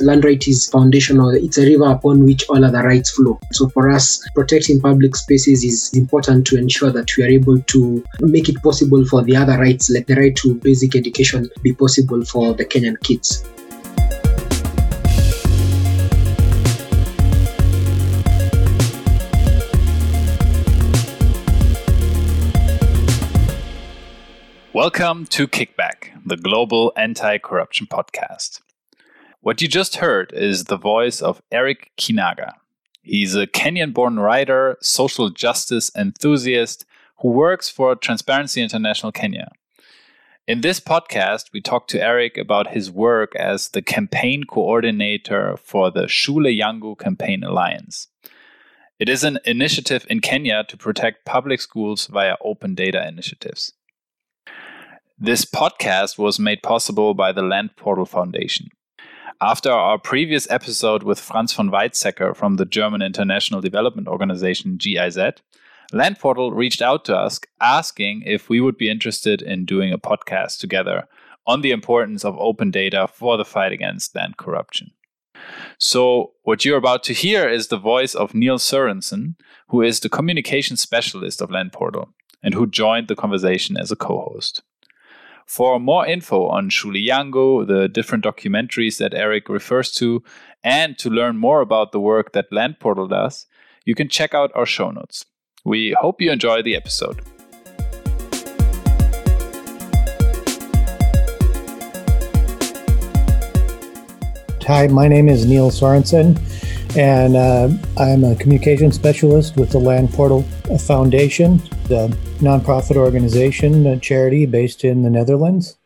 land 0.00 0.24
right 0.24 0.46
is 0.46 0.68
foundational. 0.68 1.30
It's 1.30 1.58
a 1.58 1.64
river 1.64 1.90
upon 1.90 2.24
which 2.24 2.44
all 2.48 2.64
other 2.64 2.82
rights 2.82 3.10
flow. 3.10 3.38
So 3.52 3.68
for 3.70 3.90
us, 3.90 4.22
protecting 4.34 4.80
public 4.80 5.16
spaces 5.16 5.64
is 5.64 5.90
important 5.94 6.46
to 6.48 6.58
ensure 6.58 6.90
that 6.90 7.16
we 7.16 7.24
are 7.24 7.28
able 7.28 7.60
to 7.60 8.04
make 8.20 8.48
it 8.48 8.62
possible 8.62 9.04
for 9.06 9.22
the 9.22 9.36
other 9.36 9.58
rights, 9.58 9.90
like 9.90 10.06
the 10.06 10.16
right 10.16 10.36
to 10.36 10.54
basic 10.56 10.96
education, 10.96 11.48
be 11.62 11.72
possible 11.72 12.24
for 12.24 12.54
the 12.54 12.64
Kenyan 12.64 13.00
kids. 13.02 13.44
Welcome 24.74 25.24
to 25.26 25.48
Kickback, 25.48 26.10
the 26.26 26.36
global 26.36 26.92
anti 26.96 27.38
corruption 27.38 27.86
podcast. 27.86 28.60
What 29.46 29.62
you 29.62 29.68
just 29.68 29.98
heard 29.98 30.32
is 30.32 30.64
the 30.64 30.76
voice 30.76 31.22
of 31.22 31.40
Eric 31.52 31.92
Kinaga. 31.96 32.54
He's 33.02 33.36
a 33.36 33.46
Kenyan 33.46 33.94
born 33.94 34.18
writer, 34.18 34.76
social 34.80 35.30
justice 35.30 35.88
enthusiast 35.96 36.84
who 37.20 37.28
works 37.28 37.68
for 37.68 37.94
Transparency 37.94 38.60
International 38.60 39.12
Kenya. 39.12 39.52
In 40.48 40.62
this 40.62 40.80
podcast, 40.80 41.52
we 41.52 41.60
talk 41.60 41.86
to 41.86 42.02
Eric 42.02 42.36
about 42.36 42.72
his 42.72 42.90
work 42.90 43.36
as 43.36 43.68
the 43.68 43.82
campaign 43.82 44.42
coordinator 44.42 45.56
for 45.56 45.92
the 45.92 46.08
Shule 46.08 46.52
Yangu 46.52 46.98
Campaign 46.98 47.44
Alliance. 47.44 48.08
It 48.98 49.08
is 49.08 49.22
an 49.22 49.38
initiative 49.44 50.08
in 50.10 50.18
Kenya 50.18 50.64
to 50.64 50.76
protect 50.76 51.24
public 51.24 51.60
schools 51.60 52.08
via 52.08 52.34
open 52.40 52.74
data 52.74 53.06
initiatives. 53.06 53.74
This 55.16 55.44
podcast 55.44 56.18
was 56.18 56.40
made 56.40 56.64
possible 56.64 57.14
by 57.14 57.30
the 57.30 57.42
Land 57.42 57.76
Portal 57.76 58.06
Foundation. 58.06 58.70
After 59.40 59.70
our 59.70 59.98
previous 59.98 60.50
episode 60.50 61.02
with 61.02 61.20
Franz 61.20 61.52
von 61.52 61.70
Weizsäcker 61.70 62.34
from 62.34 62.56
the 62.56 62.64
German 62.64 63.02
International 63.02 63.60
Development 63.60 64.08
Organization 64.08 64.78
GIZ, 64.78 65.18
Landportal 65.92 66.54
reached 66.54 66.80
out 66.80 67.04
to 67.04 67.14
us 67.14 67.38
asking 67.60 68.22
if 68.24 68.48
we 68.48 68.62
would 68.62 68.78
be 68.78 68.88
interested 68.88 69.42
in 69.42 69.66
doing 69.66 69.92
a 69.92 69.98
podcast 69.98 70.58
together 70.58 71.06
on 71.46 71.60
the 71.60 71.70
importance 71.70 72.24
of 72.24 72.34
open 72.38 72.70
data 72.70 73.06
for 73.12 73.36
the 73.36 73.44
fight 73.44 73.72
against 73.72 74.14
land 74.14 74.38
corruption. 74.38 74.92
So, 75.76 76.32
what 76.44 76.64
you're 76.64 76.78
about 76.78 77.04
to 77.04 77.12
hear 77.12 77.46
is 77.46 77.68
the 77.68 77.76
voice 77.76 78.14
of 78.14 78.34
Neil 78.34 78.56
Sorensen, 78.56 79.34
who 79.68 79.82
is 79.82 80.00
the 80.00 80.08
communication 80.08 80.78
specialist 80.78 81.42
of 81.42 81.50
Landportal 81.50 82.08
and 82.42 82.54
who 82.54 82.66
joined 82.66 83.08
the 83.08 83.14
conversation 83.14 83.76
as 83.76 83.92
a 83.92 83.96
co 83.96 84.30
host. 84.32 84.62
For 85.46 85.78
more 85.78 86.04
info 86.04 86.48
on 86.48 86.70
Shule 86.70 87.00
Yangu, 87.00 87.64
the 87.64 87.88
different 87.88 88.24
documentaries 88.24 88.98
that 88.98 89.14
Eric 89.14 89.48
refers 89.48 89.92
to, 89.92 90.24
and 90.64 90.98
to 90.98 91.08
learn 91.08 91.36
more 91.36 91.60
about 91.60 91.92
the 91.92 92.00
work 92.00 92.32
that 92.32 92.52
Land 92.52 92.80
Portal 92.80 93.06
does, 93.06 93.46
you 93.84 93.94
can 93.94 94.08
check 94.08 94.34
out 94.34 94.50
our 94.56 94.66
show 94.66 94.90
notes. 94.90 95.24
We 95.64 95.96
hope 96.00 96.20
you 96.20 96.32
enjoy 96.32 96.62
the 96.62 96.74
episode. 96.74 97.20
Hi, 104.66 104.88
my 104.88 105.06
name 105.06 105.28
is 105.28 105.46
Neil 105.46 105.70
Sorensen, 105.70 106.40
and 106.96 107.36
uh, 107.36 107.68
I'm 107.96 108.24
a 108.24 108.34
communication 108.34 108.90
specialist 108.90 109.56
with 109.56 109.70
the 109.70 109.78
Land 109.78 110.10
Portal 110.10 110.42
Foundation 110.86 111.62
the 111.88 112.08
nonprofit 112.38 112.96
organization, 112.96 113.86
a 113.86 113.98
charity 113.98 114.44
based 114.44 114.84
in 114.84 115.02
the 115.02 115.10
Netherlands. 115.10 115.76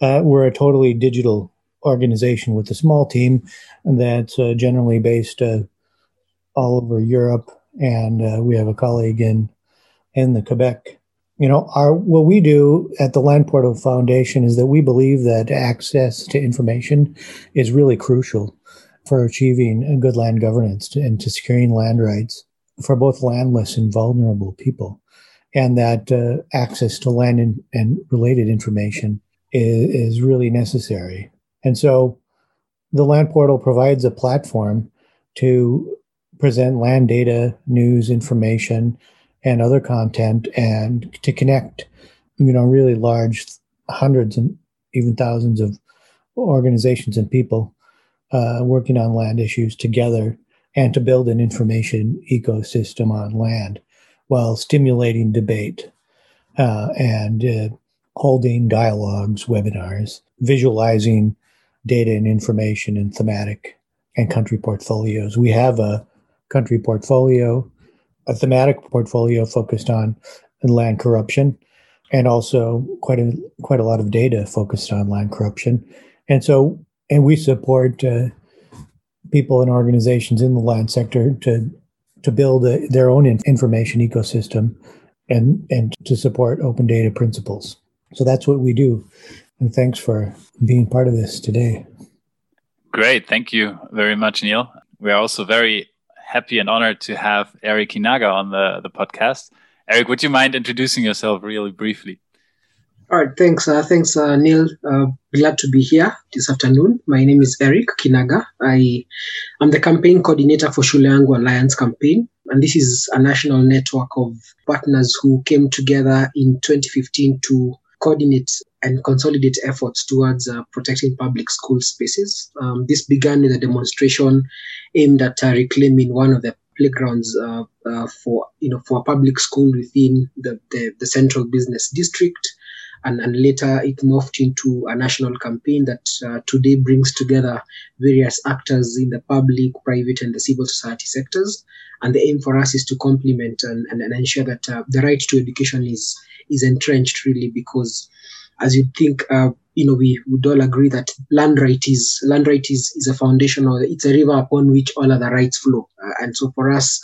Uh, 0.00 0.20
we're 0.24 0.46
a 0.46 0.52
totally 0.52 0.92
digital 0.92 1.52
organization 1.84 2.54
with 2.54 2.70
a 2.70 2.74
small 2.74 3.06
team 3.06 3.46
that's 3.84 4.38
uh, 4.38 4.54
generally 4.56 4.98
based 4.98 5.40
uh, 5.40 5.60
all 6.54 6.76
over 6.76 6.98
Europe, 6.98 7.48
and 7.80 8.22
uh, 8.22 8.42
we 8.42 8.56
have 8.56 8.66
a 8.66 8.74
colleague 8.74 9.20
in 9.20 9.48
in 10.14 10.32
the 10.32 10.42
Quebec. 10.42 10.98
You 11.38 11.48
know, 11.48 11.70
our 11.74 11.94
what 11.94 12.24
we 12.24 12.40
do 12.40 12.92
at 12.98 13.12
the 13.12 13.20
Land 13.20 13.46
Portal 13.46 13.74
Foundation 13.74 14.42
is 14.42 14.56
that 14.56 14.66
we 14.66 14.80
believe 14.80 15.22
that 15.22 15.50
access 15.50 16.24
to 16.26 16.38
information 16.38 17.14
is 17.54 17.70
really 17.70 17.96
crucial 17.96 18.56
for 19.06 19.24
achieving 19.24 20.00
good 20.00 20.16
land 20.16 20.40
governance 20.40 20.96
and 20.96 21.20
to 21.20 21.30
securing 21.30 21.72
land 21.72 22.02
rights 22.02 22.44
for 22.82 22.96
both 22.96 23.22
landless 23.22 23.76
and 23.76 23.92
vulnerable 23.92 24.52
people 24.58 25.00
and 25.56 25.78
that 25.78 26.12
uh, 26.12 26.42
access 26.52 26.98
to 26.98 27.10
land 27.10 27.40
and, 27.40 27.64
and 27.72 27.98
related 28.10 28.46
information 28.46 29.22
is, 29.52 30.16
is, 30.16 30.20
really 30.20 30.50
necessary. 30.50 31.30
And 31.64 31.78
so 31.78 32.18
the 32.92 33.04
land 33.04 33.30
portal 33.30 33.58
provides 33.58 34.04
a 34.04 34.10
platform 34.10 34.92
to 35.36 35.96
present 36.38 36.76
land 36.76 37.08
data, 37.08 37.56
news, 37.66 38.10
information, 38.10 38.98
and 39.42 39.62
other 39.62 39.80
content 39.80 40.46
and 40.56 41.10
to 41.22 41.32
connect, 41.32 41.86
you 42.36 42.52
know, 42.52 42.64
really 42.64 42.94
large 42.94 43.46
hundreds 43.88 44.36
and 44.36 44.58
even 44.92 45.16
thousands 45.16 45.60
of 45.60 45.78
organizations 46.36 47.16
and 47.16 47.30
people 47.30 47.74
uh, 48.30 48.60
working 48.62 48.98
on 48.98 49.14
land 49.14 49.40
issues 49.40 49.74
together 49.74 50.36
and 50.74 50.92
to 50.92 51.00
build 51.00 51.28
an 51.28 51.40
information 51.40 52.22
ecosystem 52.30 53.10
on 53.10 53.30
land 53.30 53.80
while 54.28 54.56
stimulating 54.56 55.32
debate 55.32 55.90
uh, 56.58 56.88
and 56.98 57.44
uh, 57.44 57.68
holding 58.16 58.68
dialogues, 58.68 59.44
webinars, 59.44 60.20
visualizing 60.40 61.36
data 61.84 62.10
and 62.10 62.26
information 62.26 62.96
in 62.96 63.10
thematic 63.10 63.78
and 64.16 64.30
country 64.30 64.58
portfolios. 64.58 65.36
We 65.36 65.50
have 65.50 65.78
a 65.78 66.04
country 66.48 66.78
portfolio, 66.78 67.70
a 68.26 68.34
thematic 68.34 68.82
portfolio 68.90 69.44
focused 69.44 69.90
on 69.90 70.16
land 70.62 70.98
corruption, 70.98 71.56
and 72.12 72.26
also 72.26 72.86
quite 73.02 73.18
a 73.18 73.32
quite 73.62 73.80
a 73.80 73.84
lot 73.84 74.00
of 74.00 74.10
data 74.10 74.46
focused 74.46 74.92
on 74.92 75.08
land 75.08 75.32
corruption. 75.32 75.84
And 76.28 76.42
so, 76.42 76.78
and 77.10 77.24
we 77.24 77.36
support 77.36 78.02
uh, 78.02 78.28
people 79.30 79.62
and 79.62 79.70
organizations 79.70 80.42
in 80.42 80.54
the 80.54 80.60
land 80.60 80.90
sector 80.90 81.34
to 81.42 81.70
to 82.26 82.32
build 82.32 82.66
a, 82.66 82.88
their 82.88 83.08
own 83.08 83.24
information 83.46 84.00
ecosystem 84.00 84.74
and 85.28 85.64
and 85.70 85.94
to 86.04 86.16
support 86.16 86.60
open 86.60 86.84
data 86.84 87.08
principles. 87.08 87.76
So 88.14 88.24
that's 88.24 88.48
what 88.48 88.58
we 88.58 88.72
do. 88.72 89.08
And 89.60 89.72
thanks 89.72 90.00
for 90.00 90.34
being 90.64 90.88
part 90.88 91.06
of 91.06 91.14
this 91.14 91.38
today. 91.38 91.86
Great. 92.90 93.28
Thank 93.28 93.52
you 93.52 93.78
very 93.92 94.16
much, 94.16 94.42
Neil. 94.42 94.72
We 94.98 95.12
are 95.12 95.20
also 95.20 95.44
very 95.44 95.88
happy 96.26 96.58
and 96.58 96.68
honored 96.68 97.00
to 97.02 97.14
have 97.14 97.54
Eric 97.62 97.90
Kinaga 97.90 98.32
on 98.32 98.50
the, 98.50 98.80
the 98.82 98.90
podcast. 98.90 99.50
Eric, 99.88 100.08
would 100.08 100.24
you 100.24 100.30
mind 100.30 100.56
introducing 100.56 101.04
yourself 101.04 101.44
really 101.44 101.70
briefly? 101.70 102.18
All 103.08 103.18
right, 103.18 103.36
thanks. 103.38 103.68
Uh, 103.68 103.84
thanks, 103.84 104.16
uh, 104.16 104.34
Neil. 104.34 104.66
Uh, 104.82 105.06
glad 105.32 105.58
to 105.58 105.68
be 105.68 105.80
here 105.80 106.12
this 106.32 106.50
afternoon. 106.50 106.98
My 107.06 107.24
name 107.24 107.40
is 107.40 107.56
Eric 107.60 107.86
Kinaga. 108.00 108.44
I 108.60 109.04
am 109.62 109.70
the 109.70 109.78
campaign 109.78 110.24
coordinator 110.24 110.72
for 110.72 110.82
Shule 110.82 111.06
Yangu 111.06 111.36
Alliance 111.36 111.76
campaign. 111.76 112.28
And 112.48 112.60
this 112.60 112.74
is 112.74 113.08
a 113.12 113.20
national 113.20 113.58
network 113.58 114.08
of 114.16 114.32
partners 114.66 115.16
who 115.22 115.40
came 115.44 115.70
together 115.70 116.32
in 116.34 116.58
2015 116.64 117.38
to 117.42 117.74
coordinate 118.00 118.50
and 118.82 119.04
consolidate 119.04 119.56
efforts 119.64 120.04
towards 120.04 120.48
uh, 120.48 120.64
protecting 120.72 121.14
public 121.16 121.48
school 121.48 121.80
spaces. 121.80 122.50
Um, 122.60 122.86
this 122.88 123.04
began 123.04 123.40
with 123.42 123.52
a 123.52 123.58
demonstration 123.58 124.42
aimed 124.96 125.22
at 125.22 125.44
uh, 125.44 125.52
reclaiming 125.52 126.12
one 126.12 126.32
of 126.32 126.42
the 126.42 126.56
playgrounds 126.76 127.34
uh, 127.40 127.62
uh 127.86 128.06
for 128.22 128.46
you 128.60 128.68
know 128.68 128.82
for 128.86 128.98
a 128.98 129.02
public 129.02 129.38
school 129.38 129.72
within 129.72 130.28
the, 130.36 130.60
the, 130.72 130.92
the 131.00 131.06
central 131.06 131.46
business 131.46 131.88
district 131.88 132.54
and, 133.06 133.20
and 133.20 133.40
later 133.40 133.80
it 133.84 133.98
morphed 133.98 134.40
into 134.40 134.84
a 134.88 134.96
national 134.96 135.38
campaign 135.38 135.84
that 135.84 136.08
uh, 136.26 136.40
today 136.46 136.74
brings 136.74 137.14
together 137.14 137.62
various 138.00 138.40
actors 138.44 138.98
in 139.00 139.10
the 139.10 139.20
public, 139.20 139.72
private, 139.84 140.20
and 140.22 140.34
the 140.34 140.40
civil 140.40 140.66
society 140.66 141.06
sectors. 141.06 141.64
And 142.02 142.14
the 142.14 142.20
aim 142.20 142.40
for 142.40 142.58
us 142.58 142.74
is 142.74 142.84
to 142.86 142.96
complement 142.96 143.62
and, 143.62 143.86
and, 143.90 144.02
and 144.02 144.12
ensure 144.12 144.44
that 144.44 144.68
uh, 144.68 144.82
the 144.88 145.02
right 145.02 145.20
to 145.20 145.40
education 145.40 145.86
is 145.86 146.18
is 146.50 146.62
entrenched 146.62 147.24
really 147.24 147.50
because 147.52 148.08
as 148.60 148.76
you 148.76 148.84
think 148.96 149.22
uh, 149.30 149.50
you 149.74 149.86
know 149.86 149.94
we 149.94 150.20
would 150.26 150.46
all 150.46 150.60
agree 150.60 150.88
that 150.88 151.10
land 151.30 151.60
right 151.60 151.82
is 151.88 152.20
land 152.24 152.46
right 152.46 152.66
is, 152.70 152.92
is 152.96 153.08
a 153.08 153.14
foundation 153.14 153.66
it's 153.82 154.04
a 154.04 154.12
river 154.12 154.38
upon 154.38 154.70
which 154.70 154.92
all 154.96 155.10
other 155.10 155.30
rights 155.30 155.58
flow 155.58 155.88
uh, 156.04 156.12
and 156.20 156.36
so 156.36 156.52
for 156.54 156.70
us 156.70 157.00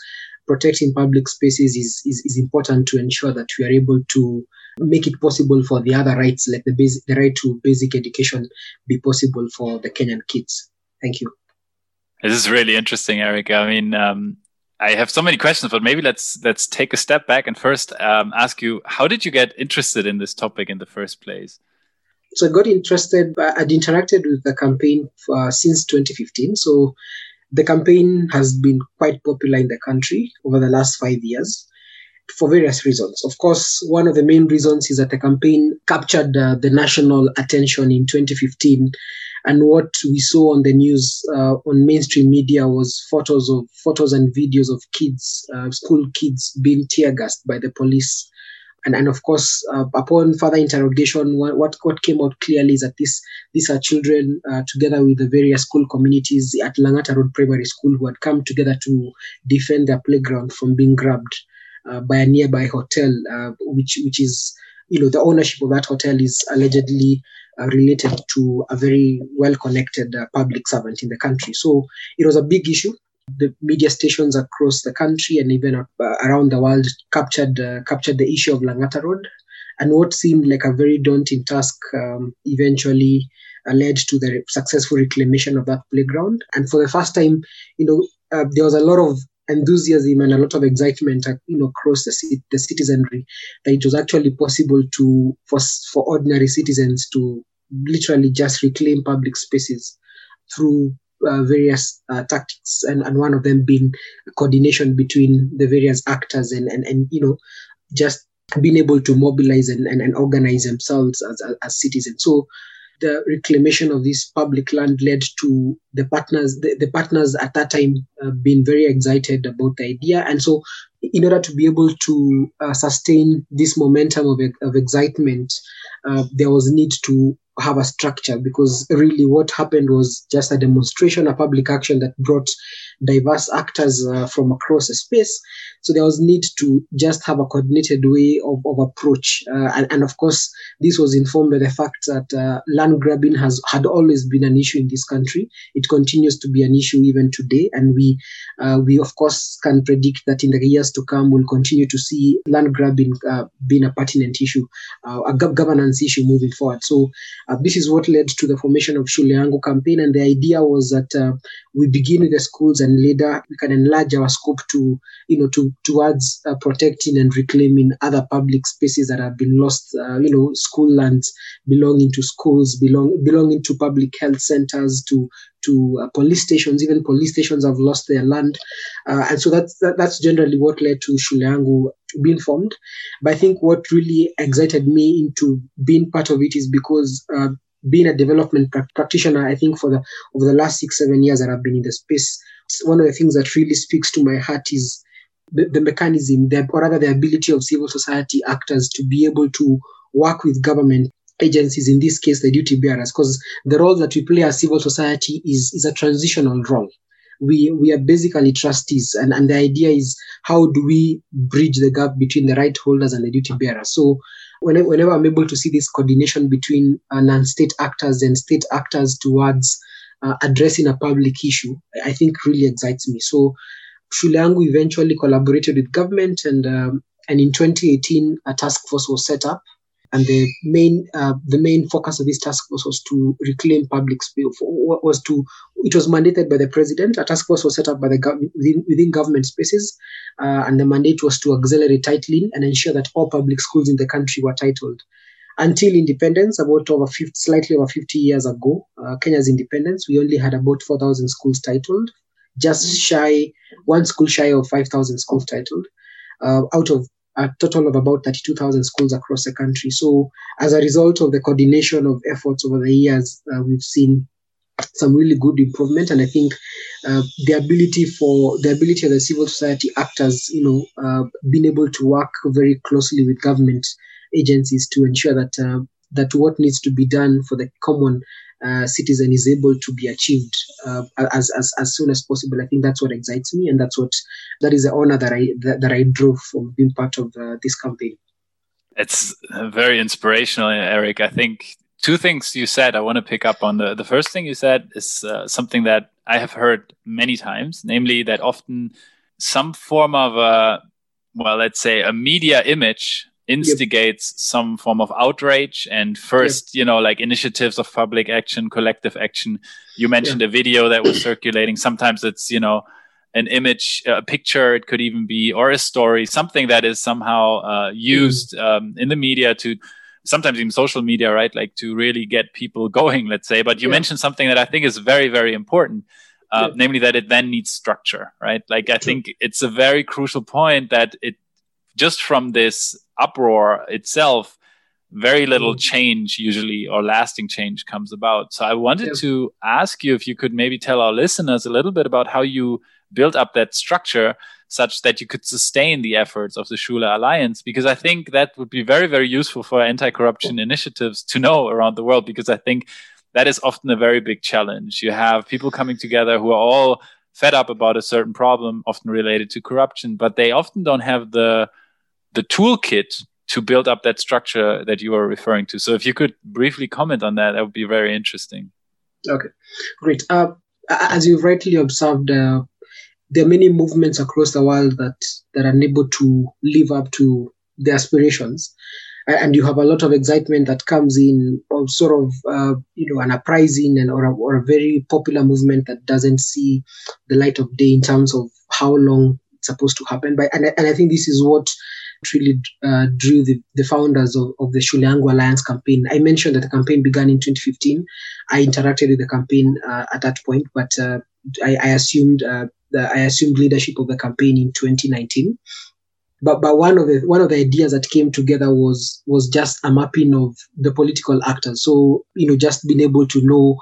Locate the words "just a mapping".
409.49-410.35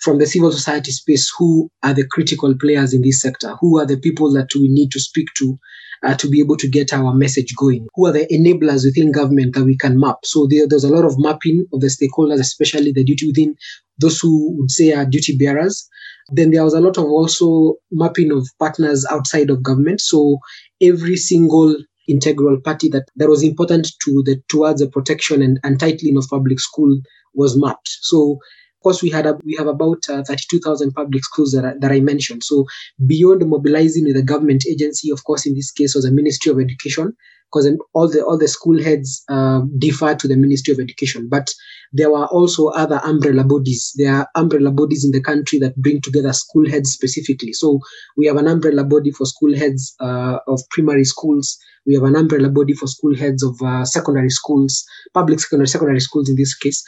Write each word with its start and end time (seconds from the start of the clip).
from 0.00 0.18
the 0.18 0.26
civil 0.26 0.52
society 0.52 0.92
space 0.92 1.32
who 1.36 1.70
are 1.82 1.94
the 1.94 2.06
critical 2.06 2.54
players 2.56 2.92
in 2.92 3.02
this 3.02 3.20
sector, 3.20 3.56
who 3.60 3.80
are 3.80 3.86
the 3.86 3.98
people 3.98 4.32
that 4.32 4.54
we 4.54 4.68
need 4.68 4.92
to 4.92 5.00
speak 5.00 5.26
to 5.38 5.58
uh, 6.04 6.14
to 6.14 6.28
be 6.28 6.40
able 6.40 6.56
to 6.58 6.68
get 6.68 6.92
our 6.92 7.14
message 7.14 7.54
going? 7.56 7.86
Who 7.94 8.06
are 8.06 8.12
the 8.12 8.26
enablers 8.26 8.84
within 8.84 9.12
government 9.12 9.54
that 9.54 9.64
we 9.64 9.76
can 9.76 9.98
map? 9.98 10.18
So 10.24 10.46
there, 10.48 10.66
there's 10.68 10.84
a 10.84 10.94
lot 10.94 11.04
of 11.04 11.14
mapping 11.18 11.66
of 11.72 11.80
the 11.80 11.86
stakeholders, 11.86 12.40
especially 12.40 12.92
the 12.92 13.04
duty 13.04 13.26
within 13.26 13.56
those 13.98 14.20
who 14.20 14.56
would 14.58 14.70
say 14.70 14.92
are 14.92 15.06
duty 15.06 15.36
bearers. 15.36 15.88
Then 16.30 16.50
there 16.50 16.64
was 16.64 16.74
a 16.74 16.80
lot 16.80 16.98
of 16.98 17.04
also 17.04 17.74
mapping 17.90 18.32
of 18.32 18.46
partners 18.58 19.06
outside 19.10 19.50
of 19.50 19.62
government. 19.62 20.00
So 20.00 20.38
every 20.80 21.16
single 21.16 21.76
integral 22.08 22.60
party 22.60 22.88
that, 22.90 23.04
that 23.16 23.28
was 23.28 23.42
important 23.42 23.88
to 24.04 24.22
the 24.24 24.42
towards 24.48 24.80
the 24.80 24.88
protection 24.88 25.42
and, 25.42 25.58
and 25.64 25.78
titling 25.78 26.18
of 26.18 26.28
public 26.28 26.60
school 26.60 27.00
was 27.34 27.58
mapped. 27.58 27.88
So 28.02 28.38
course, 28.84 29.02
we 29.02 29.10
had 29.10 29.26
a, 29.26 29.36
we 29.44 29.56
have 29.56 29.66
about 29.66 30.08
uh, 30.08 30.22
32,000 30.22 30.92
public 30.92 31.24
schools 31.24 31.50
that 31.52 31.64
I, 31.64 31.72
that 31.80 31.90
I 31.90 32.00
mentioned. 32.00 32.44
So 32.44 32.66
beyond 33.04 33.44
mobilizing 33.48 34.04
with 34.04 34.14
the 34.14 34.22
government 34.22 34.64
agency, 34.68 35.10
of 35.10 35.24
course, 35.24 35.44
in 35.46 35.54
this 35.54 35.72
case 35.72 35.96
was 35.96 36.04
the 36.04 36.12
Ministry 36.12 36.52
of 36.52 36.60
Education, 36.60 37.16
because 37.50 37.68
all 37.94 38.08
the 38.08 38.22
all 38.24 38.38
the 38.38 38.48
school 38.48 38.80
heads 38.80 39.24
uh, 39.28 39.62
defer 39.78 40.14
to 40.14 40.28
the 40.28 40.36
Ministry 40.36 40.72
of 40.72 40.78
Education. 40.78 41.28
But 41.28 41.52
there 41.94 42.10
were 42.10 42.26
also 42.26 42.68
other 42.68 43.00
umbrella 43.04 43.44
bodies. 43.44 43.92
There 43.96 44.12
are 44.12 44.28
umbrella 44.34 44.72
bodies 44.72 45.04
in 45.04 45.12
the 45.12 45.22
country 45.22 45.60
that 45.60 45.76
bring 45.76 46.00
together 46.00 46.32
school 46.32 46.68
heads 46.68 46.90
specifically. 46.90 47.52
So 47.52 47.78
we 48.16 48.26
have 48.26 48.36
an 48.36 48.48
umbrella 48.48 48.82
body 48.82 49.12
for 49.12 49.24
school 49.26 49.56
heads 49.56 49.94
uh, 50.00 50.38
of 50.48 50.60
primary 50.70 51.04
schools. 51.04 51.56
We 51.86 51.94
have 51.94 52.02
an 52.02 52.16
umbrella 52.16 52.48
body 52.48 52.72
for 52.72 52.88
school 52.88 53.14
heads 53.14 53.44
of 53.44 53.60
uh, 53.62 53.84
secondary 53.84 54.30
schools, 54.30 54.84
public 55.12 55.38
secondary 55.38 55.68
secondary 55.68 56.00
schools 56.00 56.28
in 56.28 56.34
this 56.34 56.56
case. 56.56 56.82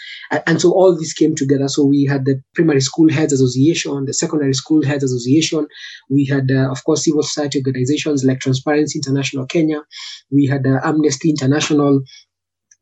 And, 0.46 0.60
so 0.60 0.72
all 0.72 0.96
this 0.96 1.12
came 1.12 1.36
together. 1.36 1.68
So 1.68 1.84
we 1.84 2.04
had 2.04 2.24
the 2.24 2.42
primary 2.54 2.80
school 2.80 3.08
heads 3.12 3.32
association, 3.32 4.06
the 4.06 4.14
secondary 4.14 4.54
school 4.54 4.84
heads 4.84 5.04
association. 5.04 5.68
We 6.10 6.24
had, 6.24 6.50
uh, 6.50 6.70
of 6.70 6.82
course, 6.82 7.04
civil 7.04 7.22
society 7.22 7.60
organizations 7.60 8.24
like 8.24 8.40
Transparency 8.40 8.98
International 8.98 9.46
Kenya. 9.46 9.82
We 10.32 10.46
had 10.46 10.66
uh, 10.66 10.80
Amnesty 10.82 11.30
International. 11.30 12.00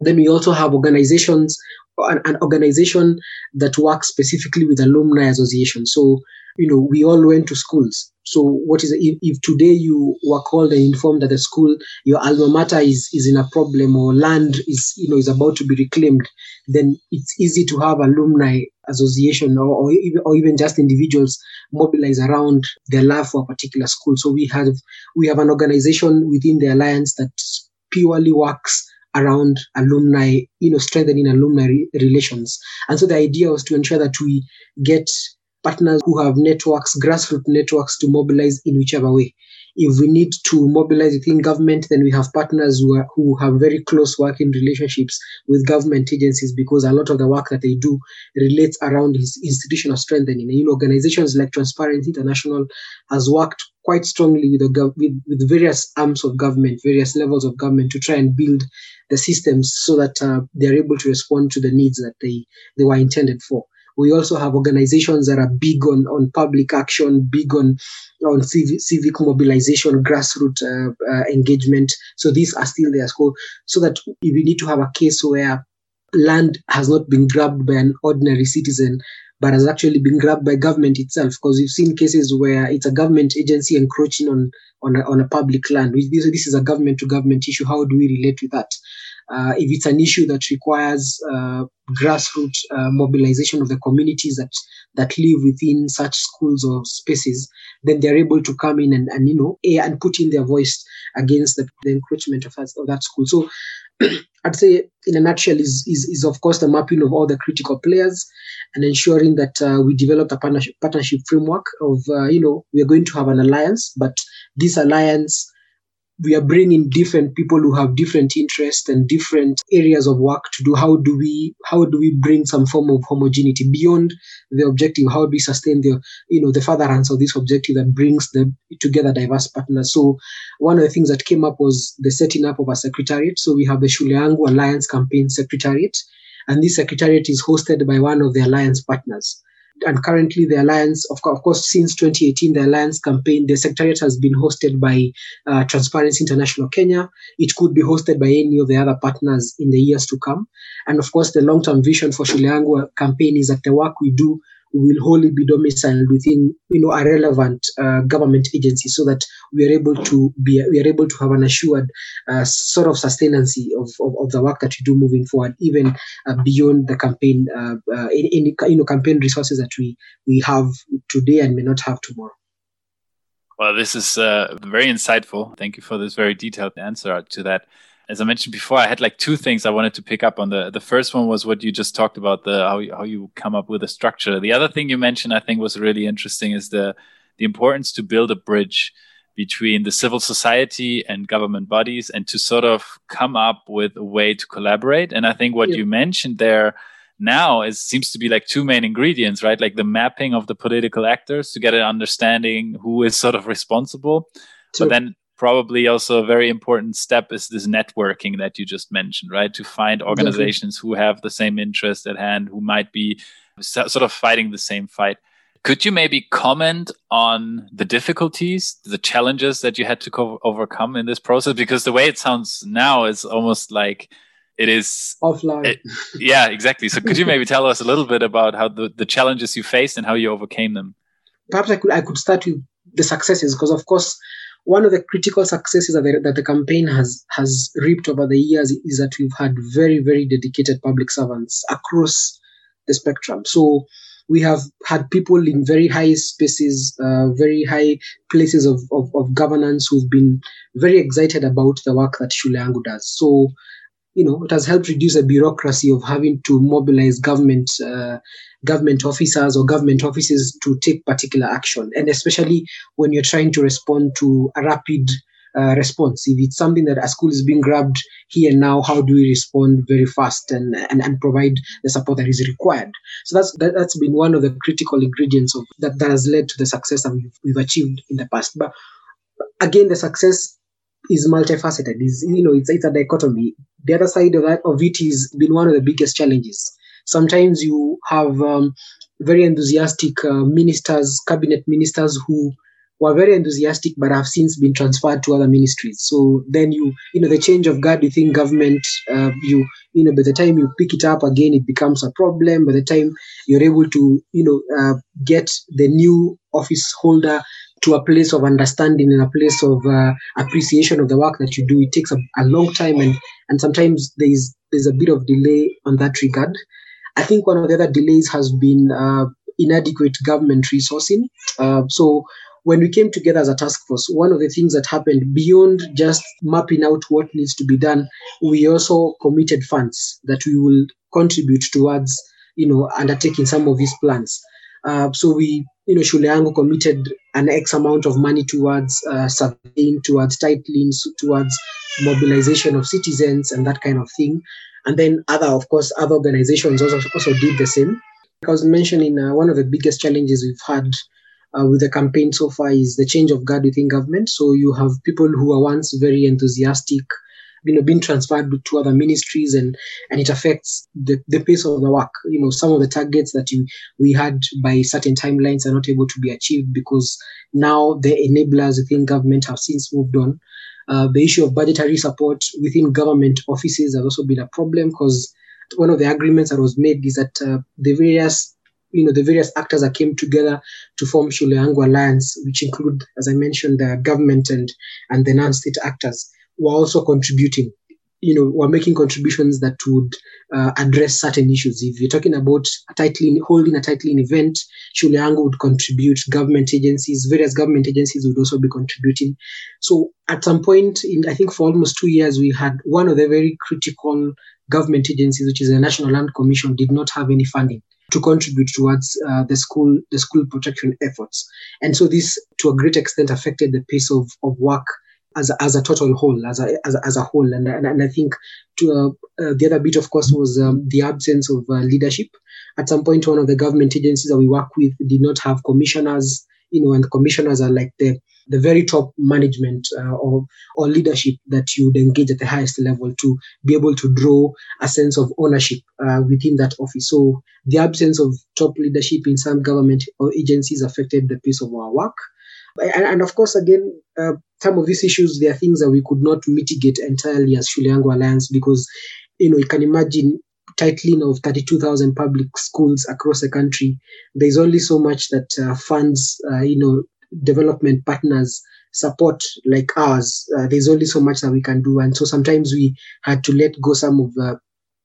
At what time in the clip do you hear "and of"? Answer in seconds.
150.87-151.11, 443.05-443.35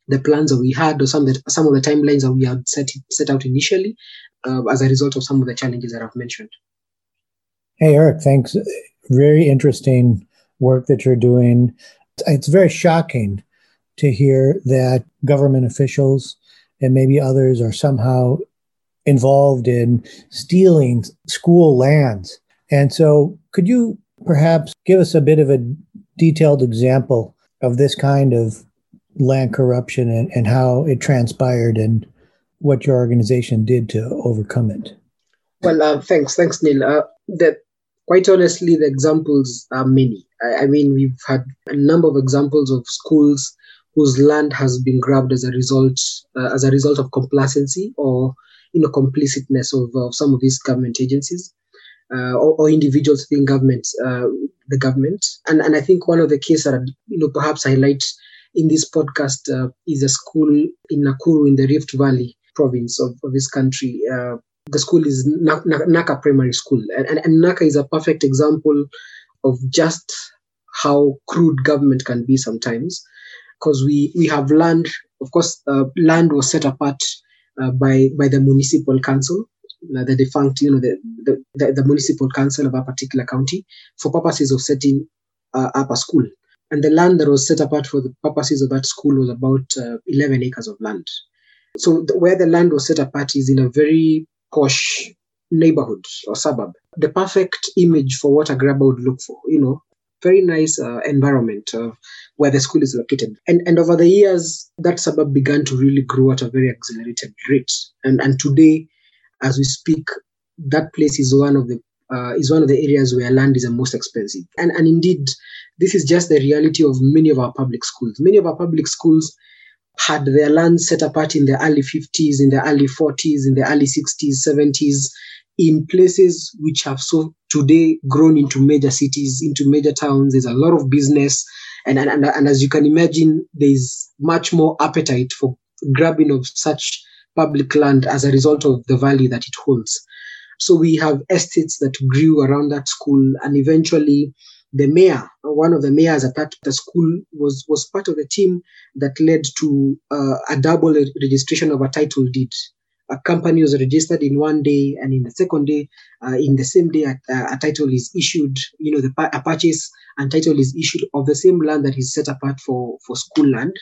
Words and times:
the 0.07 0.19
plans 0.19 0.49
that 0.49 0.59
we 0.59 0.71
had 0.71 0.99
or 0.99 1.05
some 1.05 1.27
of 1.27 1.35
the, 1.35 1.51
some 1.51 1.67
of 1.67 1.73
the 1.73 1.81
timelines 1.81 2.21
that 2.21 2.33
we 2.33 2.43
had 2.43 2.67
set, 2.67 2.89
set 3.11 3.29
out 3.29 3.45
initially 3.45 3.95
uh, 4.47 4.65
as 4.65 4.81
a 4.81 4.89
result 4.89 5.15
of 5.15 5.23
some 5.23 5.39
of 5.39 5.47
the 5.47 5.53
challenges 5.53 5.93
that 5.93 6.01
I've 6.01 6.15
mentioned. 6.15 6.49
Hey, 7.79 7.95
Eric, 7.95 8.21
thanks. 8.21 8.57
Very 9.09 9.47
interesting 9.47 10.27
work 10.59 10.87
that 10.87 11.05
you're 11.05 11.15
doing. 11.15 11.73
It's 12.27 12.49
very 12.49 12.67
shocking 12.67 13.41
to 13.97 14.11
hear 14.11 14.59
that 14.65 15.05
government 15.23 15.65
officials 15.65 16.35
and 16.81 16.93
maybe 16.93 17.21
others 17.21 17.61
are 17.61 17.71
somehow 17.71 18.37
involved 19.05 19.67
in 19.67 20.03
stealing 20.29 21.05
school 21.27 21.77
lands. 21.77 22.39
And 22.69 22.91
so, 22.93 23.39
could 23.51 23.67
you 23.67 23.97
perhaps 24.25 24.73
give 24.85 24.99
us 24.99 25.15
a 25.15 25.21
bit 25.21 25.39
of 25.39 25.49
a 25.49 25.65
detailed 26.17 26.61
example 26.61 27.33
of 27.61 27.77
this 27.77 27.95
kind 27.95 28.33
of 28.33 28.65
land 29.15 29.53
corruption 29.53 30.09
and, 30.09 30.29
and 30.35 30.47
how 30.47 30.85
it 30.85 30.99
transpired 30.99 31.77
and 31.77 32.05
what 32.59 32.85
your 32.85 32.97
organization 32.97 33.63
did 33.63 33.87
to 33.89 34.03
overcome 34.25 34.69
it? 34.69 34.97
Well, 35.61 35.81
uh, 35.81 36.01
thanks, 36.01 36.35
thanks, 36.35 36.61
Neil. 36.61 36.83
Uh, 36.83 37.01
quite 38.09 38.27
honestly, 38.27 38.75
the 38.75 38.87
examples 38.87 39.67
are 39.71 39.85
many. 39.85 40.25
I, 40.41 40.63
I, 40.63 40.65
mean, 40.65 40.95
we've 40.95 41.19
had 41.27 41.43
a 41.67 41.75
number 41.75 42.07
of 42.07 42.17
examples 42.17 42.71
of 42.71 42.83
schools 42.87 43.55
whose 43.93 44.17
land 44.17 44.51
has 44.51 44.81
been 44.81 44.99
grabbed 44.99 45.31
as 45.31 45.43
a 45.43 45.51
result 45.51 45.99
uh, 46.35 46.51
as 46.51 46.63
a 46.63 46.71
result 46.71 46.97
of 46.97 47.11
complacency 47.11 47.93
or 47.97 48.33
you 48.73 48.81
know 48.81 48.89
complicitness 48.89 49.73
of, 49.73 49.91
of 49.95 50.15
some 50.15 50.33
of 50.33 50.39
these 50.41 50.57
government 50.57 50.97
agencies 50.99 51.53
uh, 52.11 52.33
or, 52.33 52.55
or, 52.57 52.69
individuals 52.69 53.27
within 53.29 53.45
government, 53.45 53.87
uh, 54.03 54.27
the 54.69 54.77
government. 54.79 55.23
And 55.47 55.61
and 55.61 55.75
I 55.75 55.81
think 55.81 56.07
one 56.07 56.19
of 56.19 56.29
the 56.29 56.39
cases 56.39 56.63
that 56.63 56.91
you 57.07 57.19
know 57.19 57.29
perhaps 57.29 57.63
highlight 57.63 58.03
in 58.55 58.69
this 58.69 58.89
podcast 58.89 59.41
uh, 59.53 59.69
is 59.85 60.01
a 60.01 60.09
school 60.09 60.49
in 60.89 61.03
Nakuru 61.03 61.47
in 61.47 61.57
the 61.57 61.67
Rift 61.67 61.93
Valley 61.93 62.35
province 62.55 62.99
of, 62.99 63.11
of 63.23 63.33
this 63.33 63.47
country 63.47 64.01
uh, 64.11 64.37
the 64.71 64.79
school 64.79 65.05
is 65.05 65.27
Naka 65.27 66.17
Primary 66.17 66.53
School. 66.53 66.81
And, 66.95 67.05
and, 67.07 67.19
and 67.23 67.41
Naka 67.41 67.63
is 67.63 67.75
a 67.75 67.83
perfect 67.83 68.23
example 68.23 68.85
of 69.43 69.57
just 69.69 70.13
how 70.83 71.15
crude 71.27 71.63
government 71.63 72.05
can 72.05 72.25
be 72.25 72.37
sometimes. 72.37 73.03
Because 73.59 73.83
we, 73.85 74.13
we 74.15 74.27
have 74.27 74.51
land, 74.51 74.87
of 75.21 75.31
course, 75.31 75.61
uh, 75.67 75.85
land 75.97 76.31
was 76.31 76.49
set 76.49 76.65
apart 76.65 77.01
uh, 77.61 77.71
by, 77.71 78.09
by 78.17 78.29
the 78.29 78.39
municipal 78.39 78.99
council, 79.01 79.45
uh, 79.97 80.03
the 80.05 80.15
defunct, 80.15 80.61
you 80.61 80.71
know, 80.71 80.79
the, 80.79 80.97
the, 81.23 81.43
the, 81.55 81.73
the, 81.73 81.85
municipal 81.85 82.29
council 82.29 82.65
of 82.65 82.73
a 82.73 82.83
particular 82.83 83.25
county 83.25 83.65
for 83.97 84.11
purposes 84.11 84.51
of 84.51 84.61
setting 84.61 85.05
uh, 85.53 85.71
up 85.75 85.91
a 85.91 85.97
school. 85.97 86.23
And 86.71 86.83
the 86.83 86.89
land 86.89 87.19
that 87.19 87.29
was 87.29 87.47
set 87.47 87.59
apart 87.59 87.87
for 87.87 87.99
the 87.99 88.13
purposes 88.23 88.61
of 88.61 88.69
that 88.69 88.85
school 88.85 89.19
was 89.19 89.29
about 89.29 89.65
uh, 89.77 89.97
11 90.07 90.43
acres 90.43 90.67
of 90.67 90.77
land. 90.79 91.05
So 91.77 92.03
the, 92.07 92.17
where 92.17 92.37
the 92.37 92.45
land 92.45 92.71
was 92.71 92.87
set 92.87 92.99
apart 92.99 93.35
is 93.35 93.49
in 93.49 93.59
a 93.59 93.69
very 93.69 94.27
posh 94.53 95.11
neighborhood 95.51 96.03
or 96.27 96.35
suburb. 96.35 96.71
The 96.97 97.09
perfect 97.09 97.69
image 97.77 98.17
for 98.21 98.33
what 98.33 98.49
a 98.49 98.55
grabber 98.55 98.85
would 98.85 98.99
look 99.01 99.19
for, 99.21 99.37
you 99.47 99.59
know, 99.59 99.81
very 100.21 100.41
nice 100.41 100.79
uh, 100.79 100.99
environment 100.99 101.69
uh, 101.73 101.91
where 102.35 102.51
the 102.51 102.59
school 102.59 102.83
is 102.83 102.95
located. 102.97 103.37
And, 103.47 103.61
and 103.65 103.79
over 103.79 103.95
the 103.95 104.07
years, 104.07 104.69
that 104.79 104.99
suburb 104.99 105.33
began 105.33 105.63
to 105.65 105.77
really 105.77 106.01
grow 106.01 106.31
at 106.31 106.41
a 106.41 106.49
very 106.49 106.69
accelerated 106.69 107.33
rate. 107.49 107.71
And, 108.03 108.19
and 108.21 108.39
today, 108.39 108.87
as 109.41 109.57
we 109.57 109.63
speak, 109.63 110.07
that 110.57 110.93
place 110.93 111.19
is 111.19 111.33
one 111.33 111.55
of 111.55 111.67
the 111.67 111.79
uh, 112.11 112.33
is 112.35 112.51
one 112.51 112.63
of 112.63 112.67
the 112.67 112.83
areas 112.83 113.15
where 113.15 113.29
land 113.29 113.55
is 113.55 113.63
the 113.63 113.69
most 113.69 113.93
expensive. 113.93 114.41
And, 114.57 114.71
and 114.71 114.87
indeed, 114.87 115.27
this 115.77 115.93
is 115.93 116.03
just 116.03 116.27
the 116.27 116.39
reality 116.39 116.83
of 116.83 116.97
many 116.99 117.29
of 117.29 117.37
our 117.37 117.53
public 117.53 117.85
schools. 117.85 118.17
Many 118.19 118.37
of 118.37 118.47
our 118.47 118.55
public 118.55 118.87
schools 118.87 119.35
had 120.05 120.25
their 120.25 120.49
land 120.49 120.81
set 120.81 121.01
apart 121.01 121.35
in 121.35 121.45
the 121.45 121.61
early 121.61 121.81
50s, 121.81 122.39
in 122.39 122.49
the 122.49 122.61
early 122.65 122.87
40s, 122.87 123.47
in 123.47 123.55
the 123.55 123.65
early 123.67 123.85
60s, 123.85 124.47
70s, 124.47 125.09
in 125.57 125.85
places 125.87 126.55
which 126.59 126.83
have 126.83 127.01
so 127.01 127.33
today 127.49 127.99
grown 128.07 128.37
into 128.37 128.65
major 128.65 128.91
cities, 128.91 129.41
into 129.43 129.69
major 129.69 129.91
towns. 129.91 130.33
There's 130.33 130.45
a 130.45 130.53
lot 130.53 130.73
of 130.73 130.89
business. 130.89 131.45
And, 131.85 131.99
and, 131.99 132.25
and 132.25 132.47
as 132.47 132.63
you 132.63 132.69
can 132.69 132.85
imagine, 132.85 133.45
there's 133.53 134.09
much 134.19 134.53
more 134.53 134.77
appetite 134.79 135.33
for 135.33 135.57
grabbing 135.93 136.31
of 136.31 136.47
such 136.47 137.03
public 137.35 137.75
land 137.75 138.05
as 138.05 138.23
a 138.23 138.31
result 138.31 138.65
of 138.65 138.85
the 138.87 138.97
value 138.97 139.29
that 139.29 139.45
it 139.47 139.53
holds. 139.63 139.99
So 140.59 140.75
we 140.75 140.95
have 140.97 141.21
estates 141.29 141.77
that 141.79 141.95
grew 142.07 142.41
around 142.41 142.69
that 142.69 142.87
school, 142.87 143.33
and 143.41 143.55
eventually 143.55 144.33
the 144.73 144.87
mayor, 144.87 145.27
one 145.43 145.73
of 145.73 145.81
the 145.81 145.91
mayors 145.91 146.23
at 146.23 146.35
the 146.63 146.71
school, 146.71 147.21
was 147.33 147.65
was 147.67 147.89
part 147.91 148.07
of 148.07 148.15
the 148.15 148.27
team 148.29 148.61
that 148.95 149.19
led 149.19 149.41
to 149.59 149.97
uh, 150.11 150.35
a 150.49 150.57
double 150.59 150.93
registration 151.21 151.71
of 151.71 151.81
a 151.81 151.87
title 151.87 152.25
deed. 152.31 152.51
A 153.11 153.17
company 153.17 153.63
was 153.63 153.79
registered 153.79 154.21
in 154.21 154.37
one 154.37 154.61
day, 154.61 154.95
and 155.01 155.13
in 155.13 155.23
the 155.23 155.31
second 155.31 155.65
day, 155.65 155.89
uh, 156.23 156.37
in 156.37 156.55
the 156.55 156.63
same 156.63 156.89
day, 156.89 157.03
a, 157.05 157.15
a, 157.29 157.57
title 157.59 157.91
is 157.91 158.11
issued. 158.15 158.55
You 158.77 158.91
know, 158.91 159.01
the 159.01 159.11
a 159.33 159.41
purchase 159.41 159.89
and 160.19 160.31
title 160.31 160.59
is 160.59 160.75
issued 160.77 161.09
of 161.15 161.25
the 161.25 161.35
same 161.35 161.59
land 161.61 161.85
that 161.85 161.97
is 161.97 162.13
set 162.13 162.27
apart 162.27 162.59
for 162.59 162.97
for 163.07 163.15
school 163.15 163.49
land. 163.49 163.75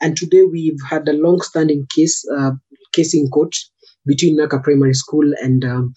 And 0.00 0.16
today 0.16 0.44
we've 0.44 0.80
had 0.88 1.08
a 1.08 1.12
long-standing 1.12 1.86
case 1.94 2.24
uh, 2.38 2.52
case 2.92 3.14
in 3.14 3.28
court 3.28 3.56
between 4.06 4.36
Naka 4.36 4.60
Primary 4.60 4.94
School 4.94 5.32
and 5.42 5.64
um, 5.64 5.94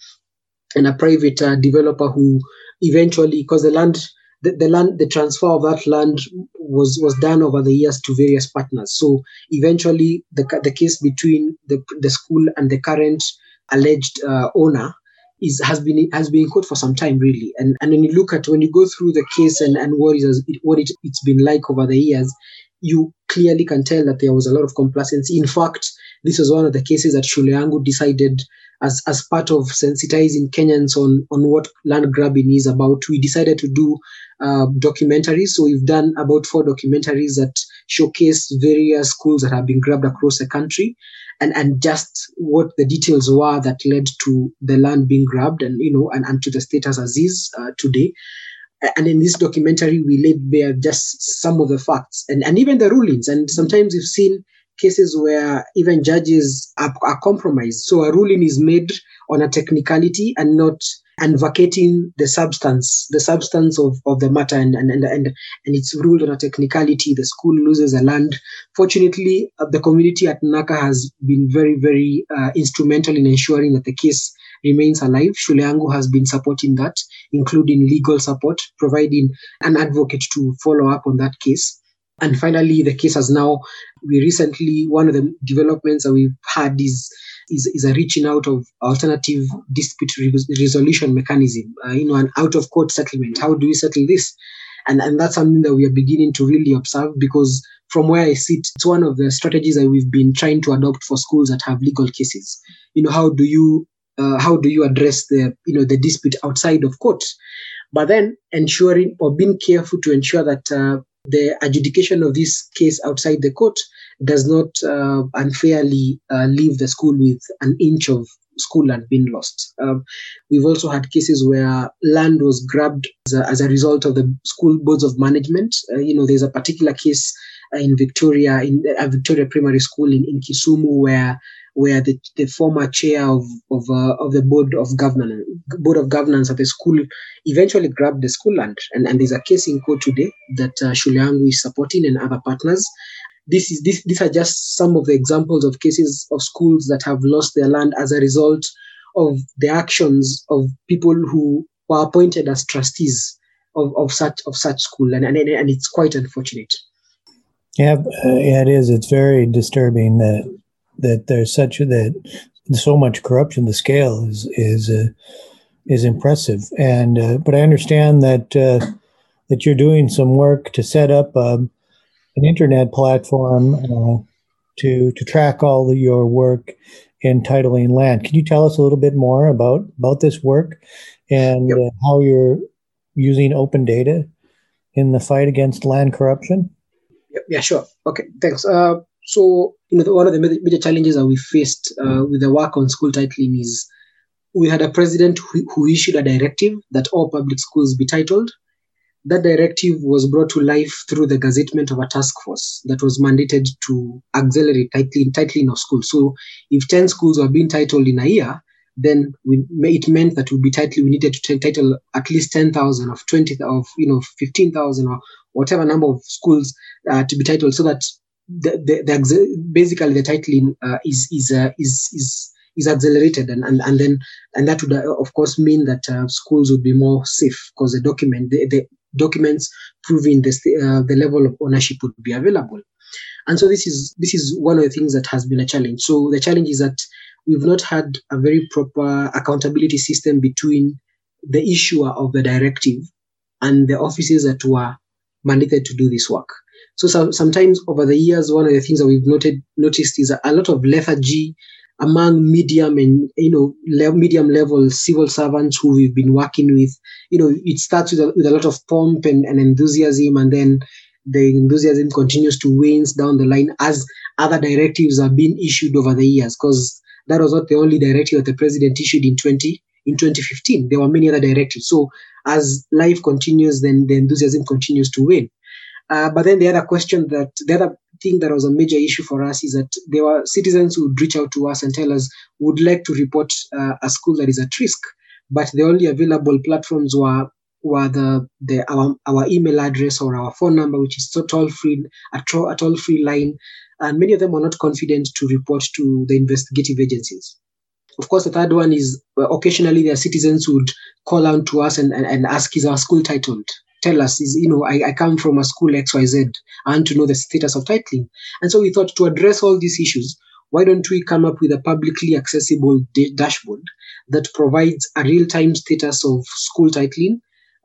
and 0.74 0.88
a 0.88 0.92
private 0.92 1.40
uh, 1.40 1.54
developer 1.54 2.08
who 2.08 2.40
eventually, 2.80 3.42
because 3.42 3.62
the 3.62 3.70
land 3.70 4.04
the, 4.44 4.54
the 4.58 4.68
land 4.68 4.98
the 4.98 5.08
transfer 5.08 5.48
of 5.48 5.62
that 5.62 5.86
land 5.86 6.20
was 6.54 6.98
was 7.02 7.16
done 7.18 7.42
over 7.42 7.62
the 7.62 7.74
years 7.74 8.00
to 8.02 8.14
various 8.14 8.46
partners. 8.46 8.92
So 8.94 9.22
eventually 9.50 10.24
the, 10.32 10.44
the 10.62 10.72
case 10.72 11.00
between 11.00 11.56
the, 11.66 11.82
the 12.00 12.10
school 12.10 12.46
and 12.56 12.70
the 12.70 12.80
current 12.80 13.24
alleged 13.72 14.22
uh, 14.22 14.50
owner 14.54 14.94
is 15.40 15.60
has 15.64 15.80
been 15.80 16.08
has 16.12 16.30
been 16.30 16.44
in 16.44 16.50
court 16.50 16.66
for 16.66 16.76
some 16.76 16.94
time 16.94 17.18
really. 17.18 17.52
And 17.56 17.76
and 17.80 17.90
when 17.90 18.04
you 18.04 18.12
look 18.12 18.32
at 18.32 18.46
when 18.46 18.62
you 18.62 18.70
go 18.70 18.86
through 18.86 19.12
the 19.12 19.26
case 19.36 19.60
and 19.60 19.76
and 19.76 19.94
what 19.96 20.16
is 20.16 20.44
what 20.62 20.78
it, 20.78 20.90
it's 21.02 21.22
been 21.24 21.38
like 21.38 21.70
over 21.70 21.86
the 21.86 21.98
years 21.98 22.32
you 22.80 23.14
clearly 23.28 23.64
can 23.64 23.82
tell 23.82 24.04
that 24.04 24.20
there 24.20 24.34
was 24.34 24.46
a 24.46 24.52
lot 24.52 24.62
of 24.62 24.74
complacency. 24.74 25.38
In 25.38 25.46
fact 25.46 25.90
this 26.24 26.38
was 26.38 26.50
one 26.50 26.66
of 26.66 26.72
the 26.72 26.82
cases 26.82 27.14
that 27.14 27.24
Shule 27.24 27.46
Yangu 27.46 27.84
decided 27.84 28.42
as, 28.82 29.02
as 29.06 29.24
part 29.30 29.50
of 29.50 29.64
sensitizing 29.66 30.50
Kenyans 30.50 30.96
on, 30.96 31.26
on 31.30 31.48
what 31.48 31.68
land 31.84 32.12
grabbing 32.12 32.52
is 32.52 32.66
about, 32.66 33.02
we 33.08 33.20
decided 33.20 33.58
to 33.58 33.68
do 33.68 33.98
uh, 34.40 34.66
documentaries. 34.78 35.48
So 35.48 35.64
we've 35.64 35.86
done 35.86 36.12
about 36.18 36.46
four 36.46 36.64
documentaries 36.64 37.36
that 37.36 37.54
showcase 37.86 38.54
various 38.60 39.10
schools 39.10 39.42
that 39.42 39.52
have 39.52 39.66
been 39.66 39.80
grabbed 39.80 40.04
across 40.04 40.38
the 40.38 40.46
country 40.46 40.96
and, 41.40 41.54
and 41.56 41.80
just 41.80 42.32
what 42.36 42.68
the 42.76 42.86
details 42.86 43.30
were 43.30 43.60
that 43.60 43.80
led 43.86 44.04
to 44.24 44.52
the 44.60 44.76
land 44.76 45.08
being 45.08 45.24
grabbed 45.24 45.62
and, 45.62 45.80
you 45.80 45.92
know, 45.92 46.10
and, 46.12 46.24
and 46.26 46.42
to 46.42 46.50
the 46.50 46.60
status 46.60 46.98
as 46.98 47.16
is 47.16 47.50
uh, 47.58 47.70
today. 47.78 48.12
And 48.96 49.06
in 49.06 49.20
this 49.20 49.38
documentary, 49.38 50.02
we 50.02 50.22
laid 50.22 50.50
bare 50.50 50.74
just 50.74 51.40
some 51.40 51.60
of 51.60 51.68
the 51.68 51.78
facts 51.78 52.24
and, 52.28 52.44
and 52.44 52.58
even 52.58 52.78
the 52.78 52.90
rulings. 52.90 53.28
And 53.28 53.50
sometimes 53.50 53.94
we've 53.94 54.02
seen 54.02 54.44
cases 54.78 55.16
where 55.20 55.64
even 55.76 56.02
judges 56.02 56.72
are, 56.78 56.92
are 57.02 57.20
compromised. 57.22 57.80
So 57.84 58.04
a 58.04 58.12
ruling 58.12 58.42
is 58.42 58.60
made 58.60 58.90
on 59.30 59.42
a 59.42 59.48
technicality 59.48 60.34
and 60.36 60.56
not 60.56 60.80
advocating 61.20 62.12
the 62.18 62.26
substance, 62.26 63.06
the 63.10 63.20
substance 63.20 63.78
of, 63.78 63.96
of 64.06 64.18
the 64.20 64.30
matter, 64.30 64.56
and, 64.56 64.74
and, 64.74 64.90
and, 64.90 65.04
and, 65.04 65.26
and 65.26 65.76
it's 65.76 65.94
ruled 65.94 66.22
on 66.22 66.30
a 66.30 66.36
technicality. 66.36 67.14
The 67.14 67.24
school 67.24 67.54
loses 67.54 67.94
a 67.94 68.02
land. 68.02 68.36
Fortunately, 68.76 69.50
uh, 69.60 69.66
the 69.70 69.80
community 69.80 70.26
at 70.26 70.38
Naka 70.42 70.76
has 70.76 71.12
been 71.24 71.48
very, 71.50 71.76
very 71.78 72.26
uh, 72.36 72.50
instrumental 72.56 73.16
in 73.16 73.26
ensuring 73.26 73.74
that 73.74 73.84
the 73.84 73.94
case 73.94 74.34
remains 74.64 75.02
alive. 75.02 75.36
Shule 75.36 75.60
Yangu 75.60 75.92
has 75.92 76.08
been 76.08 76.26
supporting 76.26 76.74
that, 76.76 76.96
including 77.32 77.86
legal 77.86 78.18
support, 78.18 78.60
providing 78.78 79.30
an 79.62 79.76
advocate 79.76 80.24
to 80.34 80.54
follow 80.64 80.88
up 80.90 81.02
on 81.06 81.18
that 81.18 81.38
case. 81.40 81.80
And 82.20 82.38
finally, 82.38 82.82
the 82.82 82.94
case 82.94 83.14
has 83.14 83.30
now, 83.30 83.60
we 84.06 84.20
recently, 84.20 84.86
one 84.88 85.08
of 85.08 85.14
the 85.14 85.34
developments 85.44 86.04
that 86.04 86.12
we've 86.12 86.34
had 86.46 86.80
is 86.80 87.10
is, 87.50 87.66
is 87.74 87.84
a 87.84 87.92
reaching 87.92 88.26
out 88.26 88.46
of 88.46 88.66
alternative 88.82 89.44
dispute 89.72 90.12
resolution 90.58 91.14
mechanism, 91.14 91.74
uh, 91.86 91.90
you 91.90 92.06
know, 92.06 92.14
an 92.14 92.30
out 92.38 92.54
of 92.54 92.70
court 92.70 92.90
settlement. 92.90 93.38
How 93.38 93.54
do 93.54 93.66
we 93.66 93.74
settle 93.74 94.06
this? 94.06 94.34
And, 94.86 95.00
and 95.00 95.18
that's 95.18 95.34
something 95.34 95.62
that 95.62 95.74
we 95.74 95.84
are 95.86 95.90
beginning 95.90 96.32
to 96.34 96.46
really 96.46 96.72
observe 96.72 97.12
because 97.18 97.66
from 97.88 98.08
where 98.08 98.24
I 98.24 98.34
sit, 98.34 98.66
it's 98.74 98.86
one 98.86 99.02
of 99.02 99.16
the 99.16 99.30
strategies 99.30 99.76
that 99.76 99.88
we've 99.88 100.10
been 100.10 100.32
trying 100.34 100.62
to 100.62 100.72
adopt 100.72 101.04
for 101.04 101.16
schools 101.16 101.48
that 101.48 101.62
have 101.62 101.80
legal 101.80 102.08
cases. 102.08 102.60
You 102.94 103.02
know, 103.02 103.10
how 103.10 103.30
do 103.30 103.44
you 103.44 103.86
uh, 104.16 104.38
how 104.38 104.56
do 104.56 104.68
you 104.68 104.84
address 104.84 105.26
the 105.26 105.54
you 105.66 105.74
know 105.74 105.84
the 105.84 105.98
dispute 105.98 106.36
outside 106.44 106.84
of 106.84 106.98
court? 106.98 107.22
But 107.92 108.08
then 108.08 108.36
ensuring 108.52 109.16
or 109.20 109.34
being 109.34 109.58
careful 109.64 110.00
to 110.02 110.12
ensure 110.12 110.44
that 110.44 110.70
uh, 110.72 111.02
the 111.24 111.56
adjudication 111.62 112.22
of 112.22 112.34
this 112.34 112.68
case 112.76 113.00
outside 113.04 113.38
the 113.40 113.52
court 113.52 113.78
does 114.24 114.46
not 114.46 114.68
uh, 114.84 115.22
unfairly 115.34 116.20
uh, 116.30 116.46
leave 116.46 116.78
the 116.78 116.88
school 116.88 117.16
with 117.18 117.40
an 117.60 117.76
inch 117.80 118.08
of 118.08 118.26
school 118.58 118.86
land 118.86 119.04
being 119.10 119.26
lost. 119.32 119.74
Um, 119.82 120.04
we've 120.50 120.64
also 120.64 120.88
had 120.88 121.10
cases 121.10 121.44
where 121.46 121.90
land 122.02 122.40
was 122.40 122.64
grabbed 122.68 123.08
as 123.26 123.32
a, 123.34 123.48
as 123.48 123.60
a 123.60 123.68
result 123.68 124.04
of 124.04 124.14
the 124.14 124.32
school 124.44 124.78
boards 124.82 125.02
of 125.02 125.18
management. 125.18 125.74
Uh, 125.92 125.98
you 125.98 126.14
know, 126.14 126.26
there's 126.26 126.42
a 126.42 126.50
particular 126.50 126.94
case 126.94 127.32
uh, 127.74 127.78
in 127.78 127.96
Victoria, 127.96 128.62
in 128.62 128.82
a 128.98 129.08
Victoria 129.08 129.46
Primary 129.46 129.80
School 129.80 130.12
in, 130.12 130.24
in 130.28 130.40
Kisumu, 130.40 131.00
where 131.00 131.40
where 131.74 132.00
the, 132.00 132.18
the 132.36 132.46
former 132.46 132.88
chair 132.88 133.28
of 133.28 133.44
of, 133.70 133.84
uh, 133.90 134.14
of 134.18 134.32
the 134.32 134.42
board 134.42 134.74
of 134.74 134.96
governance 134.96 135.44
board 135.78 135.96
of 135.96 136.08
governance 136.08 136.50
at 136.50 136.56
the 136.56 136.64
school 136.64 136.98
eventually 137.44 137.88
grabbed 137.88 138.22
the 138.22 138.28
school 138.28 138.54
land, 138.56 138.76
and, 138.92 139.06
and 139.06 139.20
there's 139.20 139.32
a 139.32 139.42
case 139.42 139.68
in 139.68 139.80
court 139.80 140.00
today 140.00 140.32
that 140.56 140.72
uh, 140.82 140.92
Shule 140.94 141.14
Yangu 141.14 141.48
is 141.48 141.62
supporting 141.62 142.06
and 142.06 142.18
other 142.18 142.40
partners. 142.44 142.84
This 143.46 143.70
is 143.70 143.82
this, 143.82 144.02
these 144.04 144.22
are 144.22 144.30
just 144.30 144.76
some 144.76 144.96
of 144.96 145.04
the 145.04 145.14
examples 145.14 145.64
of 145.64 145.80
cases 145.80 146.26
of 146.32 146.40
schools 146.42 146.86
that 146.86 147.02
have 147.04 147.18
lost 147.22 147.52
their 147.54 147.68
land 147.68 147.92
as 147.98 148.10
a 148.10 148.20
result 148.20 148.64
of 149.16 149.38
the 149.58 149.68
actions 149.68 150.44
of 150.48 150.66
people 150.88 151.14
who 151.14 151.66
were 151.88 152.02
appointed 152.02 152.48
as 152.48 152.64
trustees 152.64 153.38
of, 153.76 153.92
of 153.96 154.12
such 154.12 154.40
of 154.46 154.56
such 154.56 154.80
school, 154.80 155.12
and, 155.12 155.24
and 155.24 155.36
and 155.36 155.70
it's 155.70 155.88
quite 155.88 156.14
unfortunate. 156.14 156.72
Yeah, 157.76 157.94
uh, 158.24 158.36
yeah, 158.36 158.62
it 158.62 158.68
is. 158.68 158.88
It's 158.88 159.10
very 159.10 159.46
disturbing 159.46 160.18
that 160.18 160.60
that 160.98 161.26
there's 161.26 161.54
such 161.54 161.78
that 161.78 162.14
so 162.72 162.96
much 162.96 163.22
corruption. 163.22 163.66
The 163.66 163.74
scale 163.74 164.26
is 164.28 164.46
is 164.52 164.90
uh, 164.90 165.08
is 165.86 166.04
impressive, 166.04 166.62
and 166.78 167.18
uh, 167.18 167.38
but 167.38 167.54
I 167.54 167.60
understand 167.60 168.22
that 168.22 168.56
uh, 168.56 168.84
that 169.48 169.66
you're 169.66 169.74
doing 169.74 170.08
some 170.08 170.34
work 170.34 170.72
to 170.72 170.82
set 170.82 171.10
up 171.10 171.36
um, 171.36 171.70
an 172.36 172.44
internet 172.44 172.92
platform 172.92 173.74
uh, 173.74 174.22
to 174.78 175.12
to 175.12 175.24
track 175.24 175.62
all 175.62 175.90
of 175.90 175.98
your 175.98 176.26
work 176.26 176.72
in 177.20 177.42
titling 177.42 177.90
land. 177.90 178.24
Can 178.24 178.34
you 178.34 178.44
tell 178.44 178.66
us 178.66 178.78
a 178.78 178.82
little 178.82 178.98
bit 178.98 179.14
more 179.14 179.46
about 179.46 179.86
about 179.98 180.20
this 180.20 180.42
work 180.42 180.82
and 181.30 181.68
yep. 181.68 181.78
Uh, 181.78 181.90
how 182.02 182.20
you're 182.20 182.58
using 183.14 183.52
open 183.52 183.84
data 183.84 184.28
in 184.94 185.12
the 185.12 185.20
fight 185.20 185.48
against 185.48 185.84
land 185.84 186.12
corruption? 186.12 186.70
Yeah, 187.48 187.60
sure. 187.60 187.84
Okay, 188.06 188.24
thanks. 188.40 188.64
Uh, 188.64 189.00
so, 189.26 189.74
you 189.94 190.02
know, 190.02 190.12
one 190.12 190.26
of 190.26 190.32
the 190.32 190.60
major 190.62 190.78
challenges 190.78 191.14
that 191.14 191.24
we 191.24 191.36
faced 191.36 191.94
uh, 192.04 192.24
with 192.28 192.40
the 192.40 192.52
work 192.52 192.76
on 192.76 192.88
school 192.88 193.12
titling 193.12 193.60
is 193.60 193.88
we 194.52 194.68
had 194.68 194.82
a 194.82 194.90
president 194.90 195.38
who, 195.38 195.64
who 195.72 195.86
issued 195.86 196.16
a 196.16 196.22
directive 196.22 196.76
that 196.90 197.06
all 197.12 197.30
public 197.30 197.60
schools 197.60 197.94
be 197.94 198.04
titled. 198.04 198.50
That 199.24 199.44
directive 199.44 199.96
was 200.00 200.28
brought 200.28 200.50
to 200.50 200.60
life 200.60 200.92
through 201.08 201.28
the 201.28 201.38
gazettement 201.38 201.92
of 201.92 202.00
a 202.00 202.08
task 202.08 202.34
force 202.44 202.82
that 202.86 203.02
was 203.02 203.20
mandated 203.20 203.68
to 203.86 204.20
accelerate 204.34 204.90
titling, 204.92 205.30
titling 205.30 205.70
of 205.70 205.78
schools. 205.78 206.10
So, 206.10 206.34
if 206.72 206.88
10 206.88 207.06
schools 207.06 207.38
were 207.38 207.48
being 207.48 207.68
titled 207.68 208.08
in 208.08 208.18
a 208.18 208.26
year, 208.26 208.64
then 208.96 209.32
we, 209.46 209.64
it 209.82 210.08
meant 210.08 210.34
that 210.34 210.50
we 210.50 210.58
be 210.58 210.72
title, 210.72 211.04
we 211.04 211.10
needed 211.10 211.34
to 211.34 211.58
title 211.58 211.98
at 212.16 212.30
least 212.30 212.52
10,000 212.52 213.10
of 213.10 213.24
20 213.26 213.58
of 213.62 213.86
you 213.96 214.08
know 214.08 214.20
15,000 214.38 215.06
or 215.06 215.20
whatever 215.52 215.84
number 215.84 216.08
of 216.08 216.20
schools 216.24 216.74
uh, 217.10 217.22
to 217.24 217.36
be 217.36 217.44
titled 217.44 217.74
so 217.74 217.84
that 217.84 218.02
the, 218.48 218.70
the, 218.70 219.02
the 219.04 219.68
basically 219.72 220.12
the 220.12 220.22
titling 220.22 220.74
uh, 220.82 220.98
is 221.04 221.28
is, 221.32 221.50
uh, 221.50 221.70
is 221.78 222.08
is 222.12 222.52
is 222.76 222.88
accelerated 222.88 223.48
and, 223.48 223.64
and 223.64 223.80
and 223.80 223.98
then 223.98 224.18
and 224.54 224.68
that 224.68 224.82
would 224.82 224.92
uh, 224.92 225.14
of 225.18 225.32
course 225.34 225.58
mean 225.58 225.84
that 225.84 226.08
uh, 226.08 226.26
schools 226.28 226.70
would 226.70 226.82
be 226.82 226.92
more 226.92 227.24
safe 227.24 227.70
because 227.74 227.92
the 227.92 228.00
document 228.00 228.50
the, 228.50 228.66
the 228.68 228.86
documents 229.16 229.70
proving 230.02 230.42
this 230.42 230.60
uh, 230.82 231.02
the 231.06 231.16
level 231.16 231.46
of 231.46 231.56
ownership 231.60 231.98
would 232.02 232.12
be 232.22 232.32
available. 232.32 232.80
And 233.46 233.58
so 233.58 233.68
this 233.68 233.86
is 233.86 234.14
this 234.18 234.34
is 234.34 234.56
one 234.58 234.78
of 234.78 234.84
the 234.84 234.90
things 234.90 235.14
that 235.14 235.26
has 235.26 235.46
been 235.46 235.60
a 235.60 235.66
challenge. 235.66 236.00
So 236.02 236.30
the 236.30 236.40
challenge 236.40 236.68
is 236.68 236.80
that 236.80 236.98
we've 237.46 237.64
not 237.64 237.80
had 237.80 238.18
a 238.30 238.38
very 238.38 238.66
proper 238.70 239.30
accountability 239.34 239.98
system 239.98 240.40
between 240.40 240.98
the 241.42 241.72
issuer 241.72 242.10
of 242.10 242.32
the 242.32 242.42
directive 242.42 243.02
and 243.60 243.86
the 243.86 243.98
offices 243.98 244.44
that 244.44 244.64
were 244.64 244.96
mandated 245.46 245.84
to 245.84 245.94
do 245.94 246.08
this 246.08 246.28
work 246.28 246.48
so, 246.96 247.08
so 247.08 247.30
sometimes 247.30 247.80
over 247.88 248.06
the 248.06 248.16
years, 248.16 248.52
one 248.52 248.66
of 248.66 248.72
the 248.72 248.80
things 248.80 249.00
that 249.00 249.06
we've 249.06 249.26
noted 249.26 249.62
noticed 249.76 250.18
is 250.18 250.34
a 250.44 250.52
lot 250.52 250.68
of 250.68 250.84
lethargy 250.84 251.54
among 252.00 252.50
medium 252.50 252.98
and 252.98 253.30
you 253.36 253.50
know 253.50 253.74
le- 253.86 254.16
medium 254.16 254.48
level 254.48 254.90
civil 254.90 255.28
servants 255.28 255.78
who 255.80 255.94
we've 255.94 256.14
been 256.14 256.32
working 256.32 256.74
with. 256.74 256.90
You 257.30 257.38
know, 257.38 257.54
it 257.64 257.78
starts 257.78 258.12
with 258.12 258.20
a, 258.20 258.32
with 258.36 258.46
a 258.46 258.50
lot 258.50 258.64
of 258.64 258.78
pomp 258.88 259.24
and, 259.24 259.44
and 259.44 259.60
enthusiasm, 259.60 260.36
and 260.36 260.52
then 260.52 260.80
the 261.26 261.56
enthusiasm 261.56 262.10
continues 262.10 262.58
to 262.60 262.68
wane 262.68 263.04
down 263.16 263.38
the 263.38 263.46
line 263.46 263.70
as 263.80 264.06
other 264.38 264.60
directives 264.60 265.18
are 265.18 265.30
being 265.30 265.58
issued 265.58 265.96
over 265.96 266.14
the 266.14 266.26
years. 266.26 266.56
Because 266.56 267.00
that 267.28 267.40
was 267.40 267.52
not 267.52 267.68
the 267.68 267.76
only 267.76 267.98
directive 267.98 268.38
that 268.38 268.50
the 268.50 268.56
president 268.56 269.00
issued 269.00 269.24
in 269.24 269.36
20 269.36 269.82
in 270.06 270.16
2015. 270.16 270.88
There 270.90 271.00
were 271.00 271.08
many 271.08 271.28
other 271.28 271.40
directives. 271.40 271.88
So 271.88 272.08
as 272.46 272.86
life 272.92 273.22
continues, 273.22 273.80
then 273.80 274.06
the 274.06 274.16
enthusiasm 274.16 274.64
continues 274.66 275.10
to 275.12 275.24
wane. 275.24 275.48
Uh, 276.10 276.30
but 276.30 276.44
then 276.44 276.58
the 276.58 276.68
other 276.68 276.82
question 276.82 277.26
that 277.28 277.50
the 277.66 277.74
other 277.74 277.96
thing 278.22 278.38
that 278.40 278.52
was 278.52 278.64
a 278.64 278.70
major 278.70 278.96
issue 278.96 279.22
for 279.22 279.42
us 279.42 279.64
is 279.64 279.72
that 279.72 279.90
there 280.08 280.24
were 280.24 280.42
citizens 280.44 280.94
who 280.94 281.08
would 281.08 281.20
reach 281.20 281.36
out 281.36 281.50
to 281.52 281.68
us 281.68 281.82
and 281.82 281.94
tell 281.94 282.12
us 282.12 282.30
would 282.60 282.80
like 282.80 283.04
to 283.04 283.14
report 283.14 283.52
uh, 283.76 283.94
a 284.02 284.10
school 284.10 284.36
that 284.36 284.48
is 284.48 284.58
at 284.58 284.78
risk, 284.78 284.98
but 285.50 285.70
the 285.72 285.82
only 285.82 286.06
available 286.06 286.58
platforms 286.64 287.14
were 287.16 287.48
were 287.82 288.08
the, 288.08 288.46
the 288.62 288.90
our, 288.90 289.14
our 289.26 289.46
email 289.48 289.78
address 289.78 290.20
or 290.20 290.34
our 290.36 290.52
phone 290.54 290.74
number, 290.74 290.98
which 290.98 291.18
is 291.18 291.30
toll 291.48 291.68
free 291.68 292.04
a, 292.32 292.42
toll 292.50 292.96
free 292.96 293.22
line, 293.22 293.56
and 294.00 294.18
many 294.18 294.32
of 294.32 294.40
them 294.40 294.52
were 294.52 294.60
not 294.60 294.78
confident 294.78 295.28
to 295.36 295.46
report 295.48 295.84
to 295.94 296.24
the 296.28 296.36
investigative 296.36 296.98
agencies. 296.98 297.56
Of 298.18 298.28
course, 298.28 298.44
the 298.44 298.50
third 298.50 298.72
one 298.72 298.92
is 298.92 299.22
uh, 299.38 299.48
occasionally 299.48 300.02
their 300.02 300.16
citizens 300.16 300.68
would 300.68 300.90
call 301.26 301.46
out 301.46 301.66
to 301.66 301.82
us 301.82 301.98
and, 301.98 302.12
and, 302.12 302.26
and 302.26 302.46
ask, 302.46 302.76
is 302.76 302.86
our 302.86 302.96
school 302.96 303.22
titled? 303.22 303.68
Tell 304.04 304.22
us 304.22 304.40
is, 304.40 304.54
you 304.60 304.68
know, 304.68 304.84
I, 304.84 305.08
I 305.08 305.12
come 305.12 305.36
from 305.36 305.58
a 305.58 305.64
school 305.64 305.92
XYZ. 305.92 306.52
Want 306.86 307.06
to 307.08 307.16
know 307.16 307.26
the 307.26 307.34
status 307.34 307.74
of 307.74 307.84
titling. 307.84 308.28
And 308.60 308.70
so 308.70 308.80
we 308.80 308.92
thought 308.92 309.16
to 309.16 309.24
address 309.24 309.62
all 309.62 309.78
these 309.78 309.98
issues, 309.98 310.36
why 310.70 310.84
don't 310.84 311.08
we 311.10 311.22
come 311.22 311.44
up 311.44 311.56
with 311.60 311.72
a 311.72 311.80
publicly 311.80 312.36
accessible 312.36 313.00
dashboard 313.36 313.82
that 314.28 314.52
provides 314.54 315.08
a 315.16 315.22
real-time 315.22 315.74
status 315.74 316.24
of 316.24 316.44
school 316.46 316.90
titling 316.90 317.38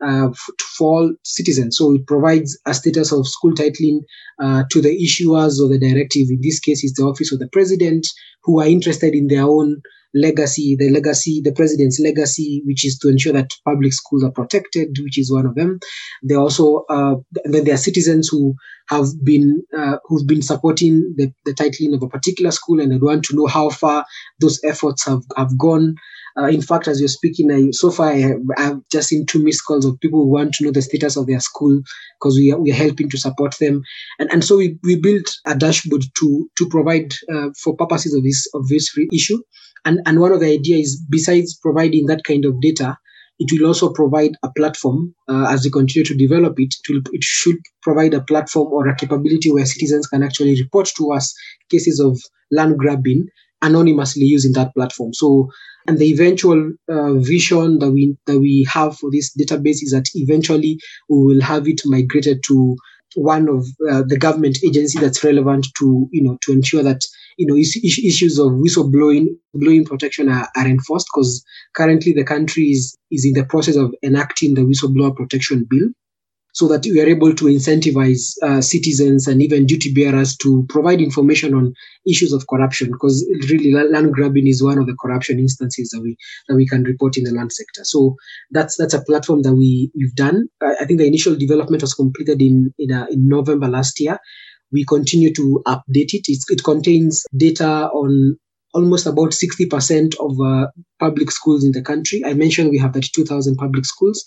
uh, 0.05 0.29
for 0.77 0.87
all 0.87 1.13
citizens. 1.23 1.77
So 1.77 1.95
it 1.95 2.07
provides 2.07 2.57
a 2.65 2.73
status 2.73 3.11
of 3.11 3.27
school 3.27 3.53
titling 3.53 3.99
uh, 4.41 4.63
to 4.71 4.81
the 4.81 4.89
issuers 4.89 5.63
of 5.63 5.69
the 5.69 5.79
directive. 5.79 6.27
In 6.29 6.39
this 6.41 6.59
case, 6.59 6.83
it's 6.83 6.97
the 6.99 7.05
office 7.05 7.31
of 7.31 7.39
the 7.39 7.49
president, 7.49 8.07
who 8.43 8.59
are 8.61 8.67
interested 8.67 9.13
in 9.13 9.27
their 9.27 9.43
own 9.43 9.81
legacy, 10.13 10.75
the 10.77 10.89
legacy, 10.89 11.41
the 11.43 11.51
president's 11.51 11.99
legacy, 11.99 12.61
which 12.65 12.85
is 12.85 12.97
to 12.99 13.09
ensure 13.09 13.33
that 13.33 13.49
public 13.65 13.93
schools 13.93 14.23
are 14.23 14.31
protected, 14.31 14.97
which 15.03 15.17
is 15.17 15.31
one 15.31 15.45
of 15.45 15.55
them. 15.55 15.79
They 16.23 16.35
also, 16.35 16.85
uh, 16.89 17.15
then 17.45 17.65
there 17.65 17.75
are 17.75 17.77
citizens 17.77 18.29
who 18.29 18.55
have 18.89 19.07
been, 19.23 19.63
uh, 19.77 19.97
who've 20.05 20.27
been 20.27 20.41
supporting 20.41 21.13
the, 21.15 21.31
the 21.45 21.53
titling 21.53 21.95
of 21.95 22.03
a 22.03 22.09
particular 22.09 22.51
school 22.51 22.79
and 22.79 22.91
they 22.91 22.97
want 22.97 23.23
to 23.25 23.35
know 23.35 23.47
how 23.47 23.69
far 23.69 24.05
those 24.39 24.59
efforts 24.63 25.05
have, 25.05 25.21
have 25.37 25.57
gone. 25.57 25.95
Uh, 26.39 26.47
in 26.47 26.61
fact, 26.61 26.87
as 26.87 26.99
you're 26.99 27.09
speaking, 27.09 27.51
I, 27.51 27.71
so 27.71 27.91
far 27.91 28.11
I 28.11 28.17
have, 28.17 28.39
I 28.57 28.61
have, 28.63 28.81
just 28.91 29.09
seen 29.09 29.25
two 29.25 29.43
missed 29.43 29.65
calls 29.65 29.85
of 29.85 29.99
people 29.99 30.21
who 30.21 30.31
want 30.31 30.53
to 30.55 30.63
know 30.63 30.71
the 30.71 30.81
status 30.81 31.17
of 31.17 31.27
their 31.27 31.39
school 31.39 31.81
because 32.19 32.37
we 32.37 32.51
are, 32.51 32.59
we 32.59 32.71
are 32.71 32.75
helping 32.75 33.09
to 33.09 33.17
support 33.17 33.55
them, 33.59 33.81
and 34.19 34.31
and 34.31 34.43
so 34.43 34.57
we, 34.57 34.77
we 34.83 34.95
built 34.95 35.29
a 35.45 35.55
dashboard 35.55 36.03
to 36.19 36.49
to 36.57 36.69
provide 36.69 37.13
uh, 37.33 37.49
for 37.61 37.75
purposes 37.75 38.13
of 38.13 38.23
this 38.23 38.47
of 38.53 38.67
this 38.67 38.95
issue, 39.11 39.39
and 39.85 39.99
and 40.05 40.19
one 40.19 40.31
of 40.31 40.39
the 40.39 40.53
ideas 40.53 40.91
is 40.91 41.05
besides 41.09 41.57
providing 41.61 42.05
that 42.05 42.23
kind 42.23 42.45
of 42.45 42.61
data, 42.61 42.97
it 43.39 43.51
will 43.51 43.67
also 43.67 43.91
provide 43.91 44.31
a 44.43 44.51
platform 44.51 45.13
uh, 45.27 45.47
as 45.49 45.65
we 45.65 45.71
continue 45.71 46.05
to 46.05 46.15
develop 46.15 46.59
it. 46.59 46.73
It, 46.87 47.07
it 47.11 47.23
should 47.23 47.57
provide 47.81 48.13
a 48.13 48.21
platform 48.21 48.71
or 48.71 48.87
a 48.87 48.95
capability 48.95 49.51
where 49.51 49.65
citizens 49.65 50.07
can 50.07 50.23
actually 50.23 50.61
report 50.61 50.89
to 50.97 51.11
us 51.11 51.33
cases 51.69 51.99
of 51.99 52.17
land 52.51 52.77
grabbing 52.77 53.27
anonymously 53.61 54.23
using 54.23 54.53
that 54.53 54.73
platform. 54.73 55.13
So 55.13 55.49
and 55.89 55.97
the 55.97 56.11
eventual 56.11 56.71
uh, 56.87 57.13
vision 57.15 57.79
that 57.79 57.89
we 57.89 58.15
that 58.27 58.39
we 58.39 58.67
have 58.71 58.95
for 58.95 59.09
this 59.11 59.35
database 59.35 59.81
is 59.81 59.89
that 59.91 60.05
eventually 60.13 60.79
we 61.09 61.25
will 61.25 61.41
have 61.41 61.67
it 61.67 61.81
migrated 61.83 62.43
to 62.45 62.77
one 63.15 63.49
of 63.49 63.65
uh, 63.89 64.03
the 64.05 64.15
government 64.15 64.59
agency 64.63 64.99
that's 64.99 65.23
relevant 65.23 65.67
to 65.79 66.07
you 66.11 66.21
know 66.21 66.37
to 66.43 66.51
ensure 66.51 66.83
that 66.83 67.01
you 67.39 67.47
know 67.47 67.55
is, 67.55 67.75
issues 67.83 68.37
of 68.37 68.51
whistleblowing 68.51 69.29
blowing 69.55 69.83
protection 69.83 70.29
are, 70.29 70.47
are 70.55 70.67
enforced 70.67 71.07
because 71.11 71.43
currently 71.75 72.13
the 72.13 72.23
country 72.23 72.65
is 72.65 72.95
is 73.09 73.25
in 73.25 73.33
the 73.33 73.45
process 73.45 73.75
of 73.75 73.91
enacting 74.03 74.53
the 74.53 74.61
whistleblower 74.61 75.15
protection 75.15 75.65
bill 75.67 75.89
so 76.53 76.67
that 76.67 76.83
we 76.85 76.99
are 76.99 77.07
able 77.07 77.33
to 77.33 77.45
incentivize 77.45 78.33
uh, 78.43 78.61
citizens 78.61 79.27
and 79.27 79.41
even 79.41 79.65
duty 79.65 79.93
bearers 79.93 80.35
to 80.37 80.65
provide 80.69 81.01
information 81.01 81.53
on 81.53 81.73
issues 82.07 82.33
of 82.33 82.47
corruption 82.47 82.91
because 82.91 83.27
really 83.49 83.71
land 83.71 84.13
grabbing 84.13 84.47
is 84.47 84.63
one 84.63 84.77
of 84.77 84.87
the 84.87 84.95
corruption 85.01 85.39
instances 85.39 85.89
that 85.89 86.01
we 86.01 86.17
that 86.47 86.55
we 86.55 86.67
can 86.67 86.83
report 86.83 87.17
in 87.17 87.23
the 87.23 87.31
land 87.31 87.51
sector. 87.51 87.83
So 87.83 88.15
that's 88.51 88.77
that's 88.77 88.93
a 88.93 89.03
platform 89.03 89.43
that 89.43 89.53
we 89.53 89.91
we've 89.95 90.15
done. 90.15 90.47
I 90.61 90.85
think 90.85 90.99
the 90.99 91.07
initial 91.07 91.35
development 91.35 91.81
was 91.81 91.93
completed 91.93 92.41
in 92.41 92.73
in, 92.79 92.91
uh, 92.91 93.05
in 93.09 93.27
november 93.27 93.67
last 93.67 93.99
year. 93.99 94.17
We 94.71 94.85
continue 94.85 95.33
to 95.33 95.63
update 95.65 96.13
it. 96.13 96.25
It's, 96.27 96.45
it 96.49 96.63
contains 96.63 97.25
data 97.35 97.89
on 97.89 98.37
almost 98.73 99.07
about 99.07 99.31
60% 99.31 100.15
of 100.19 100.39
uh, 100.39 100.67
public 100.99 101.31
schools 101.31 101.63
in 101.63 101.71
the 101.71 101.81
country. 101.81 102.23
I 102.23 102.33
mentioned 102.33 102.69
we 102.69 102.77
have 102.79 102.93
32,000 102.93 103.55
public 103.55 103.85
schools. 103.85 104.23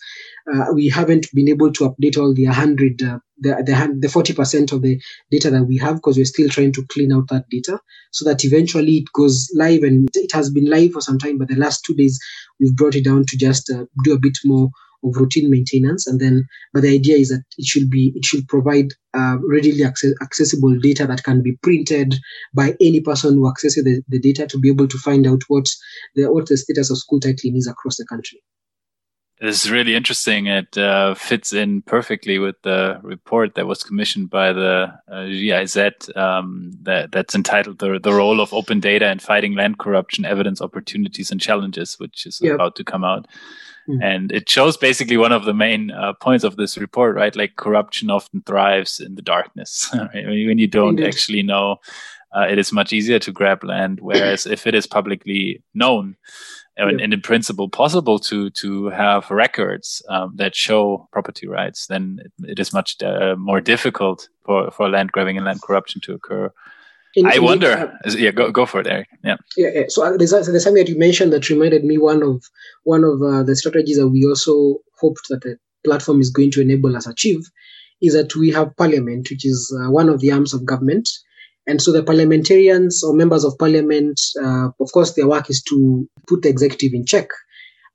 Uh, 0.53 0.67
we 0.75 0.89
haven't 0.89 1.27
been 1.33 1.49
able 1.49 1.73
to 1.73 1.89
update 1.89 2.19
all 2.19 2.35
the 2.35 2.47
100, 2.47 3.03
uh, 3.03 3.19
the, 3.39 3.51
the, 3.65 3.99
the 4.01 4.09
40% 4.09 4.73
of 4.73 4.83
the 4.83 5.01
data 5.31 5.51
that 5.51 5.65
we 5.65 5.79
have 5.79 5.97
because 5.97 6.17
we're 6.17 6.25
still 6.25 6.49
trying 6.49 6.73
to 6.73 6.85
clean 6.87 7.13
out 7.13 7.29
that 7.29 7.45
data 7.51 7.79
so 8.11 8.25
that 8.25 8.45
eventually 8.45 8.97
it 8.99 9.13
goes 9.15 9.49
live 9.55 9.83
and 9.83 10.09
it 10.15 10.33
has 10.33 10.51
been 10.51 10.69
live 10.69 10.93
for 10.93 11.01
some 11.01 11.19
time, 11.19 11.39
but 11.39 11.49
the 11.49 11.57
last 11.57 11.85
two 11.85 11.95
days 11.95 12.19
we've 12.59 12.77
brought 12.77 12.97
it 12.97 13.05
down 13.05 13.25
to 13.27 13.37
just 13.37 13.71
uh, 13.71 13.85
do 14.03 14.13
a 14.13 14.19
bit 14.19 14.37
more 14.45 14.71
of 15.05 15.17
routine 15.17 15.51
maintenance 15.51 16.07
and 16.07 16.21
then 16.21 16.47
but 16.73 16.83
the 16.83 16.95
idea 16.95 17.17
is 17.17 17.29
that 17.29 17.45
it 17.59 17.65
should 17.65 17.91
be 17.91 18.13
it 18.15 18.25
should 18.25 18.47
provide 18.49 18.89
uh, 19.15 19.37
readily 19.49 19.85
access, 19.85 20.13
accessible 20.23 20.79
data 20.79 21.07
that 21.07 21.25
can 21.25 21.43
be 21.43 21.57
printed 21.63 22.15
by 22.55 22.75
any 22.81 23.01
person 23.01 23.35
who 23.35 23.49
accesses 23.49 23.85
the, 23.85 24.03
the 24.09 24.19
data 24.19 24.47
to 24.47 24.59
be 24.59 24.69
able 24.69 24.89
to 24.89 24.99
find 24.99 25.27
out 25.27 25.43
what 25.49 25.67
the 26.15 26.33
what 26.33 26.47
the 26.49 26.57
status 26.57 26.91
of 26.91 26.99
school 26.99 27.21
titling 27.21 27.57
is 27.57 27.67
across 27.67 27.97
the 27.97 28.07
country 28.07 28.43
this 29.43 29.65
is 29.65 29.73
really 29.73 29.97
interesting. 29.97 30.47
It 30.47 30.79
uh, 30.79 31.15
fits 31.15 31.53
in 31.53 31.83
perfectly 31.83 32.39
with 32.39 32.55
the 32.63 33.01
report 33.03 33.57
that 33.57 33.67
was 33.67 33.83
commissioned 33.83 34.31
by 34.31 34.53
the 34.53 34.95
uh, 35.11 35.25
GIZ 35.27 35.77
um, 36.15 36.71
that, 36.83 37.11
that's 37.11 37.35
entitled 37.35 37.81
the, 37.81 37.99
the 38.01 38.13
Role 38.13 38.41
of 38.41 38.55
Open 38.55 38.79
Data 38.79 39.11
in 39.11 39.19
Fighting 39.19 39.57
Land 39.57 39.81
Corruption, 39.81 40.25
Evidence, 40.25 40.63
Opportunities, 40.63 41.33
and 41.33 41.41
Challenges, 41.41 41.97
which 41.99 42.25
is 42.25 42.39
yep. 42.41 42.55
about 42.55 42.77
to 42.77 42.85
come 42.85 43.03
out. 43.03 43.27
Mm. 43.89 44.03
And 44.03 44.33
it 44.33 44.49
shows 44.49 44.77
basically 44.77 45.17
one 45.17 45.33
of 45.33 45.45
the 45.45 45.55
main 45.55 45.91
uh, 45.91 46.13
points 46.15 46.45
of 46.45 46.57
this 46.57 46.79
report, 46.79 47.17
right? 47.17 47.35
Like 47.35 47.57
corruption 47.57 48.11
often 48.11 48.43
thrives 48.43 49.01
in 49.01 49.15
the 49.17 49.23
darkness. 49.23 49.91
right? 49.95 50.27
when 50.27 50.59
you 50.59 50.69
don't 50.69 50.91
Indeed. 50.91 51.07
actually 51.07 51.43
know, 51.43 51.77
uh, 52.35 52.47
it 52.49 52.59
is 52.59 52.73
much 52.73 52.93
easier 52.93 53.19
to 53.19 53.33
grab 53.33 53.65
land. 53.65 54.01
Whereas 54.01 54.47
if 54.47 54.67
it 54.67 54.75
is 54.75 54.87
publicly 54.87 55.63
known, 55.75 56.17
and, 56.77 56.99
yeah. 56.99 57.05
and, 57.05 57.13
in 57.13 57.21
principle 57.21 57.69
possible 57.69 58.19
to 58.19 58.49
to 58.51 58.87
have 58.89 59.31
records 59.31 60.03
um, 60.09 60.33
that 60.37 60.55
show 60.55 61.07
property 61.13 61.47
rights, 61.47 61.87
then 61.87 62.19
it, 62.25 62.33
it 62.53 62.59
is 62.59 62.73
much 62.73 63.03
uh, 63.03 63.37
more 63.37 63.61
difficult 63.61 64.29
for, 64.45 64.71
for 64.71 64.89
land 64.89 65.13
grabbing 65.13 65.37
and 65.37 65.45
land 65.45 65.61
corruption 65.63 66.01
to 66.03 66.15
occur. 66.15 66.51
In, 67.15 67.27
I 67.27 67.39
wonder. 67.39 67.93
Uh, 68.05 68.11
yeah, 68.17 68.31
go 68.31 68.51
go 68.51 68.67
for 68.67 68.81
it, 68.81 68.87
Eric. 68.87 69.09
Yeah. 69.23 69.37
Yeah. 69.57 69.71
yeah. 69.75 69.83
So 69.89 70.05
uh, 70.05 70.17
there's, 70.17 70.31
there's 70.31 70.65
something 70.65 70.83
that 70.83 70.89
you 70.89 70.99
mentioned 70.99 71.33
that 71.33 71.49
reminded 71.51 71.85
me 71.85 71.99
one 71.99 72.23
of 72.23 72.43
one 72.85 73.05
of 73.05 73.23
uh, 73.23 73.43
the 73.43 73.55
strategies 73.55 73.99
that 73.99 74.09
we 74.09 74.25
also 74.25 74.79
hoped 74.99 75.29
that 75.29 75.43
the 75.43 75.59
platform 75.85 76.21
is 76.21 76.31
going 76.31 76.51
to 76.53 76.63
enable 76.63 76.97
us 76.97 77.07
achieve 77.07 77.41
is 78.01 78.15
that 78.15 78.35
we 78.35 78.51
have 78.51 78.77
parliament, 78.77 79.29
which 79.31 79.45
is 79.47 79.75
uh, 79.79 79.91
one 79.91 80.09
of 80.09 80.21
the 80.21 80.33
arms 80.33 80.55
of 80.55 80.67
government. 80.67 81.09
And 81.67 81.81
so 81.81 81.93
the 81.93 82.03
parliamentarians 82.03 83.05
or 83.05 83.15
members 83.15 83.45
of 83.45 83.57
parliament, 83.59 84.21
uh, 84.43 84.71
of 84.81 84.93
course, 84.93 85.13
their 85.13 85.29
work 85.29 85.49
is 85.49 85.63
to 85.65 86.09
put 86.27 86.43
the 86.43 86.49
executive 86.49 86.93
in 86.93 87.07
check. 87.07 87.29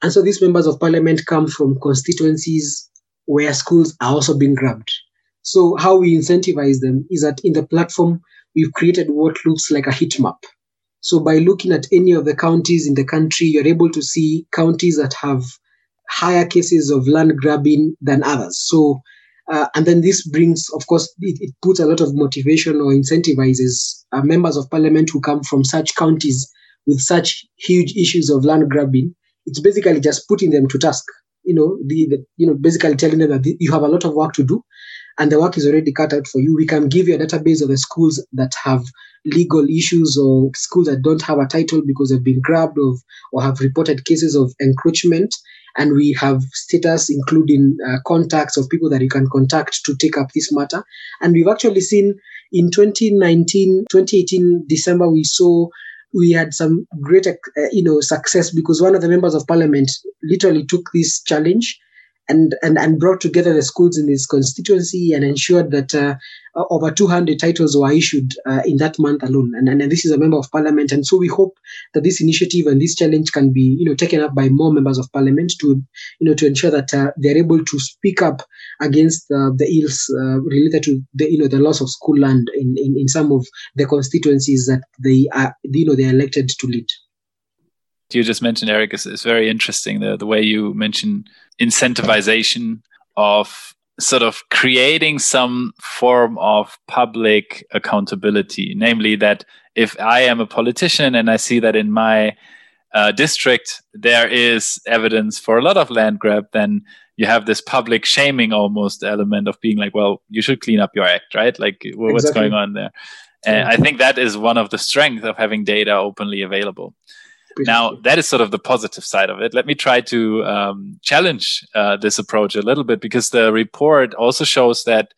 And 0.02 0.14
so 0.14 0.22
these 0.22 0.42
members 0.42 0.68
of 0.68 0.80
parliament 0.80 1.26
come 1.26 1.48
from 1.48 1.78
constituencies 1.82 2.90
where 3.26 3.54
schools 3.54 3.96
are 4.02 4.14
also 4.14 4.38
being 4.38 4.56
grabbed. 4.56 4.92
So 5.42 5.76
how 5.78 5.98
we 5.98 6.18
incentivize 6.18 6.80
them 6.80 7.06
is 7.10 7.22
that 7.22 7.42
in 7.44 7.54
the 7.54 7.66
platform, 7.66 8.22
we've 8.58 8.74
created 8.74 9.08
what 9.10 9.38
looks 9.46 9.72
like 9.72 9.86
a 9.86 9.94
heat 9.94 10.20
map. 10.20 10.38
So 11.02 11.20
by 11.20 11.38
looking 11.38 11.72
at 11.72 11.86
any 11.94 12.12
of 12.12 12.26
the 12.26 12.36
counties 12.36 12.88
in 12.88 12.96
the 12.96 13.06
country, 13.06 13.48
you're 13.48 13.68
able 13.68 13.90
to 13.92 14.02
see 14.02 14.48
counties 14.54 14.98
that 14.98 15.14
have 15.22 15.44
higher 16.10 16.46
cases 16.46 16.90
of 16.90 17.08
land 17.08 17.38
grabbing 17.38 17.96
than 18.02 18.24
others. 18.24 18.60
So, 18.68 19.00
uh, 19.52 19.68
and 19.76 19.86
then 19.86 20.02
this 20.02 20.28
brings, 20.28 20.66
of 20.74 20.88
course, 20.88 21.14
it, 21.20 21.38
it, 21.40 21.54
puts 21.62 21.80
a 21.80 21.86
lot 21.86 22.02
of 22.02 22.16
motivation 22.16 22.78
or 22.78 22.92
incentivizes 22.92 24.04
uh, 24.12 24.22
members 24.24 24.58
of 24.58 24.70
parliament 24.70 25.10
who 25.12 25.22
come 25.22 25.44
from 25.44 25.64
such 25.64 25.96
counties 25.96 26.50
with 26.88 27.00
such 27.00 27.46
huge 27.58 27.96
issues 27.96 28.30
of 28.30 28.44
land 28.44 28.70
grabbing. 28.70 29.14
It's 29.46 29.62
basically 29.62 30.00
just 30.00 30.28
putting 30.28 30.50
them 30.50 30.68
to 30.70 30.80
task. 30.80 31.06
You 31.44 31.54
know, 31.54 31.78
the, 31.86 32.08
the 32.10 32.26
you 32.36 32.46
know 32.46 32.56
basically 32.56 32.96
telling 32.96 33.20
them 33.20 33.30
that 33.30 33.56
you 33.60 33.72
have 33.72 33.84
a 33.84 33.88
lot 33.88 34.04
of 34.04 34.14
work 34.14 34.34
to 34.34 34.44
do, 34.44 34.64
and 35.18 35.32
the 35.32 35.40
work 35.40 35.58
is 35.58 35.66
already 35.66 35.92
cut 35.92 36.14
out 36.14 36.28
for 36.28 36.40
you. 36.40 36.56
We 36.56 36.68
can 36.68 36.90
give 36.90 37.08
you 37.08 37.16
a 37.16 37.18
database 37.18 37.62
of 37.62 37.70
the 37.70 37.78
schools 37.78 38.26
that 38.34 38.52
have 38.64 38.84
legal 39.26 39.68
issues 39.68 40.18
or 40.18 40.52
schools 40.56 40.88
that 40.88 41.02
don't 41.02 41.22
have 41.22 41.40
a 41.40 41.46
title 41.46 41.82
because 41.86 42.10
they've 42.10 42.24
been 42.24 42.42
grabbed 42.42 42.78
of, 42.78 43.00
or 43.34 43.42
have 43.42 43.60
reported 43.60 44.06
cases 44.06 44.36
of 44.36 44.54
encroachment. 44.62 45.34
And 45.78 45.94
we 45.94 46.14
have 46.14 46.42
status, 46.54 47.10
including 47.10 47.78
uh, 47.88 47.98
contacts 48.06 48.58
of 48.58 48.70
people 48.70 48.90
that 48.90 49.02
you 49.02 49.10
can 49.10 49.28
contact 49.32 49.84
to 49.86 49.96
take 49.96 50.18
up 50.18 50.30
this 50.34 50.52
matter. 50.52 50.84
And 51.22 51.34
we've 51.34 51.48
actually 51.48 51.82
seen 51.82 52.16
in 52.52 52.72
2019, 52.72 53.86
2018, 53.92 54.66
December, 54.68 55.10
we 55.10 55.24
saw 55.24 55.68
we 56.14 56.32
had 56.32 56.54
some 56.54 56.88
great, 57.02 57.28
uh, 57.28 57.34
you 57.72 57.84
know, 57.84 58.00
success 58.02 58.50
because 58.52 58.82
one 58.82 58.96
of 58.96 59.02
the 59.02 59.10
members 59.10 59.36
of 59.36 59.46
parliament 59.46 59.92
literally 60.24 60.66
took 60.66 60.90
this 60.94 61.22
challenge 61.22 61.80
and, 62.30 62.56
and, 62.62 62.78
and 62.78 63.00
brought 63.00 63.22
together 63.22 63.54
the 63.54 63.62
schools 63.62 63.98
in 63.98 64.08
his 64.08 64.26
constituency 64.26 65.14
and 65.14 65.24
ensured 65.24 65.72
that 65.72 65.94
uh, 65.96 66.16
over 66.70 66.92
200 66.92 67.40
titles 67.40 67.78
were 67.78 67.92
issued 67.92 68.34
uh, 68.46 68.62
in 68.66 68.78
that 68.78 68.98
month 69.00 69.24
alone. 69.24 69.54
And, 69.56 69.70
and, 69.70 69.92
this 69.92 70.06
is 70.06 70.12
a 70.12 70.18
member 70.18 70.38
of 70.38 70.52
parliament. 70.52 70.92
And 70.92 71.06
so 71.06 71.18
we 71.18 71.28
hope 71.28 71.58
that 71.94 72.04
this 72.04 72.22
initiative 72.22 72.66
and 72.68 72.82
this 72.82 72.96
challenge 72.96 73.32
can 73.32 73.54
be, 73.54 73.78
you 73.80 73.86
know, 73.86 73.96
taken 73.96 74.22
up 74.22 74.34
by 74.34 74.50
more 74.50 74.74
members 74.74 74.98
of 74.98 75.12
parliament 75.14 75.54
to, 75.62 75.68
you 76.20 76.30
know, 76.30 76.34
to 76.34 76.48
ensure 76.48 76.72
that 76.72 76.94
uh, 76.94 77.12
they're 77.18 77.38
able 77.38 77.64
to 77.64 77.80
speak 77.80 78.22
up 78.22 78.42
against 78.82 79.28
the 79.28 79.82
ills 79.82 80.12
uh, 80.20 80.40
related 80.42 80.84
to 80.84 81.02
the, 81.14 81.32
you 81.32 81.38
know, 81.38 81.48
the 81.48 81.60
loss 81.60 81.82
of 81.82 81.90
school 81.90 82.18
land 82.18 82.50
in, 82.56 82.76
in, 82.78 82.96
in 82.98 83.08
some 83.08 83.32
of 83.32 83.46
the 83.76 83.86
constituencies 83.86 84.66
that 84.66 84.82
they 85.04 85.28
are, 85.34 85.56
you 85.64 85.86
know, 85.86 85.96
they're 85.96 86.14
elected 86.14 86.50
to 86.50 86.68
lead 86.68 86.88
you 88.12 88.24
just 88.24 88.42
mentioned, 88.42 88.72
Eric, 88.72 88.94
is, 88.94 89.06
is 89.06 89.24
very 89.24 89.50
interesting. 89.50 90.00
The, 90.00 90.18
the 90.18 90.26
way 90.26 90.42
you 90.42 90.74
mention 90.74 91.26
incentivization 91.60 92.82
of 93.16 93.74
sort 94.00 94.22
of 94.22 94.44
creating 94.52 95.20
some 95.20 95.74
form 95.82 96.38
of 96.38 96.78
public 96.88 97.66
accountability, 97.74 98.74
namely 98.76 99.16
that 99.16 99.44
if 99.76 100.00
I 100.00 100.22
am 100.22 100.40
a 100.40 100.46
politician 100.46 101.16
and 101.16 101.30
I 101.30 101.38
see 101.38 101.60
that 101.60 101.76
in 101.76 101.92
my 101.92 102.36
uh, 102.94 103.12
district 103.12 103.82
there 103.94 104.28
is 104.28 104.80
evidence 104.88 105.40
for 105.40 105.58
a 105.58 105.64
lot 105.64 105.78
of 105.78 105.90
land 105.90 106.20
grab, 106.20 106.46
then 106.54 106.84
you 107.16 107.26
have 107.26 107.48
this 107.48 107.62
public 107.62 108.06
shaming 108.06 108.54
almost 108.54 109.04
element 109.04 109.48
of 109.48 109.60
being 109.60 109.78
like, 109.78 109.96
well, 109.96 110.22
you 110.30 110.42
should 110.42 110.62
clean 110.62 110.80
up 110.80 110.92
your 110.96 111.06
act, 111.06 111.34
right? 111.34 111.60
Like, 111.60 111.82
what's 111.96 112.26
exactly. 112.26 112.42
going 112.42 112.54
on 112.54 112.74
there? 112.74 112.92
And 113.46 113.68
I 113.68 113.78
think 113.78 113.98
that 113.98 114.18
is 114.18 114.38
one 114.38 114.58
of 114.58 114.70
the 114.70 114.78
strengths 114.78 115.26
of 115.26 115.38
having 115.38 115.64
data 115.64 115.96
openly 115.96 116.42
available. 116.42 116.94
Now, 117.66 117.96
that 118.04 118.18
is 118.18 118.28
sort 118.28 118.42
of 118.42 118.52
the 118.52 118.60
positive 118.60 119.04
side 119.04 119.30
of 119.30 119.42
it. 119.42 119.54
Let 119.54 119.66
me 119.66 119.76
try 119.76 120.02
to 120.02 120.46
um, 120.46 121.00
challenge 121.02 121.66
uh, 121.74 121.98
this 121.98 122.20
approach 122.20 122.56
a 122.56 122.62
little 122.62 122.84
bit 122.84 123.02
because 123.02 123.30
the 123.30 123.52
report 123.52 124.14
also 124.14 124.44
shows 124.44 124.84
that 124.84 125.14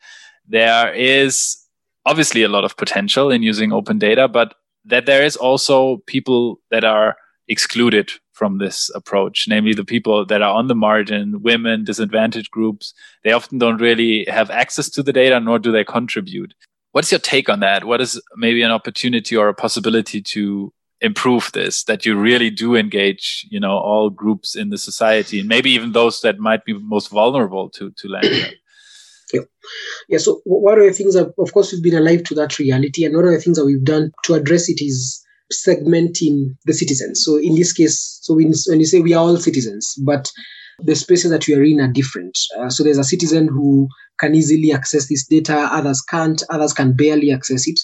there 0.47 0.93
is 0.93 1.57
obviously 2.05 2.43
a 2.43 2.49
lot 2.49 2.63
of 2.63 2.77
potential 2.77 3.29
in 3.29 3.43
using 3.43 3.71
open 3.71 3.99
data, 3.99 4.27
but 4.27 4.55
that 4.85 5.05
there 5.05 5.23
is 5.23 5.35
also 5.35 5.97
people 6.07 6.59
that 6.71 6.83
are 6.83 7.15
excluded 7.47 8.11
from 8.33 8.57
this 8.57 8.89
approach, 8.95 9.47
namely 9.49 9.73
the 9.73 9.83
people 9.83 10.25
that 10.25 10.41
are 10.41 10.55
on 10.55 10.67
the 10.67 10.75
margin, 10.75 11.41
women, 11.41 11.83
disadvantaged 11.83 12.49
groups. 12.51 12.93
They 13.23 13.33
often 13.33 13.57
don't 13.57 13.81
really 13.81 14.25
have 14.29 14.49
access 14.49 14.89
to 14.91 15.03
the 15.03 15.11
data, 15.11 15.39
nor 15.39 15.59
do 15.59 15.71
they 15.71 15.83
contribute. 15.83 16.53
What's 16.93 17.11
your 17.11 17.19
take 17.19 17.49
on 17.49 17.59
that? 17.59 17.83
What 17.83 18.01
is 18.01 18.19
maybe 18.37 18.61
an 18.63 18.71
opportunity 18.71 19.35
or 19.35 19.49
a 19.49 19.53
possibility 19.53 20.21
to 20.21 20.73
improve 21.01 21.51
this 21.53 21.83
that 21.85 22.05
you 22.05 22.17
really 22.17 22.49
do 22.49 22.75
engage 22.75 23.47
you 23.49 23.59
know 23.59 23.77
all 23.77 24.09
groups 24.09 24.55
in 24.55 24.69
the 24.69 24.77
society 24.77 25.39
and 25.39 25.47
maybe 25.47 25.69
even 25.71 25.93
those 25.93 26.21
that 26.21 26.39
might 26.39 26.65
be 26.65 26.73
most 26.73 27.09
vulnerable 27.09 27.69
to 27.69 27.91
to 27.97 28.07
land 28.09 28.27
yeah. 29.33 29.41
yeah 30.09 30.17
so 30.17 30.41
one 30.43 30.77
of 30.77 30.85
the 30.85 30.91
things 30.91 31.13
that 31.13 31.33
of 31.37 31.53
course 31.53 31.71
we've 31.71 31.83
been 31.83 31.95
alive 31.95 32.23
to 32.23 32.35
that 32.35 32.59
reality 32.59 33.05
and 33.05 33.15
one 33.15 33.25
of 33.25 33.31
the 33.31 33.39
things 33.39 33.57
that 33.57 33.65
we've 33.65 33.85
done 33.85 34.11
to 34.23 34.33
address 34.33 34.67
it 34.67 34.81
is 34.81 35.23
segmenting 35.51 36.55
the 36.65 36.73
citizens. 36.73 37.23
So 37.23 37.37
in 37.37 37.55
this 37.55 37.73
case, 37.73 38.19
so 38.21 38.35
when, 38.35 38.53
when 38.67 38.79
you 38.79 38.85
say 38.85 39.01
we 39.01 39.13
are 39.13 39.23
all 39.23 39.37
citizens, 39.37 39.95
but 40.05 40.31
the 40.79 40.95
spaces 40.95 41.31
that 41.31 41.47
we 41.47 41.55
are 41.55 41.63
in 41.63 41.81
are 41.81 41.91
different. 41.91 42.37
Uh, 42.57 42.69
so 42.69 42.83
there's 42.83 42.97
a 42.97 43.03
citizen 43.03 43.47
who 43.47 43.87
can 44.19 44.35
easily 44.35 44.71
access 44.71 45.07
this 45.07 45.25
data, 45.27 45.55
others 45.71 46.01
can't, 46.01 46.41
others 46.49 46.73
can 46.73 46.93
barely 46.93 47.31
access 47.31 47.67
it. 47.67 47.79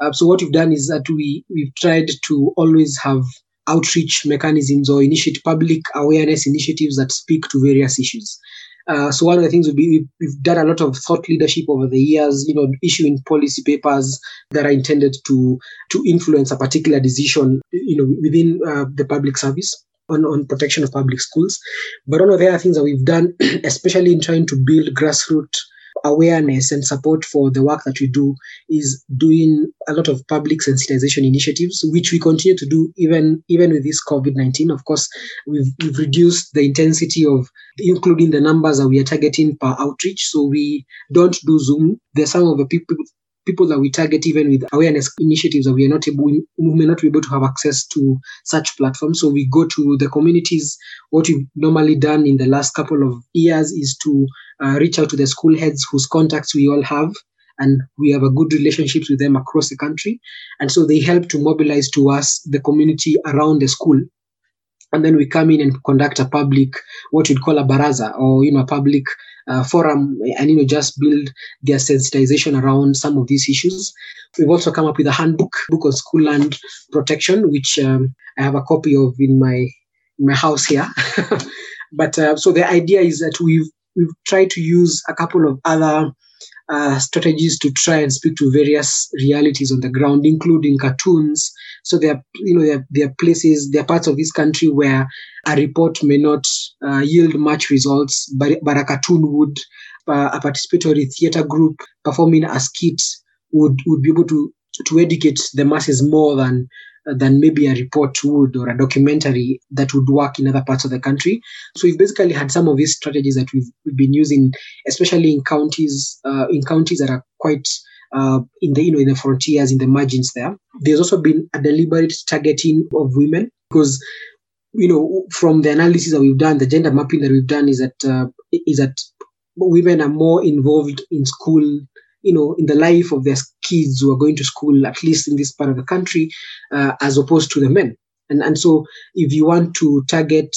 Uh, 0.00 0.12
so 0.12 0.26
what 0.26 0.40
we've 0.40 0.52
done 0.52 0.72
is 0.72 0.88
that 0.88 1.08
we 1.08 1.44
we've 1.48 1.74
tried 1.76 2.10
to 2.26 2.52
always 2.56 2.98
have 2.98 3.22
outreach 3.66 4.22
mechanisms 4.26 4.90
or 4.90 5.02
initiate 5.02 5.42
public 5.44 5.80
awareness 5.94 6.46
initiatives 6.46 6.96
that 6.96 7.12
speak 7.12 7.44
to 7.48 7.62
various 7.62 7.98
issues. 7.98 8.38
Uh, 8.86 9.10
so 9.10 9.24
one 9.24 9.38
of 9.38 9.42
the 9.42 9.48
things 9.48 9.66
would 9.66 9.76
be 9.76 10.04
we've 10.20 10.42
done 10.42 10.58
a 10.58 10.68
lot 10.68 10.80
of 10.80 10.96
thought 10.96 11.26
leadership 11.28 11.64
over 11.68 11.86
the 11.86 11.98
years, 11.98 12.44
you 12.46 12.54
know, 12.54 12.70
issuing 12.82 13.18
policy 13.26 13.62
papers 13.64 14.20
that 14.50 14.66
are 14.66 14.70
intended 14.70 15.16
to 15.26 15.58
to 15.90 16.04
influence 16.06 16.50
a 16.50 16.56
particular 16.56 17.00
decision, 17.00 17.62
you 17.72 17.96
know, 17.96 18.06
within 18.20 18.60
uh, 18.66 18.84
the 18.94 19.06
public 19.06 19.38
service 19.38 19.74
on, 20.10 20.24
on 20.26 20.46
protection 20.46 20.84
of 20.84 20.92
public 20.92 21.18
schools. 21.20 21.58
But 22.06 22.20
one 22.20 22.30
of 22.30 22.38
the 22.38 22.48
other 22.48 22.58
things 22.58 22.76
that 22.76 22.84
we've 22.84 23.04
done, 23.04 23.34
especially 23.64 24.12
in 24.12 24.20
trying 24.20 24.46
to 24.48 24.56
build 24.66 24.88
grassroots 24.94 25.58
awareness 26.04 26.72
and 26.72 26.84
support 26.84 27.24
for 27.24 27.50
the 27.50 27.62
work 27.62 27.82
that 27.84 28.00
we 28.00 28.08
do 28.08 28.34
is 28.68 29.04
doing 29.16 29.66
a 29.88 29.92
lot 29.92 30.08
of 30.08 30.26
public 30.28 30.60
sensitization 30.60 31.26
initiatives, 31.26 31.84
which 31.88 32.12
we 32.12 32.18
continue 32.18 32.56
to 32.56 32.66
do 32.66 32.92
even 32.96 33.42
even 33.48 33.70
with 33.70 33.84
this 33.84 34.02
COVID 34.04 34.32
nineteen. 34.34 34.70
Of 34.70 34.84
course, 34.84 35.08
we've, 35.46 35.72
we've 35.82 35.98
reduced 35.98 36.52
the 36.54 36.66
intensity 36.66 37.24
of 37.26 37.48
including 37.78 38.30
the 38.30 38.40
numbers 38.40 38.78
that 38.78 38.88
we 38.88 38.98
are 39.00 39.04
targeting 39.04 39.56
per 39.58 39.74
outreach. 39.78 40.28
So 40.28 40.44
we 40.44 40.84
don't 41.12 41.36
do 41.46 41.58
Zoom. 41.58 41.98
There's 42.14 42.32
some 42.32 42.46
of 42.46 42.58
the 42.58 42.66
people 42.66 42.96
people 43.46 43.66
that 43.68 43.78
we 43.78 43.90
target 43.90 44.26
even 44.26 44.48
with 44.48 44.64
awareness 44.72 45.12
initiatives 45.18 45.66
that 45.66 45.74
we 45.74 45.84
are 45.86 45.88
not 45.88 46.06
able 46.08 46.24
we 46.24 46.44
may 46.58 46.86
not 46.86 47.00
be 47.00 47.08
able 47.08 47.20
to 47.20 47.30
have 47.30 47.42
access 47.42 47.86
to 47.86 48.18
such 48.44 48.76
platforms. 48.76 49.20
So 49.20 49.28
we 49.28 49.48
go 49.50 49.66
to 49.66 49.96
the 49.98 50.08
communities. 50.08 50.76
What 51.10 51.28
we've 51.28 51.46
normally 51.54 51.96
done 51.96 52.26
in 52.26 52.36
the 52.36 52.46
last 52.46 52.72
couple 52.72 53.06
of 53.06 53.22
years 53.32 53.72
is 53.72 53.96
to 54.04 54.26
uh, 54.62 54.78
reach 54.78 54.98
out 54.98 55.10
to 55.10 55.16
the 55.16 55.26
school 55.26 55.56
heads 55.58 55.86
whose 55.90 56.06
contacts 56.06 56.54
we 56.54 56.68
all 56.68 56.82
have 56.82 57.12
and 57.58 57.80
we 57.98 58.10
have 58.10 58.22
a 58.22 58.30
good 58.30 58.52
relationships 58.52 59.08
with 59.08 59.20
them 59.20 59.36
across 59.36 59.68
the 59.68 59.76
country. 59.76 60.20
And 60.60 60.72
so 60.72 60.86
they 60.86 61.00
help 61.00 61.28
to 61.28 61.38
mobilize 61.38 61.88
to 61.90 62.10
us 62.10 62.40
the 62.50 62.60
community 62.60 63.14
around 63.26 63.60
the 63.60 63.68
school 63.68 64.00
and 64.94 65.04
then 65.04 65.16
we 65.16 65.26
come 65.26 65.50
in 65.50 65.60
and 65.60 65.82
conduct 65.84 66.18
a 66.18 66.24
public 66.24 66.74
what 67.10 67.28
we'd 67.28 67.42
call 67.42 67.58
a 67.58 67.64
baraza 67.64 68.16
or 68.18 68.44
you 68.44 68.52
know 68.52 68.60
a 68.60 68.66
public 68.66 69.04
uh, 69.48 69.62
forum 69.62 70.18
and 70.38 70.50
you 70.50 70.56
know 70.56 70.64
just 70.64 70.98
build 70.98 71.28
their 71.62 71.76
sensitization 71.76 72.60
around 72.60 72.96
some 72.96 73.18
of 73.18 73.26
these 73.26 73.48
issues. 73.48 73.92
We've 74.38 74.48
also 74.48 74.72
come 74.72 74.86
up 74.86 74.96
with 74.96 75.06
a 75.06 75.12
handbook 75.12 75.54
book 75.68 75.84
on 75.84 75.92
school 75.92 76.22
land 76.22 76.58
protection 76.90 77.50
which 77.50 77.78
um, 77.78 78.14
i 78.38 78.42
have 78.42 78.54
a 78.54 78.62
copy 78.62 78.96
of 78.96 79.14
in 79.18 79.38
my 79.38 79.56
in 80.18 80.26
my 80.26 80.34
house 80.34 80.64
here. 80.64 80.88
But 81.96 82.18
uh, 82.18 82.36
so 82.36 82.50
the 82.50 82.68
idea 82.68 83.00
is 83.00 83.20
that 83.20 83.38
we've 83.40 83.66
we've 83.96 84.14
tried 84.26 84.50
to 84.50 84.60
use 84.60 85.02
a 85.08 85.14
couple 85.14 85.48
of 85.48 85.60
other 85.64 86.10
uh, 86.72 86.98
strategies 86.98 87.58
to 87.58 87.70
try 87.72 87.96
and 87.96 88.12
speak 88.12 88.36
to 88.36 88.50
various 88.50 89.08
realities 89.14 89.70
on 89.70 89.80
the 89.80 89.88
ground, 89.90 90.24
including 90.24 90.78
cartoons. 90.78 91.52
So 91.82 91.98
there, 91.98 92.14
are, 92.14 92.22
you 92.36 92.56
know, 92.56 92.64
there, 92.64 92.86
there 92.90 93.06
are 93.08 93.14
places, 93.20 93.70
there 93.70 93.82
are 93.82 93.86
parts 93.86 94.06
of 94.06 94.16
this 94.16 94.32
country 94.32 94.68
where 94.68 95.06
a 95.46 95.56
report 95.56 96.02
may 96.02 96.16
not 96.16 96.44
uh, 96.86 97.00
yield 97.00 97.34
much 97.34 97.70
results, 97.70 98.32
but 98.38 98.58
but 98.62 98.78
a 98.78 98.84
cartoon 98.84 99.32
would, 99.32 99.56
uh, 100.08 100.30
a 100.32 100.40
participatory 100.40 101.06
theater 101.14 101.44
group 101.44 101.80
performing 102.04 102.44
a 102.44 102.58
skit 102.60 103.00
would 103.52 103.78
would 103.86 104.02
be 104.02 104.10
able 104.10 104.24
to 104.24 104.52
to 104.86 104.98
educate 104.98 105.40
the 105.54 105.64
masses 105.64 106.02
more 106.02 106.34
than 106.34 106.66
than 107.06 107.40
maybe 107.40 107.66
a 107.66 107.74
report 107.74 108.16
would 108.24 108.56
or 108.56 108.68
a 108.68 108.76
documentary 108.76 109.60
that 109.70 109.92
would 109.94 110.08
work 110.08 110.38
in 110.38 110.48
other 110.48 110.64
parts 110.66 110.84
of 110.84 110.90
the 110.90 111.00
country. 111.00 111.40
So 111.76 111.86
we've 111.86 111.98
basically 111.98 112.32
had 112.32 112.50
some 112.50 112.68
of 112.68 112.76
these 112.76 112.96
strategies 112.96 113.34
that 113.36 113.52
we've, 113.52 113.70
we've 113.84 113.96
been 113.96 114.14
using, 114.14 114.52
especially 114.86 115.32
in 115.32 115.42
counties 115.44 116.20
uh, 116.24 116.46
in 116.48 116.62
counties 116.62 116.98
that 116.98 117.10
are 117.10 117.24
quite 117.38 117.68
uh, 118.14 118.40
in 118.62 118.72
the 118.74 118.82
you 118.82 118.92
know 118.92 118.98
in 118.98 119.08
the 119.08 119.16
frontiers 119.16 119.72
in 119.72 119.78
the 119.78 119.86
margins 119.86 120.32
there. 120.34 120.56
There's 120.80 121.00
also 121.00 121.20
been 121.20 121.48
a 121.52 121.60
deliberate 121.60 122.14
targeting 122.28 122.88
of 122.94 123.10
women 123.14 123.50
because 123.68 124.02
you 124.72 124.88
know 124.88 125.24
from 125.30 125.62
the 125.62 125.70
analysis 125.70 126.12
that 126.12 126.20
we've 126.20 126.38
done, 126.38 126.58
the 126.58 126.66
gender 126.66 126.90
mapping 126.92 127.20
that 127.20 127.30
we've 127.30 127.46
done 127.46 127.68
is 127.68 127.78
that 127.78 128.04
uh, 128.04 128.26
is 128.66 128.78
that 128.78 128.96
women 129.56 130.00
are 130.00 130.08
more 130.08 130.44
involved 130.44 131.02
in 131.10 131.24
school 131.24 131.80
you 132.24 132.34
know, 132.34 132.56
in 132.58 132.66
the 132.66 132.74
life 132.74 133.12
of 133.12 133.22
their 133.24 133.36
kids 133.62 134.00
who 134.00 134.12
are 134.12 134.18
going 134.18 134.34
to 134.36 134.44
school, 134.44 134.86
at 134.86 135.02
least 135.02 135.28
in 135.28 135.36
this 135.36 135.52
part 135.52 135.70
of 135.70 135.76
the 135.76 135.84
country, 135.84 136.30
uh, 136.72 136.92
as 137.00 137.16
opposed 137.18 137.52
to 137.52 137.60
the 137.60 137.68
men. 137.68 137.96
And, 138.30 138.42
and 138.42 138.58
so 138.58 138.86
if 139.14 139.32
you 139.32 139.46
want 139.46 139.74
to 139.76 140.02
target 140.08 140.50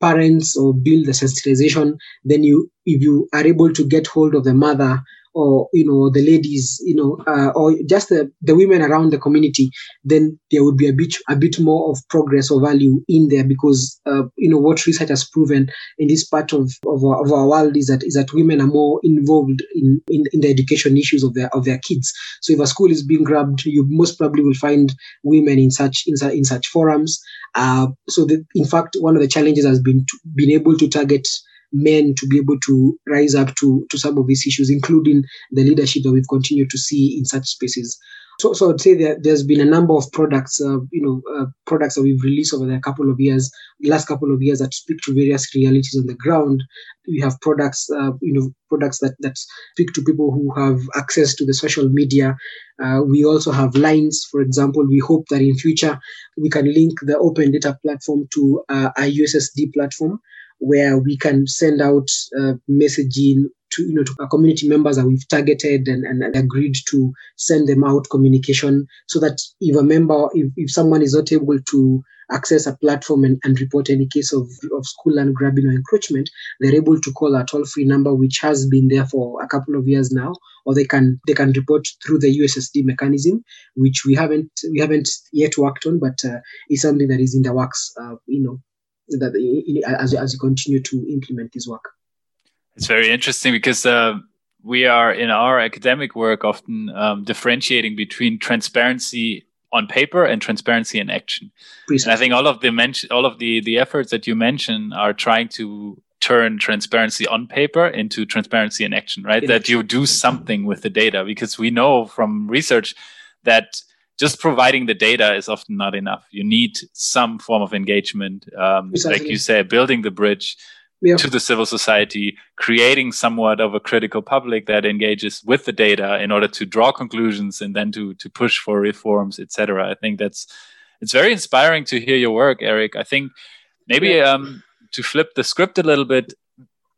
parents 0.00 0.56
or 0.56 0.74
build 0.74 1.06
the 1.06 1.12
sensitization, 1.12 1.94
then 2.24 2.42
you, 2.42 2.68
if 2.84 3.00
you 3.00 3.28
are 3.32 3.46
able 3.46 3.72
to 3.72 3.86
get 3.86 4.08
hold 4.08 4.34
of 4.34 4.44
the 4.44 4.52
mother 4.52 5.00
or 5.34 5.68
you 5.72 5.84
know 5.84 6.10
the 6.10 6.24
ladies 6.24 6.80
you 6.84 6.94
know 6.94 7.18
uh, 7.26 7.50
or 7.54 7.74
just 7.88 8.08
the, 8.08 8.30
the 8.42 8.54
women 8.54 8.82
around 8.82 9.10
the 9.10 9.18
community 9.18 9.70
then 10.04 10.38
there 10.50 10.64
would 10.64 10.76
be 10.76 10.88
a 10.88 10.92
bit 10.92 11.14
a 11.28 11.36
bit 11.36 11.58
more 11.58 11.90
of 11.90 11.98
progress 12.08 12.50
or 12.50 12.60
value 12.60 13.02
in 13.08 13.28
there 13.28 13.44
because 13.44 14.00
uh, 14.06 14.22
you 14.36 14.48
know 14.48 14.58
what 14.58 14.84
research 14.86 15.08
has 15.08 15.28
proven 15.28 15.68
in 15.98 16.08
this 16.08 16.26
part 16.26 16.52
of, 16.52 16.70
of, 16.86 17.04
our, 17.04 17.24
of 17.24 17.32
our 17.32 17.46
world 17.48 17.76
is 17.76 17.86
that 17.86 18.02
is 18.02 18.14
that 18.14 18.32
women 18.32 18.60
are 18.60 18.66
more 18.66 19.00
involved 19.02 19.62
in, 19.74 20.00
in, 20.08 20.24
in 20.32 20.40
the 20.40 20.50
education 20.50 20.96
issues 20.96 21.22
of 21.22 21.34
their 21.34 21.48
of 21.54 21.64
their 21.64 21.78
kids. 21.78 22.12
So 22.40 22.52
if 22.52 22.60
a 22.60 22.66
school 22.66 22.90
is 22.90 23.02
being 23.02 23.24
grabbed 23.24 23.64
you 23.64 23.86
most 23.88 24.18
probably 24.18 24.42
will 24.42 24.54
find 24.54 24.92
women 25.22 25.58
in 25.58 25.70
such 25.70 26.04
in, 26.06 26.14
in 26.30 26.44
such 26.44 26.66
forums. 26.68 27.20
Uh, 27.54 27.88
so 28.08 28.24
that 28.24 28.44
in 28.54 28.64
fact 28.64 28.96
one 29.00 29.14
of 29.14 29.22
the 29.22 29.28
challenges 29.28 29.66
has 29.66 29.80
been 29.80 30.04
to, 30.06 30.18
been 30.34 30.50
able 30.50 30.76
to 30.76 30.88
target 30.88 31.26
men 31.72 32.14
to 32.16 32.26
be 32.26 32.38
able 32.38 32.58
to 32.60 32.98
rise 33.08 33.34
up 33.34 33.54
to, 33.56 33.86
to 33.90 33.98
some 33.98 34.18
of 34.18 34.26
these 34.26 34.46
issues, 34.46 34.70
including 34.70 35.24
the 35.50 35.64
leadership 35.64 36.02
that 36.02 36.12
we've 36.12 36.28
continued 36.28 36.70
to 36.70 36.78
see 36.78 37.16
in 37.18 37.24
such 37.24 37.46
spaces. 37.46 37.98
So, 38.40 38.52
so 38.54 38.72
I'd 38.72 38.80
say 38.80 38.94
that 38.94 39.22
there's 39.22 39.44
been 39.44 39.60
a 39.60 39.64
number 39.64 39.94
of 39.94 40.10
products, 40.12 40.60
uh, 40.60 40.78
you 40.90 41.02
know, 41.02 41.22
uh, 41.36 41.46
products 41.66 41.94
that 41.94 42.02
we've 42.02 42.22
released 42.22 42.54
over 42.54 42.66
the 42.66 42.80
couple 42.80 43.10
of 43.10 43.20
years, 43.20 43.52
last 43.84 44.08
couple 44.08 44.34
of 44.34 44.42
years 44.42 44.58
that 44.58 44.74
speak 44.74 44.98
to 45.04 45.14
various 45.14 45.54
realities 45.54 45.96
on 45.98 46.06
the 46.06 46.14
ground. 46.14 46.62
We 47.06 47.20
have 47.20 47.40
products, 47.40 47.88
uh, 47.90 48.12
you 48.20 48.32
know, 48.32 48.50
products 48.68 48.98
that 48.98 49.14
that 49.20 49.36
speak 49.36 49.92
to 49.94 50.02
people 50.02 50.32
who 50.32 50.52
have 50.60 50.80
access 50.96 51.34
to 51.36 51.46
the 51.46 51.54
social 51.54 51.88
media. 51.88 52.36
Uh, 52.82 53.02
we 53.06 53.24
also 53.24 53.52
have 53.52 53.76
lines, 53.76 54.26
for 54.30 54.40
example. 54.40 54.86
We 54.88 54.98
hope 54.98 55.26
that 55.28 55.42
in 55.42 55.54
future 55.54 55.98
we 56.36 56.48
can 56.48 56.72
link 56.72 56.98
the 57.02 57.18
open 57.18 57.52
data 57.52 57.78
platform 57.84 58.26
to 58.34 58.64
uh, 58.68 58.90
a 58.96 59.02
USSD 59.02 59.74
platform 59.74 60.20
where 60.62 60.96
we 60.96 61.16
can 61.16 61.44
send 61.46 61.82
out 61.82 62.08
uh, 62.38 62.52
messaging 62.70 63.46
to 63.72 63.82
you 63.82 63.94
know 63.94 64.04
to 64.04 64.14
our 64.20 64.28
community 64.28 64.68
members 64.68 64.96
that 64.96 65.06
we've 65.06 65.26
targeted 65.28 65.88
and, 65.88 66.04
and 66.04 66.36
agreed 66.36 66.74
to 66.88 67.12
send 67.36 67.68
them 67.68 67.82
out 67.82 68.06
communication 68.10 68.86
so 69.08 69.18
that 69.18 69.38
if 69.60 69.76
a 69.76 69.82
member 69.82 70.28
if, 70.34 70.52
if 70.56 70.70
someone 70.70 71.02
is 71.02 71.14
not 71.14 71.32
able 71.32 71.58
to 71.58 72.02
access 72.30 72.66
a 72.66 72.76
platform 72.76 73.24
and, 73.24 73.40
and 73.44 73.60
report 73.60 73.90
any 73.90 74.06
case 74.06 74.32
of, 74.32 74.48
of 74.78 74.86
school 74.86 75.14
land 75.14 75.34
grabbing 75.34 75.66
or 75.66 75.72
encroachment 75.72 76.30
they're 76.60 76.76
able 76.76 77.00
to 77.00 77.12
call 77.12 77.34
a 77.34 77.44
toll-free 77.44 77.84
number 77.84 78.14
which 78.14 78.38
has 78.40 78.66
been 78.68 78.86
there 78.88 79.06
for 79.06 79.42
a 79.42 79.48
couple 79.48 79.74
of 79.74 79.88
years 79.88 80.12
now 80.12 80.32
or 80.64 80.74
they 80.74 80.84
can 80.84 81.18
they 81.26 81.34
can 81.34 81.52
report 81.52 81.86
through 82.06 82.20
the 82.20 82.38
ussd 82.38 82.84
mechanism 82.84 83.42
which 83.74 84.04
we 84.06 84.14
haven't 84.14 84.50
we 84.70 84.78
haven't 84.78 85.08
yet 85.32 85.58
worked 85.58 85.86
on 85.86 85.98
but 85.98 86.18
uh, 86.24 86.38
is 86.70 86.82
something 86.82 87.08
that 87.08 87.20
is 87.20 87.34
in 87.34 87.42
the 87.42 87.52
works 87.52 87.92
uh, 88.00 88.14
you 88.26 88.42
know 88.42 88.60
that 89.20 89.34
as, 90.00 90.14
as 90.14 90.32
you 90.32 90.38
continue 90.38 90.80
to 90.80 91.06
implement 91.10 91.52
this 91.52 91.66
work. 91.66 91.90
It's 92.76 92.86
very 92.86 93.10
interesting 93.10 93.52
because 93.52 93.84
uh, 93.84 94.18
we 94.62 94.86
are 94.86 95.12
in 95.12 95.30
our 95.30 95.60
academic 95.60 96.14
work 96.14 96.44
often 96.44 96.90
um, 96.90 97.24
differentiating 97.24 97.96
between 97.96 98.38
transparency 98.38 99.46
on 99.72 99.86
paper 99.86 100.24
and 100.24 100.40
transparency 100.40 100.98
in 100.98 101.10
action. 101.10 101.50
Precisely. 101.86 102.10
And 102.10 102.16
I 102.16 102.20
think 102.20 102.34
all 102.34 102.46
of 102.46 102.60
the 102.60 102.70
mention, 102.70 103.10
all 103.10 103.26
of 103.26 103.38
the 103.38 103.60
the 103.60 103.78
efforts 103.78 104.10
that 104.10 104.26
you 104.26 104.34
mention 104.34 104.92
are 104.92 105.12
trying 105.12 105.48
to 105.48 106.00
turn 106.20 106.58
transparency 106.58 107.26
on 107.26 107.48
paper 107.48 107.86
into 107.86 108.24
transparency 108.24 108.84
in 108.84 108.94
action, 108.94 109.24
right? 109.24 109.42
In 109.42 109.48
that 109.48 109.62
action. 109.62 109.76
you 109.76 109.82
do 109.82 110.06
something 110.06 110.64
with 110.64 110.82
the 110.82 110.90
data 110.90 111.24
because 111.24 111.58
we 111.58 111.70
know 111.70 112.06
from 112.06 112.46
research 112.46 112.94
that 113.42 113.82
just 114.18 114.40
providing 114.40 114.86
the 114.86 114.94
data 114.94 115.34
is 115.34 115.48
often 115.48 115.76
not 115.76 115.94
enough. 115.94 116.26
You 116.30 116.44
need 116.44 116.78
some 116.92 117.38
form 117.38 117.62
of 117.62 117.74
engagement, 117.74 118.46
um, 118.56 118.92
like 119.04 119.22
you 119.22 119.38
say, 119.38 119.62
building 119.62 120.02
the 120.02 120.10
bridge 120.10 120.56
yeah. 121.02 121.16
to 121.16 121.28
the 121.28 121.40
civil 121.40 121.66
society, 121.66 122.36
creating 122.56 123.12
somewhat 123.12 123.60
of 123.60 123.74
a 123.74 123.80
critical 123.80 124.22
public 124.22 124.66
that 124.66 124.86
engages 124.86 125.42
with 125.44 125.64
the 125.64 125.72
data 125.72 126.22
in 126.22 126.30
order 126.30 126.48
to 126.48 126.64
draw 126.64 126.92
conclusions 126.92 127.60
and 127.60 127.74
then 127.74 127.90
to 127.92 128.14
to 128.14 128.30
push 128.30 128.58
for 128.58 128.80
reforms, 128.80 129.38
etc. 129.38 129.90
I 129.90 129.94
think 129.94 130.18
that's 130.18 130.46
it's 131.00 131.12
very 131.12 131.32
inspiring 131.32 131.84
to 131.86 132.00
hear 132.00 132.16
your 132.16 132.30
work, 132.30 132.62
Eric. 132.62 132.94
I 132.96 133.02
think 133.02 133.32
maybe 133.88 134.10
yeah. 134.10 134.30
um, 134.30 134.62
to 134.92 135.02
flip 135.02 135.34
the 135.34 135.44
script 135.44 135.78
a 135.78 135.82
little 135.82 136.04
bit. 136.04 136.32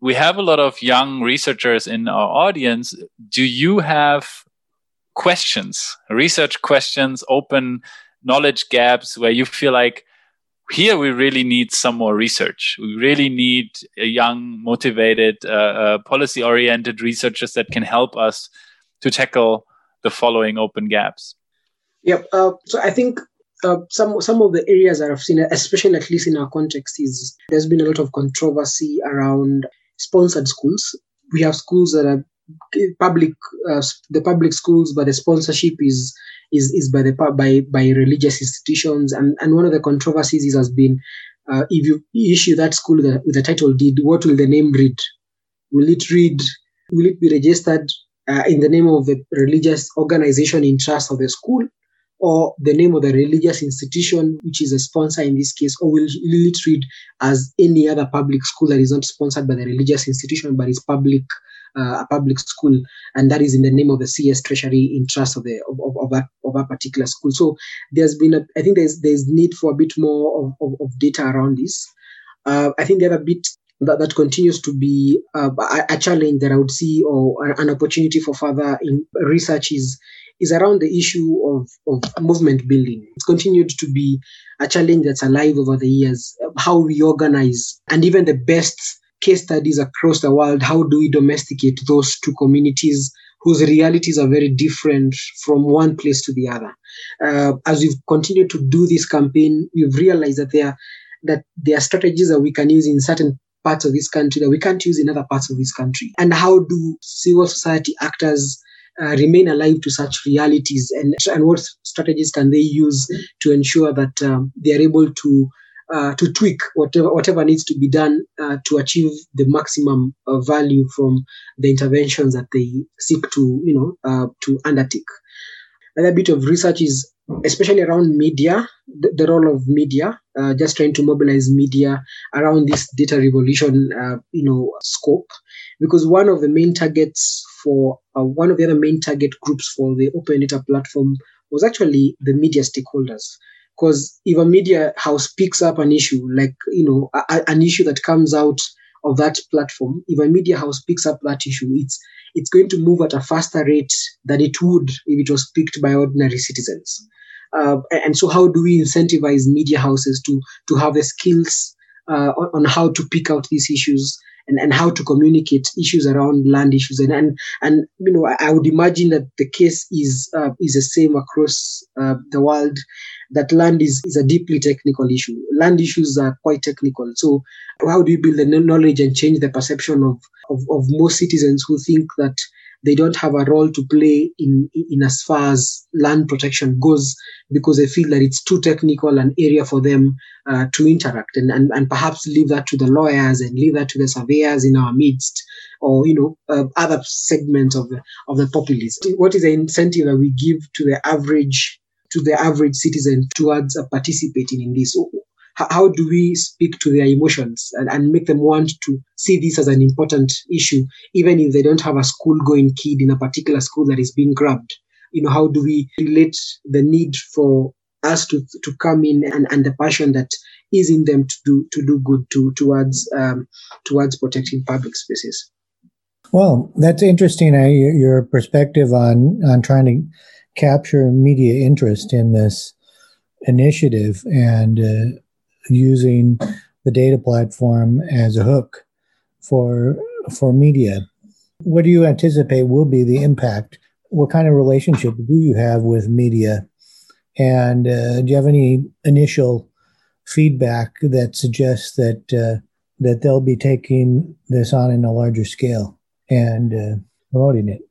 We 0.00 0.12
have 0.14 0.36
a 0.36 0.42
lot 0.42 0.60
of 0.60 0.82
young 0.82 1.22
researchers 1.22 1.86
in 1.86 2.08
our 2.08 2.28
audience. 2.28 2.94
Do 3.30 3.42
you 3.42 3.78
have 3.78 4.44
questions, 5.14 5.96
research 6.10 6.60
questions, 6.62 7.24
open 7.28 7.80
knowledge 8.22 8.68
gaps 8.68 9.18
where 9.18 9.30
you 9.30 9.44
feel 9.44 9.72
like 9.72 10.04
here 10.70 10.96
we 10.96 11.10
really 11.10 11.44
need 11.44 11.72
some 11.72 11.96
more 11.96 12.16
research. 12.16 12.76
We 12.80 12.94
really 12.94 13.28
need 13.28 13.70
a 13.98 14.06
young, 14.06 14.62
motivated, 14.62 15.36
uh, 15.44 15.48
uh, 15.48 15.98
policy 15.98 16.42
oriented 16.42 17.02
researchers 17.02 17.52
that 17.52 17.70
can 17.70 17.82
help 17.82 18.16
us 18.16 18.48
to 19.02 19.10
tackle 19.10 19.66
the 20.02 20.10
following 20.10 20.56
open 20.56 20.88
gaps. 20.88 21.34
Yep. 22.02 22.26
Uh, 22.32 22.52
so 22.66 22.80
I 22.80 22.90
think 22.90 23.20
uh, 23.62 23.78
some 23.90 24.20
some 24.20 24.42
of 24.42 24.52
the 24.52 24.64
areas 24.68 24.98
that 24.98 25.10
I've 25.10 25.22
seen, 25.22 25.38
especially 25.38 25.96
at 25.96 26.10
least 26.10 26.26
in 26.26 26.36
our 26.36 26.48
context, 26.48 26.96
is 26.98 27.36
there's 27.48 27.66
been 27.66 27.80
a 27.80 27.84
lot 27.84 27.98
of 27.98 28.12
controversy 28.12 28.98
around 29.04 29.66
sponsored 29.98 30.48
schools. 30.48 30.98
We 31.32 31.42
have 31.42 31.56
schools 31.56 31.92
that 31.92 32.06
are 32.06 32.24
public, 33.00 33.32
uh, 33.70 33.82
the 34.10 34.22
public 34.22 34.52
schools, 34.52 34.92
but 34.92 35.06
the 35.06 35.12
sponsorship 35.12 35.74
is 35.80 36.14
is, 36.52 36.70
is 36.72 36.90
by 36.90 37.02
the 37.02 37.12
by 37.12 37.62
by 37.70 37.88
religious 37.90 38.40
institutions. 38.40 39.12
And 39.12 39.36
and 39.40 39.54
one 39.54 39.64
of 39.64 39.72
the 39.72 39.80
controversies 39.80 40.54
has 40.54 40.70
been 40.70 41.00
uh, 41.50 41.64
if 41.70 41.86
you 41.86 42.02
issue 42.32 42.56
that 42.56 42.74
school 42.74 42.96
with 42.96 43.06
a, 43.06 43.22
with 43.24 43.44
title 43.44 43.72
deed, 43.72 43.98
what 44.02 44.24
will 44.24 44.36
the 44.36 44.46
name 44.46 44.72
read? 44.72 44.98
Will 45.72 45.88
it 45.88 46.10
read? 46.10 46.40
Will 46.92 47.06
it 47.06 47.20
be 47.20 47.30
registered 47.30 47.88
uh, 48.28 48.42
in 48.46 48.60
the 48.60 48.68
name 48.68 48.88
of 48.88 49.06
the 49.06 49.22
religious 49.32 49.88
organization 49.96 50.64
in 50.64 50.78
trust 50.78 51.10
of 51.10 51.18
the 51.18 51.28
school, 51.28 51.66
or 52.18 52.54
the 52.58 52.72
name 52.72 52.94
of 52.94 53.02
the 53.02 53.12
religious 53.12 53.62
institution 53.62 54.38
which 54.42 54.62
is 54.62 54.72
a 54.72 54.78
sponsor 54.78 55.22
in 55.22 55.36
this 55.36 55.52
case, 55.52 55.76
or 55.80 55.90
will, 55.90 56.02
will 56.02 56.48
it 56.48 56.56
read 56.66 56.82
as 57.20 57.52
any 57.58 57.88
other 57.88 58.08
public 58.12 58.44
school 58.44 58.68
that 58.68 58.80
is 58.80 58.92
not 58.92 59.04
sponsored 59.04 59.46
by 59.46 59.54
the 59.54 59.64
religious 59.64 60.08
institution 60.08 60.56
but 60.56 60.68
is 60.68 60.82
public 60.86 61.22
a 61.80 62.06
public 62.10 62.38
school, 62.38 62.80
and 63.14 63.30
that 63.30 63.42
is 63.42 63.54
in 63.54 63.62
the 63.62 63.70
name 63.70 63.90
of 63.90 63.98
the 63.98 64.06
CS 64.06 64.42
Treasury 64.42 64.92
in 64.96 65.06
trust 65.08 65.36
of 65.36 65.44
the 65.44 65.60
of, 65.68 65.78
of, 65.80 65.96
of, 66.04 66.12
a, 66.12 66.28
of 66.60 66.68
particular 66.68 67.06
school. 67.06 67.30
So 67.32 67.56
there's 67.92 68.16
been 68.16 68.34
a, 68.34 68.46
I 68.56 68.62
think 68.62 68.76
there's 68.76 69.00
there's 69.00 69.28
need 69.28 69.54
for 69.54 69.72
a 69.72 69.74
bit 69.74 69.92
more 69.96 70.44
of, 70.44 70.52
of, 70.60 70.80
of 70.80 70.98
data 70.98 71.24
around 71.24 71.58
this. 71.58 71.86
Uh, 72.46 72.70
I 72.78 72.84
think 72.84 73.00
the 73.00 73.06
other 73.06 73.18
bit 73.18 73.46
that, 73.80 73.98
that 73.98 74.14
continues 74.14 74.60
to 74.62 74.72
be 74.72 75.20
uh, 75.34 75.50
a, 75.58 75.94
a, 75.94 75.98
challenge 75.98 76.40
that 76.40 76.52
I 76.52 76.56
would 76.56 76.70
see 76.70 77.02
or 77.02 77.50
an 77.58 77.70
opportunity 77.70 78.20
for 78.20 78.34
further 78.34 78.78
in 78.82 79.06
research 79.14 79.72
is 79.72 79.98
is 80.40 80.52
around 80.52 80.80
the 80.80 80.98
issue 80.98 81.38
of, 81.46 81.68
of 81.86 82.02
movement 82.22 82.66
building. 82.66 83.06
It's 83.14 83.24
continued 83.24 83.70
to 83.70 83.90
be 83.90 84.20
a 84.60 84.66
challenge 84.66 85.04
that's 85.04 85.22
alive 85.22 85.56
over 85.56 85.76
the 85.76 85.88
years, 85.88 86.36
how 86.58 86.78
we 86.78 87.00
organize 87.00 87.80
and 87.88 88.04
even 88.04 88.24
the 88.24 88.36
best 88.36 88.80
case 89.24 89.42
studies 89.42 89.78
across 89.78 90.20
the 90.20 90.34
world. 90.34 90.62
How 90.62 90.82
do 90.82 90.98
we 90.98 91.08
domesticate 91.08 91.80
those 91.86 92.18
two 92.20 92.34
communities 92.38 93.12
whose 93.40 93.62
realities 93.62 94.18
are 94.18 94.28
very 94.28 94.48
different 94.48 95.14
from 95.44 95.64
one 95.64 95.96
place 95.96 96.22
to 96.24 96.32
the 96.32 96.48
other? 96.48 96.74
Uh, 97.24 97.52
as 97.66 97.80
we've 97.80 97.96
continued 98.08 98.50
to 98.50 98.62
do 98.68 98.86
this 98.86 99.06
campaign, 99.06 99.68
we've 99.74 99.94
realized 99.96 100.38
that 100.38 100.52
there 100.52 100.76
that 101.26 101.44
there 101.56 101.78
are 101.78 101.80
strategies 101.80 102.28
that 102.28 102.40
we 102.40 102.52
can 102.52 102.68
use 102.68 102.86
in 102.86 103.00
certain 103.00 103.38
parts 103.64 103.86
of 103.86 103.92
this 103.92 104.08
country 104.08 104.40
that 104.40 104.50
we 104.50 104.58
can't 104.58 104.84
use 104.84 105.00
in 105.00 105.08
other 105.08 105.24
parts 105.30 105.50
of 105.50 105.56
this 105.56 105.72
country. 105.72 106.12
And 106.18 106.34
how 106.34 106.60
do 106.60 106.98
civil 107.00 107.46
society 107.46 107.94
actors 108.02 108.60
uh, 109.00 109.16
remain 109.16 109.48
alive 109.48 109.80
to 109.82 109.90
such 109.90 110.20
realities 110.26 110.92
and, 110.94 111.14
and 111.32 111.46
what 111.46 111.60
strategies 111.82 112.30
can 112.30 112.50
they 112.50 112.58
use 112.58 113.08
to 113.40 113.52
ensure 113.52 113.92
that 113.92 114.22
um, 114.22 114.52
they 114.62 114.76
are 114.76 114.80
able 114.80 115.12
to 115.12 115.48
uh, 115.92 116.14
to 116.14 116.32
tweak 116.32 116.60
whatever 116.74 117.12
whatever 117.12 117.44
needs 117.44 117.64
to 117.64 117.78
be 117.78 117.88
done 117.88 118.22
uh, 118.40 118.56
to 118.64 118.78
achieve 118.78 119.10
the 119.34 119.44
maximum 119.46 120.14
uh, 120.26 120.40
value 120.40 120.86
from 120.94 121.24
the 121.58 121.70
interventions 121.70 122.34
that 122.34 122.46
they 122.52 122.70
seek 122.98 123.28
to 123.30 123.60
you 123.64 123.74
know 123.74 123.96
uh, 124.04 124.26
to 124.40 124.58
undertake. 124.64 125.04
Another 125.96 126.14
bit 126.14 126.28
of 126.28 126.44
research 126.44 126.80
is 126.80 127.10
especially 127.44 127.80
around 127.80 128.16
media, 128.16 128.68
the, 128.86 129.12
the 129.16 129.26
role 129.26 129.54
of 129.54 129.66
media, 129.66 130.20
uh, 130.38 130.52
just 130.54 130.76
trying 130.76 130.92
to 130.92 131.02
mobilize 131.02 131.50
media 131.50 132.02
around 132.34 132.68
this 132.68 132.88
data 132.96 133.18
revolution, 133.18 133.90
uh, 133.98 134.16
you 134.32 134.44
know, 134.44 134.70
scope, 134.82 135.30
because 135.80 136.06
one 136.06 136.28
of 136.28 136.40
the 136.42 136.48
main 136.48 136.74
targets 136.74 137.42
for 137.62 137.98
one 138.12 138.50
of 138.50 138.58
the 138.58 138.64
other 138.64 138.78
main 138.78 139.00
target 139.00 139.30
groups 139.40 139.72
for 139.74 139.94
the 139.96 140.10
open 140.14 140.40
data 140.40 140.62
platform 140.68 141.16
was 141.50 141.64
actually 141.64 142.16
the 142.20 142.34
media 142.34 142.62
stakeholders 142.62 143.36
because 143.76 144.20
if 144.24 144.38
a 144.38 144.44
media 144.44 144.92
house 144.96 145.32
picks 145.32 145.62
up 145.62 145.78
an 145.78 145.92
issue 145.92 146.20
like 146.34 146.54
you 146.68 146.84
know 146.84 147.10
a, 147.14 147.42
an 147.48 147.62
issue 147.62 147.84
that 147.84 148.02
comes 148.02 148.32
out 148.34 148.58
of 149.04 149.16
that 149.16 149.38
platform 149.50 150.02
if 150.08 150.18
a 150.18 150.28
media 150.28 150.56
house 150.56 150.82
picks 150.82 151.06
up 151.06 151.18
that 151.22 151.46
issue 151.46 151.68
it's 151.74 151.98
it's 152.34 152.50
going 152.50 152.68
to 152.68 152.78
move 152.78 153.00
at 153.00 153.12
a 153.12 153.20
faster 153.20 153.64
rate 153.64 153.92
than 154.24 154.40
it 154.40 154.60
would 154.60 154.90
if 155.06 155.28
it 155.28 155.30
was 155.30 155.50
picked 155.54 155.80
by 155.80 155.94
ordinary 155.94 156.38
citizens. 156.38 157.06
Uh, 157.56 157.76
and 157.90 158.16
so 158.16 158.28
how 158.28 158.48
do 158.48 158.62
we 158.62 158.80
incentivize 158.80 159.46
media 159.46 159.78
houses 159.78 160.20
to 160.26 160.40
to 160.68 160.74
have 160.74 160.94
the 160.94 161.02
skills 161.04 161.74
uh, 162.10 162.32
on, 162.36 162.50
on 162.52 162.64
how 162.64 162.90
to 162.90 163.06
pick 163.10 163.30
out 163.30 163.46
these 163.50 163.70
issues 163.70 164.18
and, 164.48 164.58
and 164.58 164.72
how 164.72 164.90
to 164.90 165.04
communicate 165.04 165.68
issues 165.78 166.06
around 166.06 166.50
land 166.50 166.74
issues. 166.74 167.00
And 167.00 167.12
and, 167.12 167.38
and 167.62 167.86
you 167.98 168.12
know 168.12 168.26
I, 168.26 168.36
I 168.40 168.52
would 168.52 168.66
imagine 168.66 169.10
that 169.10 169.28
the 169.38 169.48
case 169.48 169.86
is 169.90 170.30
uh, 170.36 170.50
is 170.60 170.74
the 170.74 170.82
same 170.82 171.16
across 171.16 171.82
uh, 172.00 172.14
the 172.30 172.40
world 172.40 172.78
that 173.30 173.52
land 173.52 173.82
is, 173.82 174.00
is 174.04 174.16
a 174.16 174.22
deeply 174.22 174.60
technical 174.60 175.08
issue. 175.10 175.36
Land 175.56 175.80
issues 175.80 176.16
are 176.18 176.38
quite 176.42 176.62
technical. 176.62 177.10
So 177.16 177.42
how 177.86 178.02
do 178.02 178.12
you 178.12 178.20
build 178.20 178.36
the 178.36 178.44
knowledge 178.44 179.00
and 179.00 179.16
change 179.16 179.40
the 179.40 179.50
perception 179.50 180.02
of 180.02 180.20
of, 180.50 180.60
of 180.70 180.84
most 180.88 181.18
citizens 181.18 181.64
who 181.66 181.78
think 181.78 182.08
that 182.18 182.36
they 182.84 182.94
don't 182.94 183.16
have 183.16 183.34
a 183.34 183.44
role 183.44 183.70
to 183.70 183.86
play 183.90 184.30
in, 184.38 184.68
in 184.74 185.02
as 185.02 185.22
far 185.22 185.52
as 185.52 185.86
land 185.94 186.28
protection 186.28 186.78
goes 186.80 187.14
because 187.52 187.76
they 187.76 187.86
feel 187.86 188.10
that 188.10 188.22
it's 188.22 188.42
too 188.42 188.60
technical 188.60 189.18
an 189.18 189.34
area 189.38 189.64
for 189.64 189.80
them 189.80 190.16
uh, 190.46 190.66
to 190.74 190.88
interact 190.88 191.36
and, 191.36 191.50
and, 191.50 191.70
and 191.74 191.88
perhaps 191.88 192.26
leave 192.26 192.48
that 192.48 192.66
to 192.66 192.76
the 192.76 192.86
lawyers 192.86 193.40
and 193.40 193.54
leave 193.54 193.74
that 193.74 193.88
to 193.88 193.98
the 193.98 194.08
surveyors 194.08 194.64
in 194.64 194.76
our 194.76 194.92
midst 194.92 195.42
or 195.80 196.06
you 196.06 196.14
know 196.14 196.36
uh, 196.48 196.64
other 196.76 197.00
segments 197.04 197.74
of 197.74 197.88
the 197.88 198.00
of 198.28 198.36
the 198.36 198.48
populace. 198.48 198.98
What 199.16 199.34
is 199.34 199.42
the 199.42 199.52
incentive 199.52 200.06
that 200.06 200.16
we 200.16 200.30
give 200.30 200.60
to 200.74 200.84
the 200.84 201.00
average 201.06 201.80
to 202.12 202.20
the 202.20 202.32
average 202.32 202.76
citizen 202.76 203.28
towards 203.34 203.78
participating 203.90 204.62
in 204.62 204.72
this 204.72 204.96
how 205.54 205.88
do 205.88 206.08
we 206.08 206.34
speak 206.34 206.78
to 206.80 206.92
their 206.92 207.06
emotions 207.06 207.70
and, 207.74 207.88
and 207.90 208.10
make 208.10 208.26
them 208.26 208.38
want 208.38 208.72
to 208.84 208.98
see 209.16 209.38
this 209.38 209.58
as 209.58 209.68
an 209.68 209.80
important 209.82 210.32
issue, 210.50 210.84
even 211.14 211.38
if 211.40 211.52
they 211.52 211.62
don't 211.62 211.80
have 211.80 211.96
a 211.96 212.04
school 212.04 212.38
going 212.44 212.74
kid 212.74 213.00
in 213.00 213.10
a 213.10 213.16
particular 213.16 213.60
school 213.60 213.86
that 213.86 213.98
is 213.98 214.12
being 214.12 214.34
grabbed? 214.34 214.74
You 215.12 215.22
know, 215.22 215.30
how 215.30 215.46
do 215.48 215.62
we 215.62 215.88
relate 215.98 216.36
the 216.64 216.82
need 216.82 217.14
for 217.34 217.72
us 218.02 218.26
to, 218.26 218.44
to 218.64 218.76
come 218.80 219.04
in 219.04 219.22
and, 219.24 219.46
and 219.50 219.64
the 219.64 219.74
passion 219.80 220.12
that 220.12 220.28
is 220.72 220.90
in 220.90 221.04
them 221.04 221.26
to 221.26 221.36
do 221.44 221.66
to 221.72 221.86
do 221.86 222.00
good 222.04 222.24
to 222.32 222.52
towards 222.54 223.08
um, 223.16 223.46
towards 223.84 224.18
protecting 224.18 224.64
public 224.64 224.96
spaces? 224.96 225.50
Well, 226.32 226.72
that's 226.76 227.02
interesting. 227.02 227.54
Uh, 227.54 227.66
your 227.66 228.22
perspective 228.22 228.92
on 228.92 229.40
on 229.46 229.62
trying 229.62 229.86
to 229.86 230.60
capture 230.60 231.10
media 231.10 231.64
interest 231.64 232.12
in 232.12 232.32
this 232.32 232.74
initiative, 233.42 234.22
and 234.26 234.80
uh, 234.80 235.20
using 235.68 236.38
the 236.84 236.90
data 236.90 237.18
platform 237.18 238.00
as 238.10 238.36
a 238.36 238.44
hook 238.44 238.84
for 239.40 239.96
for 240.32 240.52
media. 240.52 241.00
What 241.58 241.84
do 241.84 241.90
you 241.90 242.04
anticipate 242.04 242.64
will 242.64 242.84
be 242.84 243.04
the 243.04 243.22
impact? 243.22 243.78
What 244.10 244.30
kind 244.30 244.46
of 244.46 244.54
relationship 244.54 245.14
do 245.16 245.34
you 245.34 245.56
have 245.56 245.82
with 245.82 246.08
media? 246.08 246.66
And 247.38 247.86
uh, 247.86 248.22
do 248.22 248.28
you 248.28 248.36
have 248.36 248.46
any 248.46 248.84
initial 249.04 249.68
feedback 250.26 250.94
that 251.02 251.34
suggests 251.34 251.96
that 251.96 252.22
uh, 252.32 252.60
that 253.00 253.22
they'll 253.22 253.40
be 253.40 253.56
taking 253.56 254.36
this 254.48 254.72
on 254.72 254.90
in 254.90 255.04
a 255.04 255.12
larger 255.12 255.44
scale 255.44 255.98
and 256.30 256.72
uh, 256.72 256.96
promoting 257.30 257.68
it? 257.68 257.82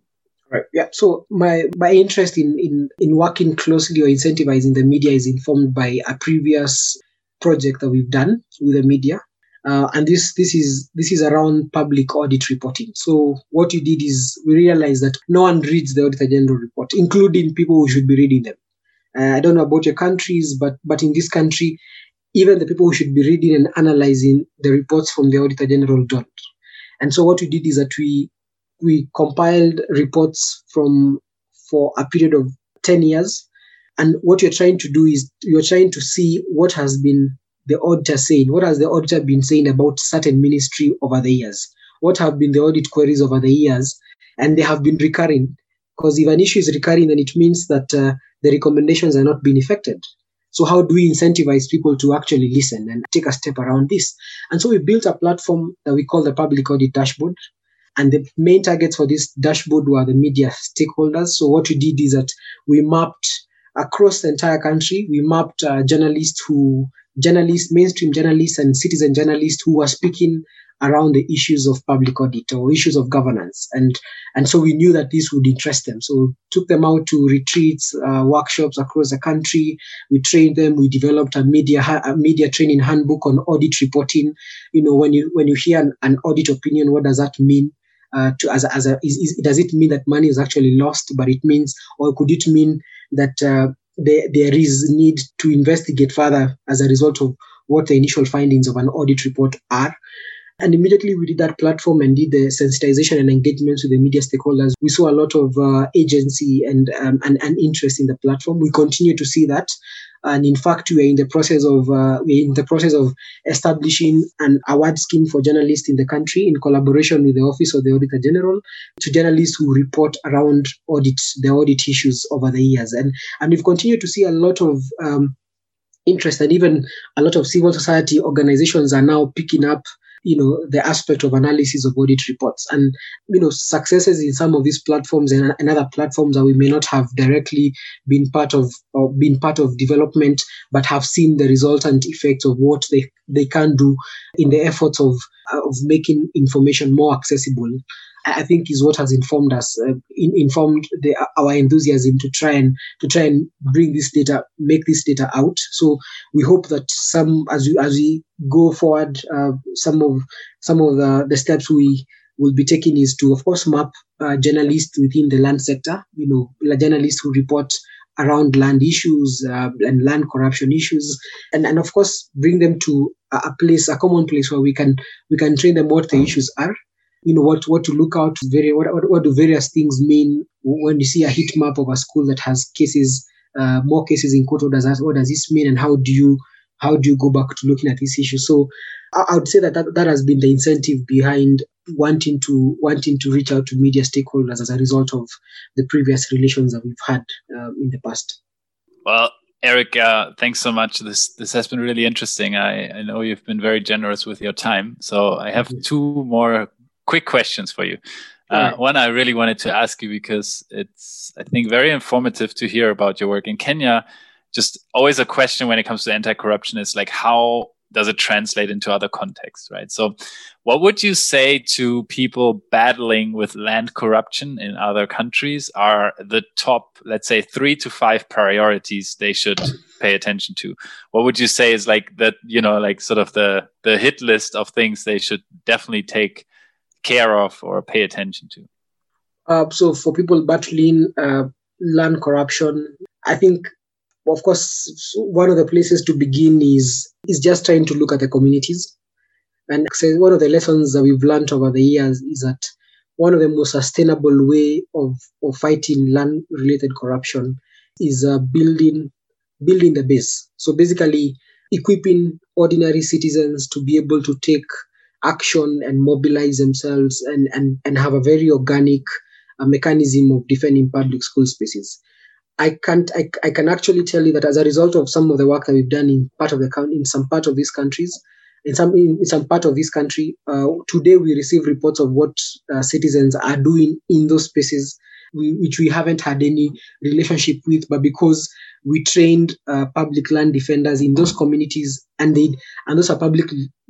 Right. 0.49 0.63
Yeah. 0.71 0.89
So 0.91 1.25
my 1.29 1.63
my 1.77 1.91
interest 1.91 2.37
in, 2.37 2.57
in 2.59 2.89
in 2.99 3.15
working 3.15 3.55
closely 3.55 4.01
or 4.01 4.07
incentivizing 4.07 4.75
the 4.75 4.83
media 4.83 5.11
is 5.11 5.27
informed 5.27 5.73
by 5.73 5.99
a 6.07 6.15
previous 6.19 6.97
project 7.43 7.81
that 7.81 7.89
we've 7.89 8.09
done 8.09 8.41
with 8.61 8.73
the 8.73 8.83
media. 8.83 9.19
Uh, 9.65 9.87
and 9.93 10.07
this 10.07 10.33
this 10.33 10.53
is 10.55 10.89
this 10.95 11.11
is 11.11 11.21
around 11.21 11.71
public 11.71 12.15
audit 12.15 12.49
reporting. 12.49 12.91
So 12.95 13.37
what 13.51 13.71
we 13.71 13.79
did 13.79 14.01
is 14.03 14.41
we 14.45 14.55
realized 14.55 15.03
that 15.03 15.17
no 15.29 15.43
one 15.43 15.61
reads 15.61 15.93
the 15.93 16.05
Auditor 16.05 16.27
General 16.27 16.57
report, 16.57 16.91
including 16.95 17.53
people 17.53 17.75
who 17.75 17.87
should 17.87 18.07
be 18.07 18.15
reading 18.15 18.43
them. 18.43 18.55
Uh, 19.17 19.37
I 19.37 19.39
don't 19.39 19.55
know 19.55 19.63
about 19.63 19.85
your 19.85 19.95
countries, 19.95 20.57
but 20.59 20.75
but 20.83 21.03
in 21.03 21.13
this 21.13 21.29
country, 21.29 21.79
even 22.33 22.59
the 22.59 22.65
people 22.65 22.87
who 22.87 22.93
should 22.93 23.15
be 23.15 23.23
reading 23.23 23.55
and 23.55 23.69
analyzing 23.77 24.45
the 24.59 24.71
reports 24.71 25.11
from 25.11 25.29
the 25.29 25.37
Auditor 25.37 25.67
General 25.67 26.03
don't. 26.05 26.27
And 26.99 27.13
so 27.13 27.23
what 27.23 27.39
we 27.39 27.47
did 27.47 27.65
is 27.65 27.77
that 27.77 27.93
we 27.97 28.29
we 28.81 29.07
compiled 29.15 29.79
reports 29.89 30.63
from 30.73 31.19
for 31.69 31.93
a 31.97 32.05
period 32.05 32.33
of 32.33 32.51
10 32.83 33.01
years 33.01 33.47
and 33.97 34.15
what 34.21 34.41
you're 34.41 34.51
trying 34.51 34.79
to 34.79 34.91
do 34.91 35.05
is 35.05 35.31
you're 35.43 35.61
trying 35.61 35.91
to 35.91 36.01
see 36.01 36.43
what 36.49 36.71
has 36.73 36.97
been 36.97 37.37
the 37.67 37.79
auditor 37.79 38.17
saying, 38.17 38.51
what 38.51 38.63
has 38.63 38.79
the 38.79 38.89
auditor 38.89 39.21
been 39.21 39.41
saying 39.41 39.67
about 39.67 39.99
certain 39.99 40.41
ministry 40.41 40.93
over 41.01 41.21
the 41.21 41.31
years? 41.31 41.71
What 42.01 42.17
have 42.17 42.39
been 42.39 42.51
the 42.51 42.59
audit 42.59 42.91
queries 42.91 43.21
over 43.21 43.39
the 43.39 43.53
years? 43.53 43.97
And 44.37 44.57
they 44.57 44.63
have 44.63 44.83
been 44.83 44.97
recurring. 44.97 45.55
Because 45.95 46.17
if 46.17 46.27
an 46.27 46.39
issue 46.39 46.59
is 46.59 46.73
recurring, 46.73 47.07
then 47.07 47.19
it 47.19 47.31
means 47.35 47.67
that 47.67 47.93
uh, 47.93 48.15
the 48.41 48.51
recommendations 48.51 49.15
are 49.15 49.23
not 49.23 49.43
being 49.43 49.57
effected. 49.57 50.03
So 50.51 50.65
how 50.65 50.81
do 50.81 50.95
we 50.95 51.09
incentivize 51.09 51.69
people 51.69 51.95
to 51.97 52.13
actually 52.13 52.51
listen 52.53 52.87
and 52.89 53.05
take 53.11 53.25
a 53.25 53.31
step 53.31 53.57
around 53.57 53.89
this? 53.89 54.13
And 54.51 54.61
so 54.61 54.69
we 54.69 54.79
built 54.79 55.05
a 55.05 55.17
platform 55.17 55.75
that 55.85 55.93
we 55.93 56.03
call 56.03 56.23
the 56.23 56.33
Public 56.33 56.69
Audit 56.69 56.93
Dashboard. 56.93 57.35
And 57.95 58.11
the 58.11 58.27
main 58.37 58.63
targets 58.63 58.95
for 58.95 59.07
this 59.07 59.31
dashboard 59.33 59.87
were 59.87 60.03
the 60.03 60.13
media 60.13 60.49
stakeholders. 60.49 61.29
So 61.29 61.47
what 61.47 61.69
we 61.69 61.77
did 61.77 62.01
is 62.01 62.13
that 62.13 62.31
we 62.67 62.81
mapped 62.81 63.29
across 63.75 64.21
the 64.21 64.29
entire 64.29 64.59
country, 64.59 65.07
we 65.09 65.21
mapped 65.21 65.63
uh, 65.63 65.83
journalists 65.83 66.43
who, 66.47 66.87
journalists, 67.19 67.71
mainstream 67.71 68.13
journalists 68.13 68.57
and 68.57 68.75
citizen 68.75 69.13
journalists 69.13 69.63
who 69.65 69.77
were 69.77 69.87
speaking 69.87 70.43
around 70.81 71.13
the 71.13 71.25
issues 71.33 71.65
of 71.65 71.85
public 71.85 72.19
audit 72.19 72.51
or 72.51 72.71
issues 72.71 72.97
of 72.97 73.09
governance. 73.09 73.69
And, 73.71 73.97
and 74.35 74.49
so 74.49 74.59
we 74.59 74.73
knew 74.73 74.91
that 74.91 75.11
this 75.11 75.31
would 75.31 75.47
interest 75.47 75.85
them. 75.85 76.01
So 76.01 76.33
took 76.51 76.67
them 76.67 76.83
out 76.83 77.07
to 77.07 77.25
retreats, 77.25 77.95
uh, 78.05 78.23
workshops 78.25 78.77
across 78.77 79.11
the 79.11 79.19
country. 79.19 79.77
We 80.11 80.21
trained 80.21 80.57
them. 80.57 80.75
We 80.75 80.89
developed 80.89 81.35
a 81.35 81.43
media, 81.45 81.81
a 81.81 82.17
media 82.17 82.49
training 82.49 82.81
handbook 82.81 83.25
on 83.25 83.39
audit 83.39 83.79
reporting. 83.79 84.33
You 84.73 84.83
know, 84.83 84.95
when 84.95 85.13
you, 85.13 85.29
when 85.33 85.47
you 85.47 85.55
hear 85.55 85.79
an, 85.79 85.93
an 86.01 86.17
audit 86.25 86.49
opinion, 86.49 86.91
what 86.91 87.03
does 87.03 87.17
that 87.17 87.39
mean? 87.39 87.71
Uh, 88.15 88.31
to 88.39 88.51
as 88.51 88.63
a, 88.63 88.75
as 88.75 88.85
a 88.85 88.99
is, 89.03 89.17
is, 89.17 89.41
does 89.43 89.57
it 89.57 89.73
mean 89.73 89.89
that 89.89 90.07
money 90.07 90.27
is 90.27 90.37
actually 90.37 90.75
lost 90.77 91.11
but 91.15 91.27
it 91.27 91.39
means 91.43 91.73
or 91.99 92.13
could 92.13 92.29
it 92.29 92.45
mean 92.47 92.79
that 93.11 93.41
uh, 93.41 93.67
there, 93.97 94.27
there 94.33 94.53
is 94.53 94.89
need 94.93 95.19
to 95.37 95.51
investigate 95.51 96.11
further 96.11 96.57
as 96.69 96.81
a 96.81 96.87
result 96.87 97.21
of 97.21 97.35
what 97.67 97.87
the 97.87 97.97
initial 97.97 98.25
findings 98.25 98.67
of 98.67 98.75
an 98.75 98.89
audit 98.89 99.25
report 99.25 99.55
are 99.71 99.95
and 100.59 100.73
immediately 100.73 101.15
we 101.15 101.25
did 101.25 101.39
that 101.39 101.57
platform 101.59 102.01
and 102.01 102.15
did 102.15 102.31
the 102.31 102.47
sensitization 102.47 103.19
and 103.19 103.29
engagements 103.29 103.83
with 103.83 103.91
the 103.91 103.97
media 103.97 104.21
stakeholders. 104.21 104.73
We 104.81 104.89
saw 104.89 105.09
a 105.09 105.11
lot 105.11 105.35
of 105.35 105.57
uh, 105.57 105.87
agency 105.95 106.63
and, 106.63 106.89
um, 107.01 107.19
and, 107.23 107.41
and 107.43 107.59
interest 107.59 107.99
in 107.99 108.07
the 108.07 108.17
platform. 108.17 108.59
We 108.59 108.71
continue 108.71 109.15
to 109.17 109.25
see 109.25 109.45
that. 109.47 109.67
And 110.23 110.45
in 110.45 110.55
fact, 110.55 110.89
we 110.91 110.97
are 110.99 111.09
in 111.09 111.15
the 111.15 111.25
process 111.25 111.65
of 111.65 111.89
uh, 111.89 112.19
we're 112.23 112.45
in 112.45 112.53
the 112.53 112.63
process 112.63 112.93
of 112.93 113.13
establishing 113.45 114.23
an 114.39 114.59
award 114.69 114.97
scheme 114.97 115.25
for 115.25 115.41
journalists 115.41 115.89
in 115.89 115.97
the 115.97 116.05
country 116.05 116.47
in 116.47 116.61
collaboration 116.61 117.23
with 117.23 117.35
the 117.35 117.41
Office 117.41 117.73
of 117.73 117.83
the 117.83 117.91
Auditor 117.91 118.19
General 118.23 118.61
to 119.01 119.11
journalists 119.11 119.57
who 119.57 119.73
report 119.73 120.15
around 120.25 120.67
audit 120.87 121.19
the 121.41 121.49
audit 121.49 121.87
issues 121.87 122.25
over 122.31 122.49
the 122.51 122.63
years. 122.63 122.93
And 122.93 123.13
and 123.41 123.51
we've 123.51 123.63
continued 123.63 124.01
to 124.01 124.07
see 124.07 124.23
a 124.23 124.31
lot 124.31 124.61
of 124.61 124.81
um, 125.03 125.35
interest 126.05 126.41
and 126.41 126.51
even 126.51 126.85
a 127.17 127.21
lot 127.21 127.35
of 127.35 127.47
civil 127.47 127.73
society 127.73 128.19
organizations 128.19 128.93
are 128.93 129.01
now 129.01 129.31
picking 129.35 129.65
up 129.65 129.83
you 130.23 130.37
know 130.37 130.65
the 130.69 130.85
aspect 130.85 131.23
of 131.23 131.33
analysis 131.33 131.85
of 131.85 131.93
audit 131.97 132.27
reports. 132.27 132.65
And 132.71 132.93
you 133.29 133.39
know 133.39 133.49
successes 133.49 134.21
in 134.21 134.33
some 134.33 134.55
of 134.55 134.63
these 134.63 134.81
platforms 134.81 135.31
and, 135.31 135.53
and 135.59 135.69
other 135.69 135.87
platforms 135.93 136.35
that 136.35 136.45
we 136.45 136.53
may 136.53 136.69
not 136.69 136.85
have 136.85 137.07
directly 137.15 137.73
been 138.07 138.29
part 138.31 138.53
of 138.53 138.71
or 138.93 139.13
been 139.13 139.39
part 139.39 139.59
of 139.59 139.77
development 139.77 140.41
but 140.71 140.85
have 140.85 141.05
seen 141.05 141.37
the 141.37 141.47
resultant 141.47 142.05
effects 142.05 142.45
of 142.45 142.57
what 142.57 142.83
they 142.91 143.09
they 143.27 143.45
can 143.45 143.75
do 143.75 143.95
in 144.37 144.49
the 144.49 144.61
efforts 144.61 144.99
of 144.99 145.15
of 145.51 145.75
making 145.83 146.29
information 146.35 146.95
more 146.95 147.13
accessible 147.13 147.69
I 148.25 148.43
think 148.43 148.71
is 148.71 148.83
what 148.83 148.95
has 148.97 149.11
informed 149.11 149.53
us, 149.53 149.77
uh, 149.81 149.93
in, 150.11 150.31
informed 150.35 150.87
the, 151.01 151.15
our 151.37 151.53
enthusiasm 151.53 152.17
to 152.19 152.29
try 152.29 152.51
and 152.51 152.75
to 153.01 153.07
try 153.07 153.23
and 153.23 153.49
bring 153.73 153.93
this 153.93 154.11
data, 154.11 154.45
make 154.59 154.85
this 154.85 155.03
data 155.03 155.29
out. 155.35 155.57
So 155.71 155.97
we 156.33 156.43
hope 156.43 156.67
that 156.69 156.89
some, 156.89 157.45
as 157.51 157.67
we 157.67 157.77
as 157.79 157.93
we 157.93 158.23
go 158.49 158.71
forward, 158.71 159.19
uh, 159.33 159.51
some 159.75 160.01
of 160.01 160.21
some 160.61 160.81
of 160.81 160.97
the, 160.97 161.25
the 161.29 161.37
steps 161.37 161.69
we 161.69 162.05
will 162.37 162.53
be 162.53 162.65
taking 162.65 162.97
is 162.97 163.15
to, 163.17 163.33
of 163.33 163.43
course, 163.45 163.67
map 163.67 163.91
uh, 164.19 164.37
journalists 164.37 164.97
within 164.99 165.29
the 165.29 165.37
land 165.37 165.61
sector. 165.61 166.03
You 166.15 166.27
know, 166.27 166.77
journalists 166.77 167.21
who 167.21 167.31
report 167.33 167.71
around 168.19 168.55
land 168.55 168.83
issues 168.83 169.45
uh, 169.49 169.69
and 169.79 170.03
land 170.03 170.25
corruption 170.31 170.71
issues 170.71 171.19
and, 171.51 171.65
and 171.65 171.79
of 171.79 171.91
course 171.93 172.29
bring 172.35 172.59
them 172.59 172.77
to 172.77 173.11
a 173.31 173.51
place 173.59 173.87
a 173.87 173.97
common 173.97 174.27
place 174.27 174.51
where 174.51 174.61
we 174.61 174.71
can 174.71 174.95
we 175.31 175.37
can 175.37 175.57
train 175.57 175.73
them 175.73 175.87
what 175.87 176.07
the 176.09 176.21
issues 176.21 176.51
are 176.59 176.75
you 177.25 177.33
know 177.33 177.41
what 177.41 177.63
what 177.67 177.83
to 177.83 177.93
look 177.93 178.15
out 178.15 178.37
very 178.45 178.73
what, 178.73 178.93
what, 178.93 179.09
what 179.09 179.23
do 179.23 179.33
various 179.33 179.69
things 179.69 180.01
mean 180.01 180.45
when 180.63 180.99
you 180.99 181.05
see 181.05 181.23
a 181.23 181.29
heat 181.29 181.51
map 181.55 181.77
of 181.77 181.89
a 181.89 181.95
school 181.95 182.25
that 182.25 182.39
has 182.39 182.69
cases 182.75 183.27
uh, 183.59 183.81
more 183.83 184.03
cases 184.05 184.33
in 184.33 184.45
court 184.45 184.63
what 184.63 184.71
does 184.71 184.85
that 184.85 185.03
what 185.03 185.15
does 185.15 185.29
this 185.29 185.51
mean 185.51 185.67
and 185.67 185.79
how 185.79 185.95
do 185.97 186.11
you 186.11 186.37
how 186.77 186.95
do 186.95 187.09
you 187.09 187.17
go 187.17 187.29
back 187.29 187.47
to 187.55 187.67
looking 187.67 187.89
at 187.89 187.97
this 187.99 188.17
issue 188.19 188.37
so 188.37 188.67
I, 189.13 189.25
I 189.29 189.35
would 189.35 189.47
say 189.47 189.59
that, 189.59 189.73
that 189.73 189.93
that 189.95 190.07
has 190.07 190.23
been 190.23 190.39
the 190.39 190.51
incentive 190.51 191.05
behind 191.07 191.63
wanting 191.95 192.39
to 192.41 192.77
wanting 192.81 193.19
to 193.19 193.31
reach 193.31 193.51
out 193.51 193.67
to 193.67 193.75
media 193.79 194.03
stakeholders 194.03 194.61
as 194.61 194.69
a 194.69 194.77
result 194.77 195.13
of 195.13 195.29
the 195.75 195.85
previous 195.89 196.31
relations 196.31 196.73
that 196.73 196.83
we've 196.83 196.95
had 197.05 197.23
um, 197.57 197.75
in 197.81 197.89
the 197.91 197.99
past 198.05 198.41
well 199.05 199.31
Eric, 199.63 199.95
uh, 199.95 200.31
thanks 200.37 200.59
so 200.59 200.73
much. 200.73 200.99
This 200.99 201.33
this 201.35 201.53
has 201.53 201.69
been 201.69 201.79
really 201.79 202.05
interesting. 202.05 202.57
I, 202.57 202.99
I 202.99 203.01
know 203.01 203.21
you've 203.21 203.45
been 203.45 203.61
very 203.61 203.79
generous 203.79 204.25
with 204.25 204.41
your 204.41 204.51
time. 204.51 204.97
So 204.99 205.35
I 205.35 205.51
have 205.51 205.71
two 205.83 206.25
more 206.25 206.69
quick 207.05 207.25
questions 207.25 207.71
for 207.71 207.85
you. 207.85 207.97
Uh, 208.49 208.73
One 208.73 208.95
I 208.95 209.07
really 209.07 209.33
wanted 209.33 209.57
to 209.59 209.75
ask 209.75 210.01
you 210.01 210.09
because 210.09 210.63
it's, 210.69 211.33
I 211.37 211.43
think, 211.43 211.69
very 211.69 211.89
informative 211.89 212.53
to 212.55 212.67
hear 212.67 212.89
about 212.89 213.19
your 213.19 213.29
work 213.29 213.47
in 213.47 213.57
Kenya. 213.57 214.05
Just 214.53 214.77
always 214.93 215.17
a 215.17 215.25
question 215.25 215.67
when 215.67 215.79
it 215.79 215.83
comes 215.83 216.03
to 216.03 216.13
anti 216.13 216.33
corruption 216.35 216.77
is 216.77 216.95
like, 216.95 217.09
how 217.09 217.71
does 217.93 218.07
it 218.07 218.17
translate 218.17 218.69
into 218.69 218.91
other 218.91 219.07
contexts, 219.07 219.71
right? 219.71 219.91
So, 219.91 220.15
what 220.63 220.81
would 220.81 221.01
you 221.01 221.13
say 221.13 221.59
to 221.69 222.03
people 222.05 222.63
battling 222.69 223.33
with 223.33 223.55
land 223.55 223.93
corruption 223.93 224.59
in 224.59 224.75
other 224.75 225.07
countries 225.07 225.69
are 225.75 226.13
the 226.19 226.43
top, 226.55 226.97
let's 227.05 227.27
say, 227.27 227.41
three 227.41 227.75
to 227.77 227.89
five 227.89 228.27
priorities 228.29 229.15
they 229.19 229.33
should 229.33 229.61
pay 229.99 230.13
attention 230.15 230.55
to? 230.55 230.75
What 231.11 231.23
would 231.23 231.39
you 231.39 231.47
say 231.47 231.73
is 231.73 231.87
like 231.87 232.15
that, 232.17 232.35
you 232.45 232.61
know, 232.61 232.79
like 232.79 232.99
sort 232.99 233.19
of 233.19 233.33
the 233.33 233.67
the 233.83 233.97
hit 233.97 234.21
list 234.21 234.55
of 234.55 234.69
things 234.69 235.03
they 235.03 235.19
should 235.19 235.43
definitely 235.65 236.03
take 236.03 236.45
care 237.03 237.37
of 237.37 237.59
or 237.63 237.81
pay 237.81 238.01
attention 238.03 238.49
to? 238.53 238.65
Uh, 239.47 239.69
so 239.69 239.93
for 239.93 240.13
people 240.13 240.45
battling 240.45 241.11
uh, 241.17 241.43
land 241.81 242.21
corruption, 242.21 242.95
I 243.25 243.35
think, 243.35 243.67
of 244.27 244.41
course, 244.43 245.13
one 245.17 245.49
of 245.49 245.57
the 245.57 245.65
places 245.65 246.01
to 246.05 246.13
begin 246.13 246.61
is 246.61 247.13
is 247.27 247.39
just 247.39 247.65
trying 247.65 247.85
to 247.85 247.93
look 247.93 248.11
at 248.11 248.19
the 248.19 248.27
communities. 248.27 248.97
And 249.69 249.87
so 249.93 250.15
one 250.17 250.33
of 250.33 250.39
the 250.39 250.49
lessons 250.49 250.93
that 250.93 251.03
we've 251.03 251.23
learned 251.23 251.51
over 251.51 251.71
the 251.71 251.81
years 251.81 252.21
is 252.21 252.41
that 252.41 252.59
one 253.15 253.33
of 253.33 253.39
the 253.39 253.49
most 253.49 253.71
sustainable 253.71 254.47
way 254.47 254.83
of, 254.95 255.15
of 255.43 255.55
fighting 255.57 256.11
land 256.11 256.43
related 256.49 256.91
corruption 256.95 257.57
is 257.99 258.25
uh, 258.25 258.39
building 258.39 259.11
building 259.63 259.93
the 259.93 260.03
base. 260.03 260.49
So 260.57 260.73
basically, 260.73 261.35
equipping 261.71 262.39
ordinary 262.55 263.01
citizens 263.01 263.67
to 263.69 263.83
be 263.83 263.97
able 263.97 264.21
to 264.23 264.37
take 264.41 264.65
action 265.23 265.81
and 265.83 266.03
mobilize 266.03 266.57
themselves 266.57 267.21
and, 267.21 267.47
and, 267.53 267.79
and 267.85 267.97
have 267.97 268.13
a 268.13 268.21
very 268.21 268.49
organic 268.49 269.03
uh, 269.59 269.65
mechanism 269.65 270.31
of 270.31 270.47
defending 270.47 270.89
public 270.89 271.23
school 271.23 271.45
spaces. 271.45 272.01
I 272.59 272.77
can't. 272.83 273.09
I, 273.15 273.29
I 273.43 273.49
can 273.49 273.67
actually 273.67 274.03
tell 274.03 274.25
you 274.25 274.33
that 274.33 274.45
as 274.45 274.57
a 274.57 274.63
result 274.63 274.95
of 274.95 275.09
some 275.09 275.31
of 275.31 275.37
the 275.37 275.47
work 275.47 275.65
that 275.65 275.73
we've 275.73 275.89
done 275.89 276.09
in 276.09 276.29
part 276.37 276.51
of 276.51 276.59
the 276.59 276.69
in 276.91 277.03
some 277.03 277.27
part 277.27 277.47
of 277.47 277.55
these 277.55 277.71
countries, 277.71 278.19
in 278.65 278.75
some 278.75 278.93
in, 278.95 279.25
some 279.25 279.47
part 279.47 279.65
of 279.65 279.75
this 279.75 279.89
country, 279.89 280.37
uh, 280.47 280.67
today 280.87 281.17
we 281.17 281.33
receive 281.33 281.65
reports 281.65 281.99
of 281.99 282.11
what 282.11 282.37
uh, 282.73 282.81
citizens 282.81 283.35
are 283.35 283.57
doing 283.57 283.97
in 284.07 284.27
those 284.27 284.45
spaces, 284.45 284.97
we, 285.33 285.53
which 285.53 285.79
we 285.79 285.87
haven't 285.87 286.21
had 286.21 286.43
any 286.43 286.69
relationship 287.01 287.57
with, 287.65 287.87
but 287.89 288.01
because 288.01 288.51
we 288.85 289.03
trained 289.03 289.55
uh, 289.67 289.85
public 289.95 290.29
land 290.31 290.53
defenders 290.53 291.01
in 291.01 291.13
those 291.13 291.33
communities, 291.33 292.05
and 292.19 292.35
they 292.35 292.49
and 292.87 292.97
those 292.97 293.09
are 293.09 293.17
public 293.17 293.45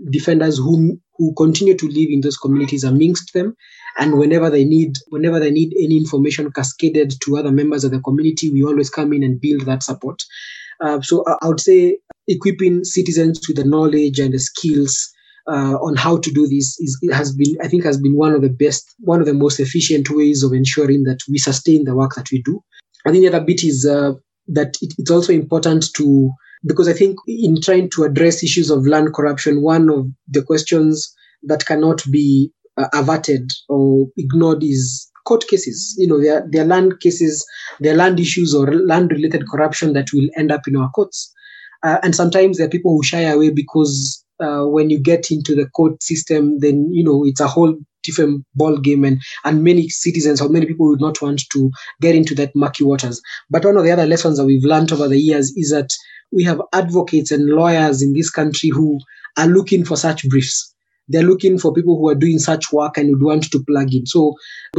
defenders 0.10 0.58
who 0.58 1.00
who 1.18 1.34
continue 1.36 1.76
to 1.76 1.88
live 1.88 2.10
in 2.10 2.22
those 2.22 2.38
communities 2.38 2.84
amongst 2.84 3.34
them. 3.34 3.56
And 4.00 4.18
whenever 4.18 4.50
they 4.50 4.66
need 4.66 4.98
whenever 5.10 5.40
they 5.40 5.52
need 5.52 5.74
any 5.82 5.98
information 5.98 6.52
cascaded 6.52 7.14
to 7.24 7.38
other 7.38 7.52
members 7.52 7.84
of 7.84 7.92
the 7.92 8.02
community, 8.02 8.52
we 8.52 8.64
always 8.64 8.90
come 8.90 9.14
in 9.14 9.24
and 9.24 9.42
build 9.42 9.62
that 9.62 9.84
support. 9.84 10.22
Uh, 10.82 11.02
so 11.02 11.24
I, 11.28 11.38
I 11.44 11.48
would 11.48 11.60
say 11.60 11.98
equipping 12.28 12.84
citizens 12.84 13.42
with 13.48 13.58
the 13.58 13.66
knowledge 13.66 14.20
and 14.20 14.34
the 14.34 14.40
skills 14.40 15.14
uh, 15.48 15.76
on 15.82 15.96
how 15.96 16.18
to 16.18 16.32
do 16.32 16.48
this 16.48 16.80
is 16.80 16.98
has 17.12 17.36
been 17.36 17.56
I 17.62 17.68
think 17.68 17.84
has 17.84 18.00
been 18.00 18.16
one 18.16 18.34
of 18.34 18.42
the 18.42 18.50
best 18.50 18.96
one 19.00 19.20
of 19.20 19.26
the 19.26 19.34
most 19.34 19.60
efficient 19.60 20.10
ways 20.10 20.44
of 20.44 20.54
ensuring 20.54 21.04
that 21.04 21.20
we 21.30 21.38
sustain 21.38 21.84
the 21.84 21.96
work 21.96 22.16
that 22.16 22.32
we 22.32 22.42
do. 22.42 22.62
I 23.06 23.12
think 23.12 23.24
the 23.24 23.36
other 23.36 23.46
bit 23.46 23.64
is 23.64 23.86
uh, 23.86 24.14
that 24.48 24.78
it, 24.82 24.94
it's 24.98 25.12
also 25.12 25.34
important 25.34 25.86
to 25.96 26.32
because 26.66 26.88
I 26.88 26.94
think 26.94 27.18
in 27.28 27.60
trying 27.62 27.90
to 27.92 28.04
address 28.04 28.44
issues 28.44 28.70
of 28.70 28.88
land 28.88 29.14
corruption, 29.14 29.62
one 29.62 29.90
of 29.90 30.08
the 30.30 30.44
questions 30.44 31.14
that 31.44 31.66
cannot 31.66 32.02
be 32.10 32.52
uh, 32.78 32.88
averted 32.94 33.52
or 33.68 34.08
ignored 34.18 34.64
is 34.64 35.10
court 35.26 35.46
cases. 35.48 35.96
You 35.98 36.08
know, 36.08 36.22
there, 36.22 36.46
there 36.50 36.64
are 36.64 36.68
land 36.68 37.00
cases, 37.00 37.46
there 37.80 37.94
are 37.94 37.98
land 37.98 38.20
issues 38.20 38.56
or 38.56 38.74
land 38.74 39.12
related 39.12 39.48
corruption 39.50 39.94
that 39.94 40.08
will 40.14 40.28
end 40.38 40.52
up 40.52 40.68
in 40.68 40.76
our 40.76 40.90
courts. 40.92 41.34
Uh, 41.84 41.98
and 42.02 42.16
sometimes 42.16 42.58
there 42.58 42.68
are 42.68 42.72
people 42.72 42.96
who 42.96 43.04
shy 43.04 43.22
away 43.22 43.50
because 43.50 44.23
uh, 44.44 44.66
when 44.66 44.90
you 44.90 45.00
get 45.00 45.32
into 45.32 45.56
the 45.56 45.68
court 45.70 46.04
system, 46.04 46.60
then, 46.60 46.90
you 46.92 47.04
know, 47.04 47.24
it's 47.26 47.40
a 47.40 47.48
whole 47.48 47.76
different 48.04 48.46
ball 48.56 48.78
game 48.78 49.06
and, 49.06 49.22
and 49.46 49.64
many 49.64 49.88
citizens 49.88 50.42
or 50.42 50.50
many 50.50 50.66
people 50.66 50.88
would 50.88 51.00
not 51.00 51.22
want 51.22 51.42
to 51.52 51.72
get 52.02 52.16
into 52.16 52.36
that 52.36 52.56
murky 52.56 52.84
waters. 52.84 53.22
But 53.50 53.64
one 53.64 53.78
of 53.78 53.84
the 53.84 53.92
other 53.92 54.06
lessons 54.06 54.38
that 54.38 54.46
we've 54.46 54.66
learned 54.66 54.92
over 54.92 55.08
the 55.08 55.20
years 55.20 55.54
is 55.56 55.72
that 55.72 55.90
we 56.32 56.44
have 56.44 56.62
advocates 56.74 57.32
and 57.32 57.48
lawyers 57.48 58.02
in 58.02 58.14
this 58.14 58.30
country 58.30 58.70
who 58.70 59.00
are 59.38 59.48
looking 59.48 59.86
for 59.86 59.96
such 59.96 60.28
briefs. 60.28 60.74
They're 61.08 61.24
looking 61.24 61.60
for 61.60 61.74
people 61.74 61.98
who 61.98 62.10
are 62.10 62.16
doing 62.16 62.40
such 62.40 62.72
work 62.72 62.98
and 62.98 63.10
would 63.10 63.24
want 63.24 63.52
to 63.52 63.64
plug 63.64 63.94
in. 63.94 64.06
So 64.06 64.36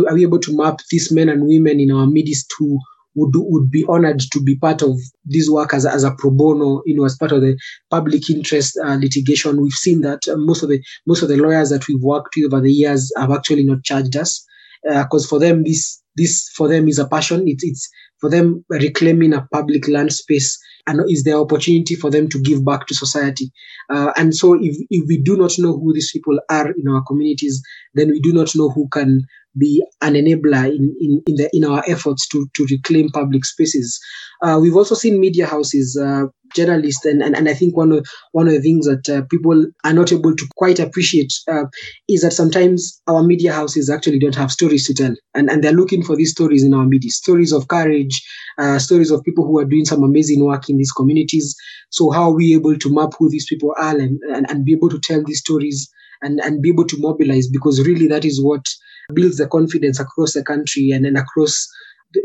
are 0.08 0.14
we 0.14 0.22
able 0.22 0.40
to 0.40 0.56
map 0.56 0.80
these 0.90 1.12
men 1.12 1.28
and 1.28 1.46
women 1.46 1.80
in 1.80 1.90
our 1.90 2.06
midst 2.06 2.52
who 2.58 2.78
would 3.14 3.32
would 3.34 3.70
be 3.70 3.84
honored 3.88 4.20
to 4.32 4.42
be 4.42 4.56
part 4.56 4.82
of 4.82 4.98
this 5.24 5.48
work 5.48 5.72
as, 5.74 5.86
as 5.86 6.04
a 6.04 6.14
pro 6.18 6.30
bono, 6.30 6.82
you 6.86 6.94
know, 6.94 7.04
as 7.04 7.16
part 7.16 7.32
of 7.32 7.40
the 7.40 7.56
public 7.90 8.28
interest 8.30 8.78
uh, 8.84 8.94
litigation. 8.94 9.60
We've 9.60 9.72
seen 9.72 10.00
that 10.02 10.26
uh, 10.28 10.36
most 10.36 10.62
of 10.62 10.68
the 10.68 10.82
most 11.06 11.22
of 11.22 11.28
the 11.28 11.36
lawyers 11.36 11.70
that 11.70 11.86
we've 11.88 12.02
worked 12.02 12.34
with 12.36 12.52
over 12.52 12.60
the 12.60 12.72
years 12.72 13.12
have 13.16 13.30
actually 13.30 13.64
not 13.64 13.84
charged 13.84 14.16
us 14.16 14.44
because 14.82 15.26
uh, 15.26 15.28
for 15.28 15.38
them 15.38 15.64
this 15.64 16.02
this 16.16 16.48
for 16.56 16.68
them 16.68 16.88
is 16.88 16.98
a 16.98 17.08
passion. 17.08 17.44
It's 17.46 17.64
it's 17.64 17.88
for 18.20 18.30
them 18.30 18.64
reclaiming 18.68 19.34
a 19.34 19.46
public 19.52 19.88
land 19.88 20.12
space 20.12 20.58
and 20.86 21.00
is 21.10 21.24
there 21.24 21.36
opportunity 21.36 21.94
for 21.94 22.10
them 22.10 22.28
to 22.28 22.38
give 22.40 22.64
back 22.64 22.86
to 22.86 22.94
society. 22.94 23.50
Uh, 23.90 24.12
and 24.16 24.34
so 24.34 24.54
if, 24.54 24.76
if 24.90 25.04
we 25.08 25.18
do 25.18 25.36
not 25.36 25.52
know 25.58 25.72
who 25.78 25.92
these 25.92 26.12
people 26.12 26.38
are 26.50 26.70
in 26.70 26.88
our 26.88 27.02
communities, 27.04 27.62
then 27.94 28.08
we 28.10 28.20
do 28.20 28.32
not 28.32 28.54
know 28.54 28.68
who 28.70 28.88
can 28.88 29.26
be 29.58 29.84
an 30.02 30.14
enabler 30.14 30.66
in, 30.66 30.94
in, 31.00 31.22
in, 31.26 31.36
the, 31.36 31.50
in 31.52 31.64
our 31.64 31.82
efforts 31.86 32.26
to, 32.28 32.46
to 32.54 32.66
reclaim 32.70 33.08
public 33.10 33.44
spaces. 33.44 34.00
Uh, 34.42 34.58
we've 34.60 34.76
also 34.76 34.94
seen 34.94 35.20
media 35.20 35.46
houses, 35.46 35.98
uh, 36.00 36.24
journalists, 36.54 37.04
and, 37.04 37.22
and, 37.22 37.36
and 37.36 37.48
I 37.48 37.54
think 37.54 37.76
one 37.76 37.92
of, 37.92 38.06
one 38.32 38.46
of 38.46 38.52
the 38.52 38.60
things 38.60 38.86
that 38.86 39.08
uh, 39.08 39.22
people 39.30 39.66
are 39.84 39.92
not 39.92 40.12
able 40.12 40.34
to 40.36 40.48
quite 40.56 40.78
appreciate 40.78 41.32
uh, 41.50 41.64
is 42.08 42.22
that 42.22 42.32
sometimes 42.32 43.00
our 43.06 43.22
media 43.22 43.52
houses 43.52 43.90
actually 43.90 44.18
don't 44.18 44.34
have 44.34 44.52
stories 44.52 44.86
to 44.86 44.94
tell. 44.94 45.14
And, 45.34 45.50
and 45.50 45.62
they're 45.62 45.72
looking 45.72 46.02
for 46.02 46.16
these 46.16 46.32
stories 46.32 46.62
in 46.62 46.74
our 46.74 46.86
media, 46.86 47.10
stories 47.10 47.52
of 47.52 47.68
courage, 47.68 48.22
uh, 48.58 48.78
stories 48.78 49.10
of 49.10 49.24
people 49.24 49.46
who 49.46 49.58
are 49.58 49.64
doing 49.64 49.84
some 49.84 50.02
amazing 50.02 50.44
work 50.44 50.68
in 50.68 50.76
these 50.76 50.92
communities. 50.92 51.54
So 51.90 52.10
how 52.10 52.30
are 52.30 52.34
we 52.34 52.54
able 52.54 52.76
to 52.76 52.94
map 52.94 53.12
who 53.18 53.30
these 53.30 53.46
people 53.48 53.74
are 53.78 53.96
and, 53.96 54.20
and, 54.32 54.48
and 54.50 54.64
be 54.64 54.72
able 54.72 54.90
to 54.90 55.00
tell 55.00 55.22
these 55.24 55.40
stories 55.40 55.90
and, 56.22 56.40
and 56.40 56.62
be 56.62 56.70
able 56.70 56.86
to 56.86 56.96
mobilize 56.98 57.48
because 57.48 57.86
really 57.86 58.08
that 58.08 58.24
is 58.24 58.42
what 58.42 58.66
builds 59.12 59.38
the 59.38 59.46
confidence 59.46 60.00
across 60.00 60.32
the 60.32 60.42
country 60.42 60.90
and 60.90 61.04
then 61.04 61.16
across 61.16 61.68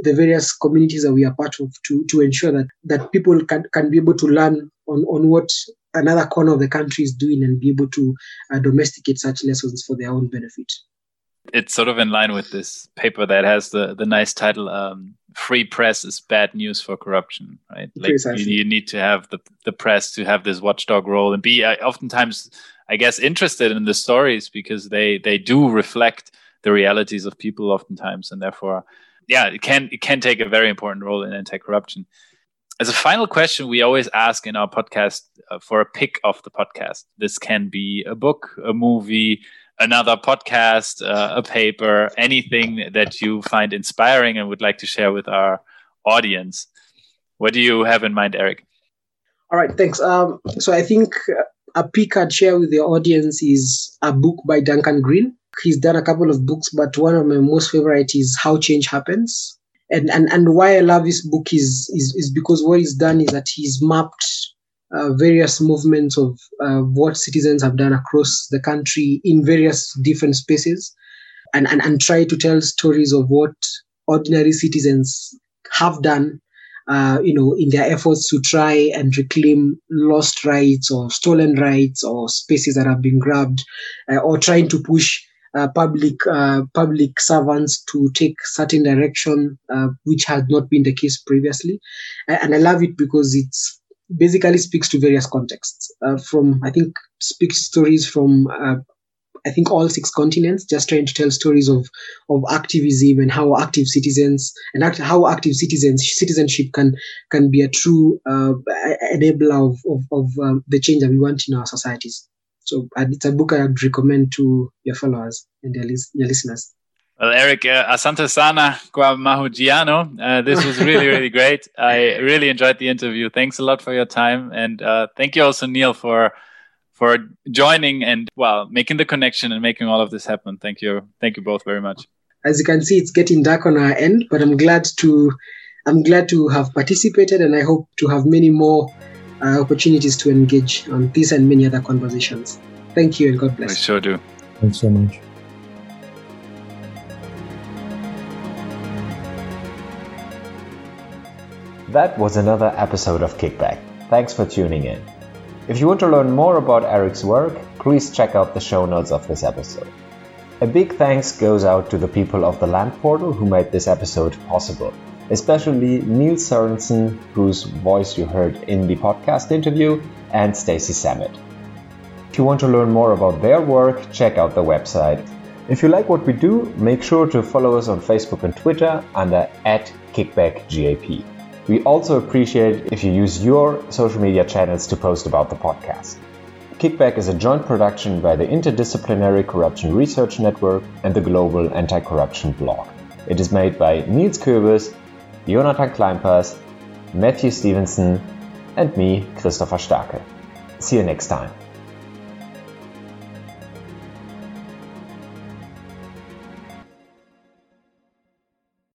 the 0.02 0.14
various 0.14 0.56
communities 0.56 1.04
that 1.04 1.14
we 1.14 1.26
are 1.26 1.34
part 1.34 1.60
of 1.60 1.74
to, 1.88 2.06
to 2.10 2.22
ensure 2.22 2.52
that, 2.52 2.68
that 2.84 3.12
people 3.12 3.44
can, 3.46 3.64
can 3.74 3.90
be 3.90 3.98
able 3.98 4.14
to 4.16 4.28
learn 4.28 4.70
on, 4.88 5.04
on 5.06 5.28
what 5.28 5.50
another 5.94 6.26
corner 6.26 6.54
of 6.54 6.60
the 6.60 6.68
country 6.68 7.04
is 7.04 7.14
doing 7.14 7.44
and 7.44 7.60
be 7.60 7.70
able 7.70 7.90
to 7.90 8.16
uh, 8.54 8.60
domesticate 8.60 9.20
such 9.20 9.44
lessons 9.44 9.84
for 9.86 9.96
their 9.98 10.12
own 10.12 10.28
benefit. 10.28 10.72
It's 11.54 11.74
sort 11.74 11.88
of 11.88 11.98
in 11.98 12.10
line 12.10 12.34
with 12.34 12.52
this 12.52 12.88
paper 12.96 13.26
that 13.26 13.44
has 13.44 13.70
the, 13.70 13.96
the 13.96 14.06
nice 14.06 14.34
title 14.34 14.70
um, 14.70 15.16
Free 15.36 15.64
Press 15.64 16.06
is 16.06 16.20
Bad 16.20 16.54
News 16.54 16.82
for 16.82 16.96
Corruption, 16.96 17.58
right? 17.72 17.90
Like 17.96 18.14
you, 18.38 18.46
you, 18.46 18.66
need 18.66 18.88
to 18.90 19.00
have 19.00 19.28
the, 19.30 19.40
the 19.66 19.72
press 19.72 20.12
to 20.14 20.26
have 20.26 20.44
this 20.44 20.62
watchdog 20.62 21.08
role 21.08 21.34
and 21.34 21.42
be 21.42 21.64
uh, 21.64 21.76
oftentimes, 21.78 22.52
I 22.88 22.98
guess, 22.98 23.18
interested 23.18 23.72
in 23.72 23.86
the 23.86 23.94
stories 23.96 24.50
because 24.50 24.90
they, 24.90 25.18
they 25.18 25.40
do 25.40 25.70
reflect 25.70 26.32
the 26.64 26.72
realities 26.72 27.26
of 27.26 27.38
people 27.38 27.72
oftentimes, 27.72 28.32
and 28.32 28.42
therefore, 28.42 28.84
yeah, 29.28 29.46
it 29.46 29.62
can 29.62 29.90
it 29.92 30.02
can 30.02 30.20
take 30.20 30.40
a 30.40 30.50
very 30.50 30.70
important 30.70 31.06
role 31.06 31.24
in 31.24 31.34
anti-corruption. 31.34 32.06
As 32.80 32.90
a 32.90 32.94
final 32.94 33.28
question, 33.28 33.68
we 33.68 33.82
always 33.82 34.08
ask 34.14 34.48
in 34.48 34.56
our 34.56 34.70
podcast 34.70 35.24
uh, 35.52 35.60
for 35.60 35.82
a 35.82 35.86
pick 35.86 36.20
of 36.24 36.42
the 36.44 36.52
podcast. 36.52 37.04
This 37.18 37.38
can 37.38 37.70
be 37.70 38.06
a 38.08 38.16
book, 38.16 38.56
a 38.66 38.74
movie, 38.74 39.42
another 39.80 40.16
podcast, 40.16 41.04
uh, 41.06 41.34
a 41.36 41.44
paper, 41.44 42.10
anything 42.18 42.90
that 42.94 43.22
you 43.22 43.42
find 43.42 43.74
inspiring 43.74 44.38
and 44.38 44.48
would 44.48 44.62
like 44.62 44.78
to 44.78 44.86
share 44.86 45.12
with 45.12 45.28
our 45.28 45.62
audience. 46.06 46.68
What 47.38 47.54
do 47.54 47.60
you 47.60 47.84
have 47.84 48.04
in 48.04 48.14
mind, 48.14 48.36
Eric? 48.36 48.66
All 49.52 49.60
right, 49.60 49.76
thanks. 49.76 50.00
Um, 50.00 50.40
so 50.60 50.72
I 50.72 50.82
think 50.82 51.14
a 51.76 51.88
pick 51.88 52.16
I'd 52.16 52.32
share 52.32 52.60
with 52.60 52.72
the 52.72 52.80
audience 52.80 53.42
is 53.44 53.98
a 54.02 54.14
book 54.14 54.38
by 54.48 54.60
Duncan 54.60 55.02
Green 55.02 55.36
he's 55.62 55.78
done 55.78 55.96
a 55.96 56.02
couple 56.02 56.30
of 56.30 56.46
books, 56.46 56.70
but 56.76 56.98
one 56.98 57.16
of 57.16 57.26
my 57.26 57.38
most 57.38 57.72
favorite 57.72 58.12
is 58.16 58.38
How 58.42 58.58
Change 58.58 58.88
Happens. 58.88 59.58
And 59.92 60.10
and 60.12 60.32
and 60.32 60.54
why 60.54 60.78
I 60.78 60.82
love 60.82 61.06
this 61.06 61.28
book 61.28 61.52
is 61.52 61.92
is, 61.96 62.14
is 62.16 62.32
because 62.34 62.64
what 62.64 62.80
he's 62.80 62.94
done 62.94 63.22
is 63.22 63.28
that 63.28 63.48
he's 63.52 63.80
mapped 63.82 64.26
uh, 64.92 65.14
various 65.14 65.60
movements 65.60 66.18
of 66.18 66.40
uh, 66.64 66.82
what 66.82 67.18
citizens 67.18 67.64
have 67.64 67.78
done 67.78 67.94
across 67.94 68.48
the 68.52 68.60
country 68.60 69.20
in 69.24 69.44
various 69.44 69.92
different 70.04 70.36
spaces, 70.36 70.94
and 71.56 71.68
and 71.68 71.82
and 71.82 72.00
try 72.00 72.24
to 72.24 72.38
tell 72.38 72.62
stories 72.62 73.12
of 73.12 73.26
what 73.30 73.56
ordinary 74.08 74.52
citizens 74.52 75.34
have 75.72 76.02
done 76.04 76.40
uh, 76.90 77.20
you 77.24 77.34
know, 77.34 77.56
in 77.58 77.70
their 77.70 77.90
efforts 77.90 78.28
to 78.28 78.42
try 78.42 78.74
and 78.96 79.16
reclaim 79.16 79.80
lost 79.92 80.44
rights 80.44 80.90
or 80.90 81.10
stolen 81.12 81.54
rights 81.54 82.04
or 82.04 82.28
spaces 82.28 82.74
that 82.74 82.88
have 82.88 83.02
been 83.02 83.20
grabbed, 83.20 83.64
uh, 84.12 84.18
or 84.18 84.40
trying 84.40 84.68
to 84.68 84.82
push 84.82 85.20
public 85.76 86.16
uh, 86.32 86.62
public 86.74 87.20
servants 87.20 87.84
to 87.86 88.10
take 88.14 88.36
certain 88.44 88.84
direction, 88.84 89.58
uh, 89.74 89.88
which 90.04 90.26
had 90.26 90.46
not 90.50 90.70
been 90.70 90.84
the 90.84 90.94
case 90.94 91.22
previously. 91.22 91.80
And 92.28 92.54
I 92.54 92.58
love 92.58 92.84
it 92.84 92.98
because 92.98 93.36
it's 93.36 93.80
basically 94.18 94.58
speaks 94.58 94.90
to 94.90 95.00
various 95.00 95.26
contexts. 95.26 95.94
Uh, 96.06 96.18
from 96.18 96.62
I 96.64 96.72
think 96.72 96.94
speaks 97.20 97.66
stories 97.66 98.08
from 98.08 98.48
uh, 98.48 98.76
I 99.46 99.52
think 99.52 99.72
all 99.72 99.88
six 99.90 100.10
continents, 100.12 100.66
just 100.66 100.90
trying 100.90 101.06
to 101.06 101.14
tell 101.14 101.32
stories 101.32 101.70
of 101.70 101.88
of 102.30 102.44
activism 102.52 103.20
and 103.20 103.32
how 103.32 103.58
active 103.58 103.88
citizens 103.88 104.54
and 104.74 104.84
act, 104.84 104.98
how 104.98 105.28
active 105.28 105.56
citizens 105.56 106.08
citizenship 106.16 106.68
can 106.74 106.96
can 107.32 107.50
be 107.50 107.62
a 107.62 107.70
true 107.70 108.20
uh, 108.30 108.54
enabler 109.14 109.72
of 109.72 109.80
of, 109.90 110.04
of 110.12 110.30
um, 110.44 110.64
the 110.68 110.80
change 110.80 111.02
that 111.02 111.10
we 111.10 111.20
want 111.20 111.44
in 111.48 111.56
our 111.56 111.66
societies. 111.66 112.28
So 112.70 112.88
it's 112.98 113.26
a 113.26 113.32
book 113.32 113.52
I'd 113.54 113.82
recommend 113.82 114.32
to 114.34 114.72
your 114.84 114.96
followers 114.96 115.48
and 115.64 115.74
your, 115.74 115.86
your 116.14 116.28
listeners. 116.28 116.72
Well, 117.20 117.34
Eric, 117.34 117.66
uh, 117.66 117.86
asante 117.90 118.30
sana 118.30 118.78
kwa 118.92 119.18
mahojiano. 119.18 120.18
Uh, 120.22 120.42
this 120.42 120.64
was 120.64 120.80
really, 120.80 121.08
really 121.14 121.30
great. 121.30 121.68
I 121.78 122.18
really 122.18 122.48
enjoyed 122.50 122.78
the 122.78 122.88
interview. 122.88 123.30
Thanks 123.30 123.60
a 123.60 123.64
lot 123.64 123.82
for 123.82 123.92
your 123.92 124.06
time, 124.06 124.52
and 124.54 124.82
uh, 124.82 125.08
thank 125.18 125.36
you 125.36 125.44
also, 125.44 125.66
Neil, 125.66 125.94
for 125.94 126.32
for 126.94 127.18
joining 127.52 128.04
and 128.04 128.30
well 128.36 128.70
making 128.70 128.98
the 128.98 129.06
connection 129.06 129.52
and 129.52 129.62
making 129.62 129.88
all 129.88 130.00
of 130.00 130.12
this 130.12 130.26
happen. 130.26 130.58
Thank 130.58 130.82
you, 130.82 131.02
thank 131.20 131.36
you 131.36 131.44
both 131.44 131.66
very 131.66 131.82
much. 131.82 132.08
As 132.46 132.60
you 132.60 132.66
can 132.66 132.82
see, 132.82 132.98
it's 132.98 133.12
getting 133.12 133.44
dark 133.44 133.66
on 133.66 133.78
our 133.78 133.94
end, 133.98 134.26
but 134.30 134.42
I'm 134.42 134.56
glad 134.56 134.86
to 135.00 135.32
I'm 135.88 136.04
glad 136.04 136.30
to 136.30 136.48
have 136.50 136.74
participated, 136.74 137.42
and 137.42 137.56
I 137.56 137.64
hope 137.64 137.90
to 137.98 138.08
have 138.08 138.26
many 138.26 138.50
more 138.50 138.88
uh, 139.42 139.62
opportunities 139.62 140.18
to 140.18 140.30
engage 140.30 140.88
on 140.90 141.12
these 141.12 141.32
and 141.32 141.48
many 141.48 141.66
other 141.66 141.82
conversations. 141.82 142.60
Thank 142.96 143.20
you 143.20 143.30
and 143.30 143.40
God 143.40 143.58
bless. 143.58 143.72
I 143.72 143.76
sure 143.76 144.00
do. 144.00 144.20
Thanks 144.60 144.80
so 144.80 144.90
much. 144.90 145.20
That 151.90 152.18
was 152.20 152.38
another 152.38 152.72
episode 152.78 153.24
of 153.24 153.38
Kickback. 153.38 153.80
Thanks 154.10 154.34
for 154.34 154.46
tuning 154.46 154.86
in. 154.86 155.02
If 155.68 155.80
you 155.80 155.88
want 155.88 156.00
to 156.02 156.08
learn 156.08 156.32
more 156.32 156.58
about 156.58 156.84
Eric's 156.84 157.24
work, 157.24 157.58
please 157.80 158.12
check 158.12 158.36
out 158.36 158.54
the 158.54 158.60
show 158.60 158.86
notes 158.86 159.12
of 159.12 159.28
this 159.28 159.44
episode. 159.44 159.88
A 160.62 160.68
big 160.68 160.96
thanks 160.96 161.32
goes 161.38 161.64
out 161.64 161.90
to 161.90 161.98
the 161.98 162.08
people 162.08 162.44
of 162.44 162.60
the 162.60 162.68
Land 162.68 162.94
Portal 163.02 163.32
who 163.32 163.46
made 163.46 163.72
this 163.72 163.88
episode 163.88 164.36
possible 164.48 164.94
especially 165.30 166.02
Neil 166.02 166.36
Sorensen, 166.36 167.18
whose 167.34 167.64
voice 167.64 168.18
you 168.18 168.26
heard 168.26 168.56
in 168.64 168.88
the 168.88 168.96
podcast 168.96 169.52
interview, 169.52 170.02
and 170.32 170.56
Stacy 170.56 170.94
Sammet. 170.94 171.36
If 172.30 172.38
you 172.38 172.44
want 172.44 172.60
to 172.62 172.68
learn 172.68 172.92
more 172.92 173.14
about 173.14 173.42
their 173.42 173.62
work, 173.62 174.12
check 174.12 174.38
out 174.38 174.56
the 174.56 174.64
website. 174.64 175.26
If 175.68 175.84
you 175.84 175.90
like 175.90 176.10
what 176.10 176.26
we 176.26 176.34
do, 176.34 176.74
make 176.78 177.04
sure 177.04 177.28
to 177.28 177.44
follow 177.44 177.78
us 177.78 177.88
on 177.88 178.02
Facebook 178.02 178.44
and 178.44 178.56
Twitter 178.56 179.04
under 179.14 179.50
at 179.66 179.92
KickbackGAP. 180.14 181.24
We 181.68 181.84
also 181.84 182.18
appreciate 182.18 182.92
if 182.92 183.04
you 183.04 183.12
use 183.12 183.46
your 183.46 183.84
social 183.92 184.20
media 184.20 184.44
channels 184.44 184.88
to 184.88 184.98
post 184.98 185.28
about 185.28 185.50
the 185.52 185.56
podcast. 185.56 186.18
Kickback 186.80 187.18
is 187.18 187.28
a 187.28 187.34
joint 187.34 187.66
production 187.66 188.22
by 188.22 188.36
the 188.36 188.48
Interdisciplinary 188.48 189.46
Corruption 189.46 189.94
Research 189.94 190.40
Network 190.40 190.82
and 191.04 191.14
the 191.14 191.22
Global 191.22 191.72
Anti 191.74 192.00
Corruption 192.00 192.54
Blog. 192.54 192.88
It 193.28 193.40
is 193.40 193.52
made 193.52 193.78
by 193.78 194.02
Nils 194.08 194.38
Köbis 194.40 194.96
Jonathan 195.50 195.90
Kleinpass, 195.90 196.58
Matthew 197.14 197.50
Stevenson, 197.50 198.22
and 198.76 198.96
me, 198.96 199.26
Christopher 199.38 199.78
Starke. 199.78 200.22
See 200.80 200.98
you 200.98 201.04
next 201.04 201.28
time. 201.28 201.50